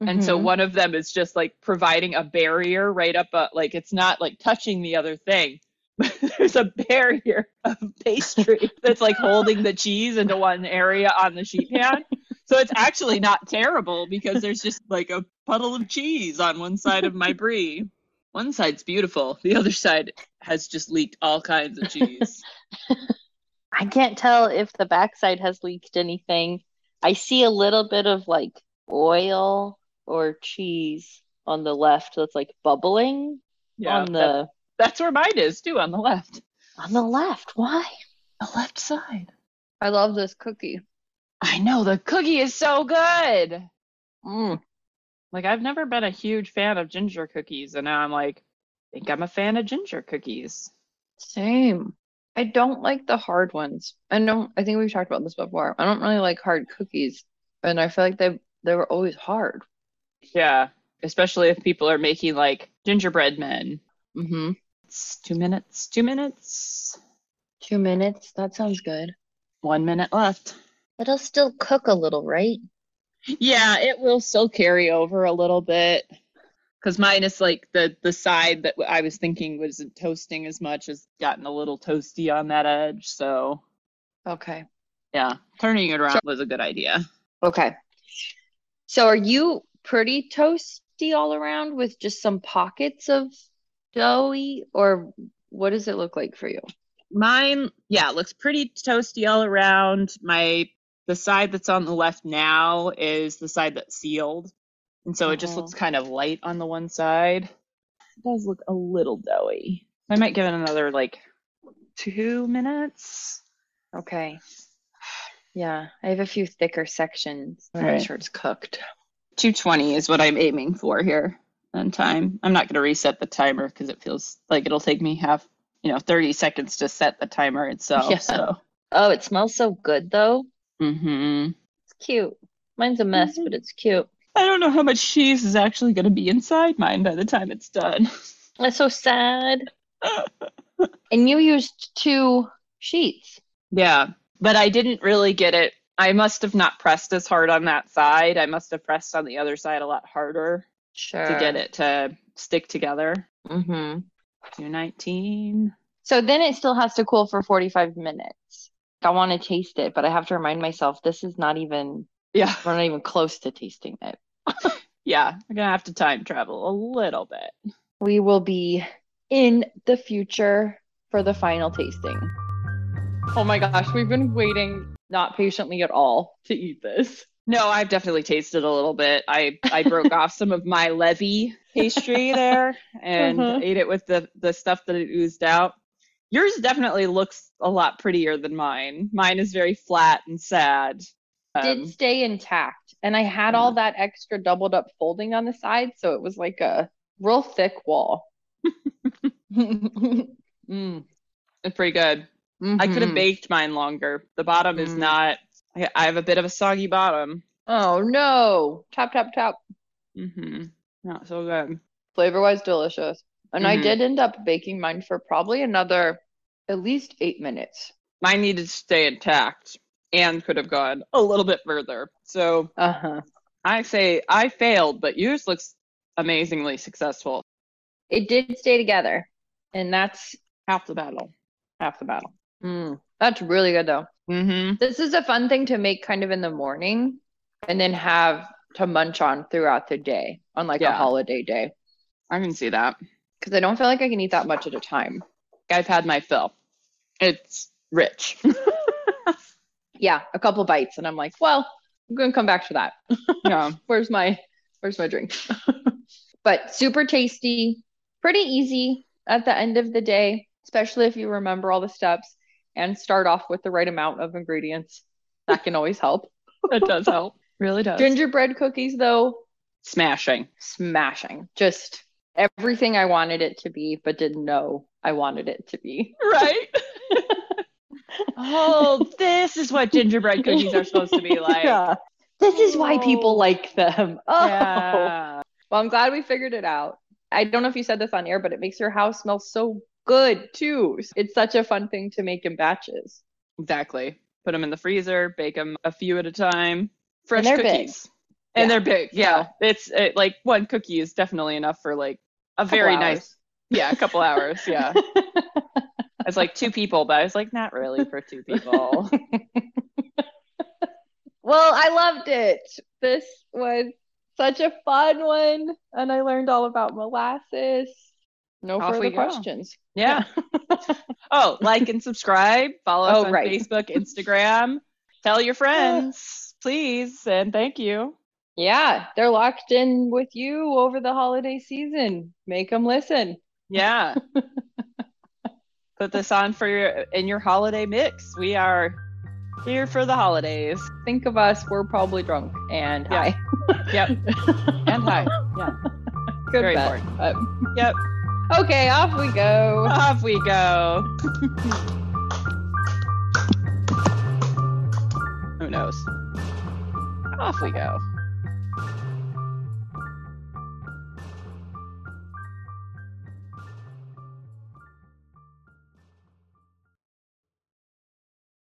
And 0.00 0.22
so 0.22 0.38
Mhm. 0.38 0.42
one 0.42 0.60
of 0.60 0.72
them 0.72 0.94
is 0.94 1.10
just 1.12 1.34
like 1.36 1.54
providing 1.62 2.14
a 2.14 2.24
barrier 2.24 2.92
right 2.92 3.14
up, 3.16 3.28
a, 3.32 3.48
like 3.52 3.74
it's 3.74 3.92
not 3.92 4.20
like 4.20 4.38
touching 4.38 4.82
the 4.82 4.96
other 4.96 5.16
thing. 5.16 5.60
There's 6.38 6.56
a 6.56 6.64
barrier 6.64 7.48
of 7.64 7.78
pastry 8.04 8.72
that's 8.82 9.00
like 9.00 9.16
holding 9.18 9.62
the 9.62 9.72
cheese 9.74 10.16
into 10.16 10.36
one 10.36 10.64
area 10.66 11.12
on 11.18 11.34
the 11.34 11.44
sheet 11.44 11.70
pan. 11.70 12.04
So 12.46 12.58
it's 12.58 12.72
actually 12.76 13.20
not 13.20 13.46
terrible 13.48 14.06
because 14.06 14.40
there's 14.40 14.60
just 14.60 14.82
like 14.90 15.08
a 15.10 15.24
puddle 15.46 15.74
of 15.74 15.88
cheese 15.88 16.40
on 16.40 16.58
one 16.58 16.76
side 16.76 17.04
of 17.06 17.14
my 17.14 17.32
brie. 17.34 17.88
One 18.32 18.52
side's 18.52 18.82
beautiful. 18.82 19.38
The 19.42 19.56
other 19.56 19.72
side 19.72 20.12
has 20.40 20.68
just 20.68 20.90
leaked 20.90 21.16
all 21.22 21.40
kinds 21.40 21.78
of 21.78 21.88
cheese. 21.88 22.44
I 23.72 23.84
can't 23.86 24.16
tell 24.16 24.46
if 24.46 24.72
the 24.72 24.86
backside 24.86 25.40
has 25.40 25.62
leaked 25.62 25.96
anything. 25.96 26.62
I 27.02 27.12
see 27.14 27.42
a 27.44 27.50
little 27.50 27.88
bit 27.88 28.06
of 28.06 28.26
like 28.28 28.52
oil 28.90 29.78
or 30.06 30.38
cheese 30.40 31.22
on 31.46 31.64
the 31.64 31.74
left 31.74 32.16
that's 32.16 32.34
like 32.34 32.50
bubbling 32.62 33.40
Yeah, 33.78 33.98
on 33.98 34.12
that- 34.12 34.18
the 34.32 34.48
that's 34.78 34.98
where 35.00 35.12
mine 35.12 35.36
is 35.38 35.60
too, 35.60 35.78
on 35.78 35.90
the 35.92 35.98
left. 35.98 36.42
on 36.78 36.92
the 36.92 37.02
left. 37.02 37.52
Why? 37.54 37.84
The 38.40 38.48
left 38.56 38.78
side. 38.78 39.30
I 39.80 39.90
love 39.90 40.14
this 40.14 40.34
cookie. 40.34 40.80
I 41.40 41.58
know 41.58 41.84
the 41.84 41.98
cookie 41.98 42.38
is 42.40 42.54
so 42.54 42.84
good. 42.84 43.68
Mm. 44.24 44.60
Like 45.32 45.44
I've 45.44 45.62
never 45.62 45.86
been 45.86 46.04
a 46.04 46.10
huge 46.10 46.50
fan 46.52 46.78
of 46.78 46.88
ginger 46.88 47.26
cookies, 47.26 47.74
and 47.74 47.84
now 47.84 48.00
I'm 48.00 48.10
like, 48.10 48.38
I 48.92 48.98
think 48.98 49.10
I'm 49.10 49.22
a 49.22 49.28
fan 49.28 49.56
of 49.56 49.66
ginger 49.66 50.02
cookies. 50.02 50.70
Same. 51.18 51.94
I 52.36 52.44
don't 52.44 52.82
like 52.82 53.06
the 53.06 53.16
hard 53.16 53.52
ones. 53.52 53.94
I 54.10 54.18
don't 54.18 54.50
I 54.56 54.64
think 54.64 54.78
we've 54.78 54.92
talked 54.92 55.10
about 55.10 55.22
this 55.22 55.34
before. 55.36 55.74
I 55.78 55.84
don't 55.84 56.00
really 56.00 56.18
like 56.18 56.40
hard 56.40 56.68
cookies. 56.68 57.24
And 57.62 57.80
I 57.80 57.88
feel 57.88 58.04
like 58.04 58.18
they 58.18 58.40
they 58.64 58.74
were 58.74 58.90
always 58.90 59.14
hard. 59.14 59.62
Yeah, 60.32 60.68
especially 61.02 61.48
if 61.48 61.62
people 61.62 61.90
are 61.90 61.98
making 61.98 62.34
like 62.34 62.70
gingerbread 62.84 63.38
men. 63.38 63.80
Mm-hmm. 64.16 64.52
It's 64.86 65.20
two 65.20 65.34
minutes. 65.34 65.88
Two 65.88 66.02
minutes. 66.02 66.98
Two 67.60 67.78
minutes. 67.78 68.32
That 68.32 68.54
sounds 68.54 68.80
good. 68.80 69.14
One 69.60 69.84
minute 69.84 70.12
left. 70.12 70.54
It'll 70.98 71.18
still 71.18 71.52
cook 71.58 71.88
a 71.88 71.94
little, 71.94 72.24
right? 72.24 72.58
Yeah, 73.26 73.78
it 73.80 73.98
will 73.98 74.20
still 74.20 74.48
carry 74.48 74.90
over 74.90 75.24
a 75.24 75.32
little 75.32 75.60
bit. 75.60 76.04
Because 76.78 76.98
mine 76.98 77.24
is 77.24 77.40
like 77.40 77.66
the 77.72 77.96
the 78.02 78.12
side 78.12 78.64
that 78.64 78.74
I 78.86 79.00
was 79.00 79.16
thinking 79.16 79.58
wasn't 79.58 79.96
toasting 79.96 80.46
as 80.46 80.60
much 80.60 80.86
has 80.86 81.06
gotten 81.18 81.46
a 81.46 81.50
little 81.50 81.78
toasty 81.78 82.34
on 82.34 82.48
that 82.48 82.66
edge. 82.66 83.06
So 83.08 83.62
Okay. 84.26 84.64
yeah, 85.14 85.36
turning 85.58 85.88
it 85.90 86.00
around 86.00 86.20
was 86.24 86.40
a 86.40 86.46
good 86.46 86.60
idea. 86.60 87.00
Okay. 87.42 87.74
So 88.86 89.06
are 89.06 89.16
you 89.16 89.62
pretty 89.84 90.28
toasty 90.34 91.14
all 91.14 91.34
around 91.34 91.76
with 91.76 91.98
just 92.00 92.22
some 92.22 92.40
pockets 92.40 93.08
of 93.08 93.32
doughy, 93.94 94.64
or 94.72 95.12
what 95.50 95.70
does 95.70 95.88
it 95.88 95.96
look 95.96 96.16
like 96.16 96.36
for 96.36 96.48
you? 96.48 96.60
Mine, 97.10 97.70
yeah, 97.88 98.10
looks 98.10 98.32
pretty 98.32 98.72
toasty 98.76 99.28
all 99.28 99.44
around. 99.44 100.12
My 100.20 100.68
the 101.06 101.14
side 101.14 101.52
that's 101.52 101.68
on 101.68 101.84
the 101.84 101.94
left 101.94 102.24
now 102.24 102.90
is 102.96 103.36
the 103.36 103.48
side 103.48 103.76
that's 103.76 103.96
sealed. 103.96 104.50
And 105.04 105.16
so 105.16 105.30
it 105.30 105.38
just 105.38 105.54
looks 105.54 105.72
uh-huh. 105.74 105.80
kind 105.80 105.96
of 105.96 106.08
light 106.08 106.40
on 106.42 106.58
the 106.58 106.66
one 106.66 106.88
side. 106.88 107.44
It 107.44 108.24
does 108.24 108.46
look 108.46 108.60
a 108.66 108.72
little 108.72 109.18
doughy. 109.18 109.86
I 110.08 110.16
might 110.16 110.34
give 110.34 110.46
it 110.46 110.54
another 110.54 110.90
like 110.90 111.18
two 111.96 112.48
minutes. 112.48 113.42
Okay. 113.94 114.38
Yeah, 115.54 115.88
I 116.02 116.08
have 116.08 116.20
a 116.20 116.26
few 116.26 116.46
thicker 116.46 116.86
sections. 116.86 117.70
I'm 117.74 117.84
Right. 117.84 118.02
sure 118.02 118.16
it's 118.16 118.28
cooked. 118.28 118.80
220 119.36 119.94
is 119.94 120.08
what 120.08 120.20
I'm 120.20 120.36
aiming 120.36 120.74
for 120.74 121.02
here 121.02 121.38
on 121.72 121.90
time. 121.90 122.38
I'm 122.42 122.52
not 122.52 122.68
going 122.68 122.74
to 122.74 122.80
reset 122.80 123.18
the 123.20 123.26
timer 123.26 123.68
because 123.68 123.88
it 123.88 124.02
feels 124.02 124.38
like 124.48 124.66
it'll 124.66 124.80
take 124.80 125.00
me 125.02 125.14
half, 125.16 125.46
you 125.82 125.92
know, 125.92 125.98
30 125.98 126.32
seconds 126.32 126.76
to 126.78 126.88
set 126.88 127.18
the 127.20 127.26
timer 127.26 127.68
itself. 127.68 128.10
Yeah. 128.10 128.18
So, 128.18 128.56
Oh, 128.92 129.10
it 129.10 129.24
smells 129.24 129.56
so 129.56 129.72
good 129.72 130.10
though. 130.10 130.44
Mm-hmm. 130.80 131.50
It's 131.84 131.92
cute. 131.98 132.36
Mine's 132.76 133.00
a 133.00 133.04
mess, 133.04 133.38
Mhm. 133.38 133.44
but 133.44 133.54
it's 133.54 133.72
cute. 133.72 134.08
I 134.36 134.44
don't 134.44 134.60
know 134.60 134.70
how 134.70 134.82
much 134.82 135.00
cheese 135.04 135.44
is 135.44 135.56
actually 135.56 135.92
going 135.94 136.04
to 136.04 136.10
be 136.10 136.28
inside 136.28 136.78
mine 136.78 137.02
by 137.02 137.14
the 137.14 137.24
time 137.24 137.50
it's 137.50 137.68
done. 137.68 138.08
That's 138.58 138.76
so 138.76 138.88
sad. 138.88 139.70
And 141.10 141.28
you 141.28 141.38
used 141.38 141.90
two 141.94 142.48
sheets. 142.78 143.40
yeah, 143.70 144.08
but 144.40 144.56
I 144.56 144.68
didn't 144.68 145.02
really 145.02 145.32
get 145.32 145.54
it. 145.54 145.72
I 145.96 146.12
must 146.12 146.42
have 146.42 146.54
not 146.54 146.78
pressed 146.78 147.12
as 147.12 147.26
hard 147.26 147.50
on 147.50 147.66
that 147.66 147.90
side. 147.90 148.36
I 148.36 148.46
must 148.46 148.70
have 148.72 148.82
pressed 148.84 149.14
on 149.14 149.24
the 149.24 149.38
other 149.38 149.56
side 149.56 149.82
a 149.82 149.86
lot 149.86 150.06
harder 150.06 150.66
Sure. 150.92 151.26
to 151.26 151.38
get 151.38 151.56
it 151.56 151.74
to 151.74 152.16
stick 152.36 152.68
together. 152.68 153.28
Mm-hmm. 153.48 154.00
219. 154.56 155.74
So 156.02 156.20
then 156.20 156.40
it 156.42 156.56
still 156.56 156.74
has 156.74 156.94
to 156.94 157.04
cool 157.04 157.26
for 157.26 157.42
45 157.42 157.96
minutes. 157.96 158.70
I 159.02 159.10
want 159.10 159.32
to 159.32 159.38
taste 159.48 159.78
it, 159.78 159.94
but 159.94 160.04
I 160.04 160.10
have 160.10 160.26
to 160.26 160.34
remind 160.36 160.60
myself 160.60 161.00
this 161.02 161.24
is 161.24 161.36
not 161.38 161.58
even, 161.58 162.06
Yeah. 162.32 162.54
we're 162.64 162.74
not 162.74 162.84
even 162.84 163.00
close 163.00 163.38
to 163.40 163.50
tasting 163.50 163.98
it. 164.02 164.18
Yeah. 165.06 165.34
we're 165.50 165.56
going 165.56 165.66
to 165.66 165.70
have 165.72 165.84
to 165.84 165.92
time 165.92 166.24
travel 166.24 166.66
a 166.68 166.72
little 166.98 167.26
bit. 167.26 167.74
We 168.00 168.20
will 168.20 168.40
be 168.40 168.82
in 169.28 169.66
the 169.84 169.98
future 169.98 170.80
for 171.10 171.22
the 171.22 171.34
final 171.34 171.70
tasting. 171.70 172.18
Oh 173.36 173.44
my 173.44 173.58
gosh, 173.58 173.92
we've 173.92 174.08
been 174.08 174.32
waiting 174.32 174.93
not 175.14 175.38
patiently 175.38 175.82
at 175.82 175.92
all 175.92 176.38
to 176.46 176.54
eat 176.54 176.82
this. 176.82 177.26
No, 177.46 177.68
I've 177.68 177.90
definitely 177.90 178.22
tasted 178.22 178.64
a 178.64 178.70
little 178.70 178.94
bit. 178.94 179.24
I 179.28 179.58
I 179.70 179.82
broke 179.82 180.12
off 180.12 180.32
some 180.32 180.50
of 180.52 180.64
my 180.64 180.88
levy 180.90 181.54
pastry 181.74 182.32
there 182.32 182.78
and 183.02 183.50
Mhm. 183.50 183.60
ate 183.60 183.76
it 183.76 183.86
with 183.88 184.06
the 184.06 184.28
the 184.36 184.52
stuff 184.52 184.84
that 184.86 184.96
it 184.96 185.10
oozed 185.10 185.44
out. 185.44 185.74
Yours 186.30 186.54
definitely 186.56 187.06
looks 187.06 187.50
a 187.60 187.70
lot 187.70 187.98
prettier 188.00 188.36
than 188.38 188.56
mine. 188.56 189.10
Mine 189.12 189.38
is 189.40 189.52
very 189.52 189.74
flat 189.74 190.22
and 190.26 190.40
sad. 190.40 191.02
It 191.56 191.60
did 191.62 191.84
Um, 191.84 191.88
stay 191.88 192.22
intact. 192.22 192.94
And 193.02 193.16
I 193.16 193.22
had 193.22 193.56
all 193.56 193.72
that 193.74 193.94
extra 193.96 194.38
doubled 194.40 194.72
up 194.74 194.86
folding 195.00 195.34
on 195.34 195.44
the 195.46 195.52
side, 195.52 195.90
so 195.96 196.14
it 196.14 196.22
was 196.22 196.36
like 196.36 196.60
a 196.60 196.90
real 197.18 197.42
thick 197.42 197.86
wall. 197.86 198.24
mm. 200.68 201.04
it's 201.64 201.76
pretty 201.76 201.92
good. 201.92 202.28
I 202.78 202.88
could 202.88 203.02
have 203.02 203.12
Mhm. 203.12 203.14
baked 203.14 203.50
mine 203.50 203.74
longer. 203.74 204.26
The 204.36 204.44
bottom 204.44 204.78
is 204.78 204.96
Mm. 204.96 204.98
not. 204.98 205.38
I, 205.76 205.88
I 205.94 206.04
have 206.06 206.16
a 206.16 206.22
bit 206.22 206.38
of 206.38 206.44
a 206.44 206.50
soggy 206.50 206.86
bottom. 206.86 207.42
Oh 207.66 208.00
no. 208.00 208.86
Top, 208.90 209.12
top, 209.12 209.32
tap. 209.34 209.56
hmm 210.14 210.64
Not 211.04 211.26
so 211.28 211.44
good. 211.44 211.80
Flavor 212.16 212.40
wise, 212.40 212.60
delicious. 212.62 213.22
And 213.52 213.64
I 213.68 213.76
Mhm. 213.76 213.82
did 213.82 214.00
end 214.00 214.18
up 214.18 214.44
baking 214.44 214.80
mine 214.80 215.02
for 215.02 215.20
probably 215.20 215.62
another 215.62 216.18
at 216.68 216.80
least 216.80 217.14
eight 217.20 217.40
minutes. 217.40 217.92
Mine 218.20 218.40
needed 218.40 218.62
to 218.62 218.68
stay 218.68 219.06
intact 219.06 219.76
and 220.12 220.44
could 220.44 220.56
have 220.56 220.68
gone 220.68 221.02
a 221.12 221.20
little 221.22 221.44
bit 221.44 221.60
further. 221.64 222.10
So 222.24 222.70
Uh 222.76 222.92
huh. 222.92 223.20
I 223.64 223.82
say 223.82 224.22
I 224.28 224.48
failed, 224.50 225.00
but 225.00 225.18
yours 225.18 225.46
looks 225.48 225.74
amazingly 226.16 226.76
successful. 226.78 227.44
It 228.08 228.28
did 228.28 228.56
stay 228.58 228.78
together, 228.78 229.28
and 229.74 229.92
that's 229.92 230.34
Half 230.68 230.84
the 230.86 230.94
battle. 230.94 231.32
Half 231.80 231.98
the 232.00 232.04
battle. 232.04 232.34
Mm, 232.64 233.00
that's 233.20 233.42
really 233.42 233.72
good 233.72 233.86
though. 233.86 234.06
Mm-hmm. 234.30 234.76
This 234.80 235.00
is 235.00 235.14
a 235.14 235.22
fun 235.22 235.48
thing 235.48 235.66
to 235.66 235.78
make 235.78 236.04
kind 236.04 236.24
of 236.24 236.30
in 236.30 236.40
the 236.40 236.50
morning, 236.50 237.18
and 237.68 237.80
then 237.80 237.92
have 237.92 238.48
to 238.74 238.86
munch 238.86 239.20
on 239.20 239.46
throughout 239.50 239.88
the 239.88 239.98
day 239.98 240.40
on 240.54 240.66
like 240.66 240.80
a 240.80 240.92
holiday 240.92 241.42
day. 241.42 241.72
I 242.30 242.40
can 242.40 242.54
see 242.54 242.70
that. 242.70 242.96
Because 243.38 243.54
I 243.54 243.60
don't 243.60 243.76
feel 243.76 243.86
like 243.86 244.00
I 244.00 244.08
can 244.08 244.20
eat 244.20 244.30
that 244.30 244.46
much 244.46 244.66
at 244.66 244.74
a 244.74 244.80
time. 244.80 245.22
I've 245.70 245.86
had 245.86 246.06
my 246.06 246.20
fill. 246.20 246.54
It's 247.20 247.70
rich. 247.90 248.38
Yeah, 249.98 250.22
a 250.34 250.38
couple 250.38 250.64
bites, 250.64 250.98
and 250.98 251.06
I'm 251.06 251.16
like, 251.16 251.34
well, 251.40 251.66
I'm 252.10 252.16
gonna 252.16 252.32
come 252.32 252.46
back 252.46 252.68
to 252.68 252.74
that. 252.74 252.92
yeah. 253.44 253.72
where's 253.86 254.10
my 254.10 254.38
where's 254.80 254.98
my 254.98 255.08
drink 255.08 255.34
but 256.44 256.74
super 256.74 257.06
tasty 257.06 257.82
pretty 258.20 258.40
easy 258.40 259.06
at 259.26 259.46
the 259.46 259.56
end 259.56 259.78
of 259.78 259.94
the 259.94 260.02
day 260.02 260.46
especially 260.64 261.06
if 261.06 261.16
you 261.16 261.28
remember 261.28 261.72
all 261.72 261.80
the 261.80 261.88
steps 261.88 262.36
and 262.76 262.98
start 262.98 263.26
off 263.26 263.44
with 263.48 263.62
the 263.62 263.70
right 263.70 263.88
amount 263.88 264.20
of 264.20 264.34
ingredients 264.34 265.02
that 265.46 265.62
can 265.64 265.74
always 265.74 265.98
help 265.98 266.30
It 266.72 266.84
does 266.84 267.06
help. 267.06 267.34
Really 267.60 267.82
does. 267.82 267.98
gingerbread 267.98 268.56
cookies 268.56 268.96
though 268.96 269.34
Smashing. 269.82 270.48
smashing 270.58 271.48
just 271.54 272.02
everything 272.36 272.96
i 272.96 273.04
wanted 273.04 273.42
it 273.42 273.58
to 273.58 273.70
be 273.70 274.00
but 274.02 274.18
didn't 274.18 274.44
know 274.44 274.86
i 275.02 275.12
wanted 275.12 275.48
it 275.48 275.68
to 275.68 275.78
be 275.78 276.14
Right? 276.32 276.68
oh, 278.36 279.06
this 279.18 279.56
is 279.56 279.70
what 279.72 279.92
gingerbread 279.92 280.44
cookies 280.44 280.74
are 280.74 280.84
supposed 280.84 281.12
to 281.12 281.20
be 281.22 281.38
like. 281.40 281.64
yeah 281.64 281.94
this 282.40 282.58
is 282.58 282.76
why 282.76 282.94
Oh. 282.94 282.98
people 282.98 283.36
like 283.38 283.74
them 283.74 284.18
oh 284.26 284.46
Yeah. 284.46 285.42
Well, 285.70 285.80
I'm 285.80 285.88
glad 285.88 286.12
we 286.12 286.22
figured 286.22 286.52
it 286.54 286.64
out. 286.64 286.98
I 287.32 287.44
don't 287.44 287.62
know 287.62 287.68
if 287.68 287.74
you 287.74 287.82
said 287.82 287.98
this 287.98 288.12
on 288.12 288.26
air, 288.28 288.38
but 288.38 288.52
it 288.52 288.60
makes 288.60 288.78
your 288.78 288.90
house 288.90 289.22
smell 289.22 289.40
so 289.40 289.80
good 290.06 290.48
too. 290.54 290.98
It's 291.16 291.34
such 291.34 291.54
a 291.54 291.64
fun 291.64 291.88
thing 291.88 292.10
to 292.12 292.22
make 292.22 292.44
in 292.44 292.56
batches. 292.56 293.22
Exactly. 293.58 294.18
Put 294.44 294.52
them 294.52 294.64
in 294.64 294.70
the 294.70 294.76
freezer, 294.76 295.34
bake 295.36 295.54
them 295.54 295.76
a 295.84 295.92
few 295.92 296.18
at 296.18 296.26
a 296.26 296.32
time. 296.32 296.90
Fresh 297.26 297.44
big. 297.44 297.56
cookies. 297.56 298.08
And 298.54 298.64
Yeah. 298.64 298.68
they're 298.68 298.80
big. 298.80 299.08
Yeah. 299.12 299.46
It's 299.60 299.90
it, 299.90 300.16
like 300.16 300.36
one 300.42 300.66
cookie 300.66 301.00
is 301.00 301.12
definitely 301.14 301.56
enough 301.56 301.78
for 301.82 301.94
like 301.94 302.20
a 302.58 302.64
very 302.64 302.92
Couple 302.94 303.08
nice, 303.08 303.36
yeah, 303.70 303.90
a 303.90 303.96
couple 303.96 304.20
hours. 304.20 304.60
Yeah. 304.66 304.92
It's 306.26 306.36
like 306.36 306.54
two 306.54 306.70
people, 306.70 307.04
but 307.04 307.20
I 307.20 307.24
was 307.24 307.34
like, 307.34 307.52
not 307.52 307.72
really 307.72 308.04
for 308.06 308.20
two 308.20 308.42
people. 308.42 309.10
well, 311.42 311.72
I 311.74 311.88
loved 311.90 312.28
it. 312.28 312.60
This 313.02 313.24
was 313.52 313.86
such 314.36 314.60
a 314.60 314.72
fun 314.84 315.22
one, 315.22 315.68
and 315.92 316.10
I 316.10 316.22
learned 316.22 316.48
all 316.48 316.64
about 316.64 316.94
molasses. 316.94 317.90
No 318.64 318.80
Off 318.80 318.94
further 318.94 319.10
go. 319.10 319.14
questions. 319.16 319.76
Yeah. 319.94 320.24
oh, 321.30 321.58
like 321.60 321.88
and 321.90 322.02
subscribe. 322.02 322.70
Follow 322.84 323.08
us 323.08 323.16
Oh, 323.18 323.24
on 323.26 323.32
right. 323.32 323.50
Facebook, 323.50 323.90
Instagram. 323.90 324.78
Tell 325.22 325.40
your 325.40 325.54
friends, 325.54 326.54
please, 326.62 327.26
and 327.26 327.52
thank 327.52 327.78
you. 327.78 328.16
Yeah, 328.56 329.06
they're 329.16 329.30
locked 329.30 329.70
in 329.72 330.10
with 330.10 330.28
you 330.34 330.78
over 330.78 331.00
the 331.00 331.12
holiday 331.12 331.58
season. 331.58 332.32
Make 332.46 332.70
them 332.70 332.84
listen. 332.86 333.36
Yeah. 333.68 334.14
Put 335.98 336.10
this 336.12 336.32
on 336.32 336.52
for 336.52 336.66
your 336.66 336.88
in 337.12 337.26
your 337.28 337.38
holiday 337.38 337.86
mix. 337.86 338.36
We 338.38 338.56
are 338.56 338.94
here 339.64 339.86
for 339.86 340.04
the 340.04 340.14
holidays. 340.14 340.80
Think 341.04 341.26
of 341.26 341.36
us, 341.36 341.64
we're 341.70 341.84
probably 341.84 342.22
drunk 342.22 342.52
and 342.70 343.06
Yeah. 343.10 343.30
high. 343.30 343.92
Yep. 343.92 344.08
and 344.86 345.02
high. 345.02 345.26
Yeah. 345.56 345.70
Good 346.50 346.60
Very 346.62 346.74
bet. 346.74 346.94
important. 346.96 347.18
But- 347.18 347.36
Yep. 347.76 347.94
Okay, 348.52 348.90
off 348.90 349.18
we 349.18 349.32
go. 349.32 349.86
Off 349.88 350.22
we 350.22 350.38
go. 350.44 351.02
Who 355.58 355.70
knows? 355.70 355.96
Off 357.38 357.60
we 357.62 357.70
go. 357.70 357.98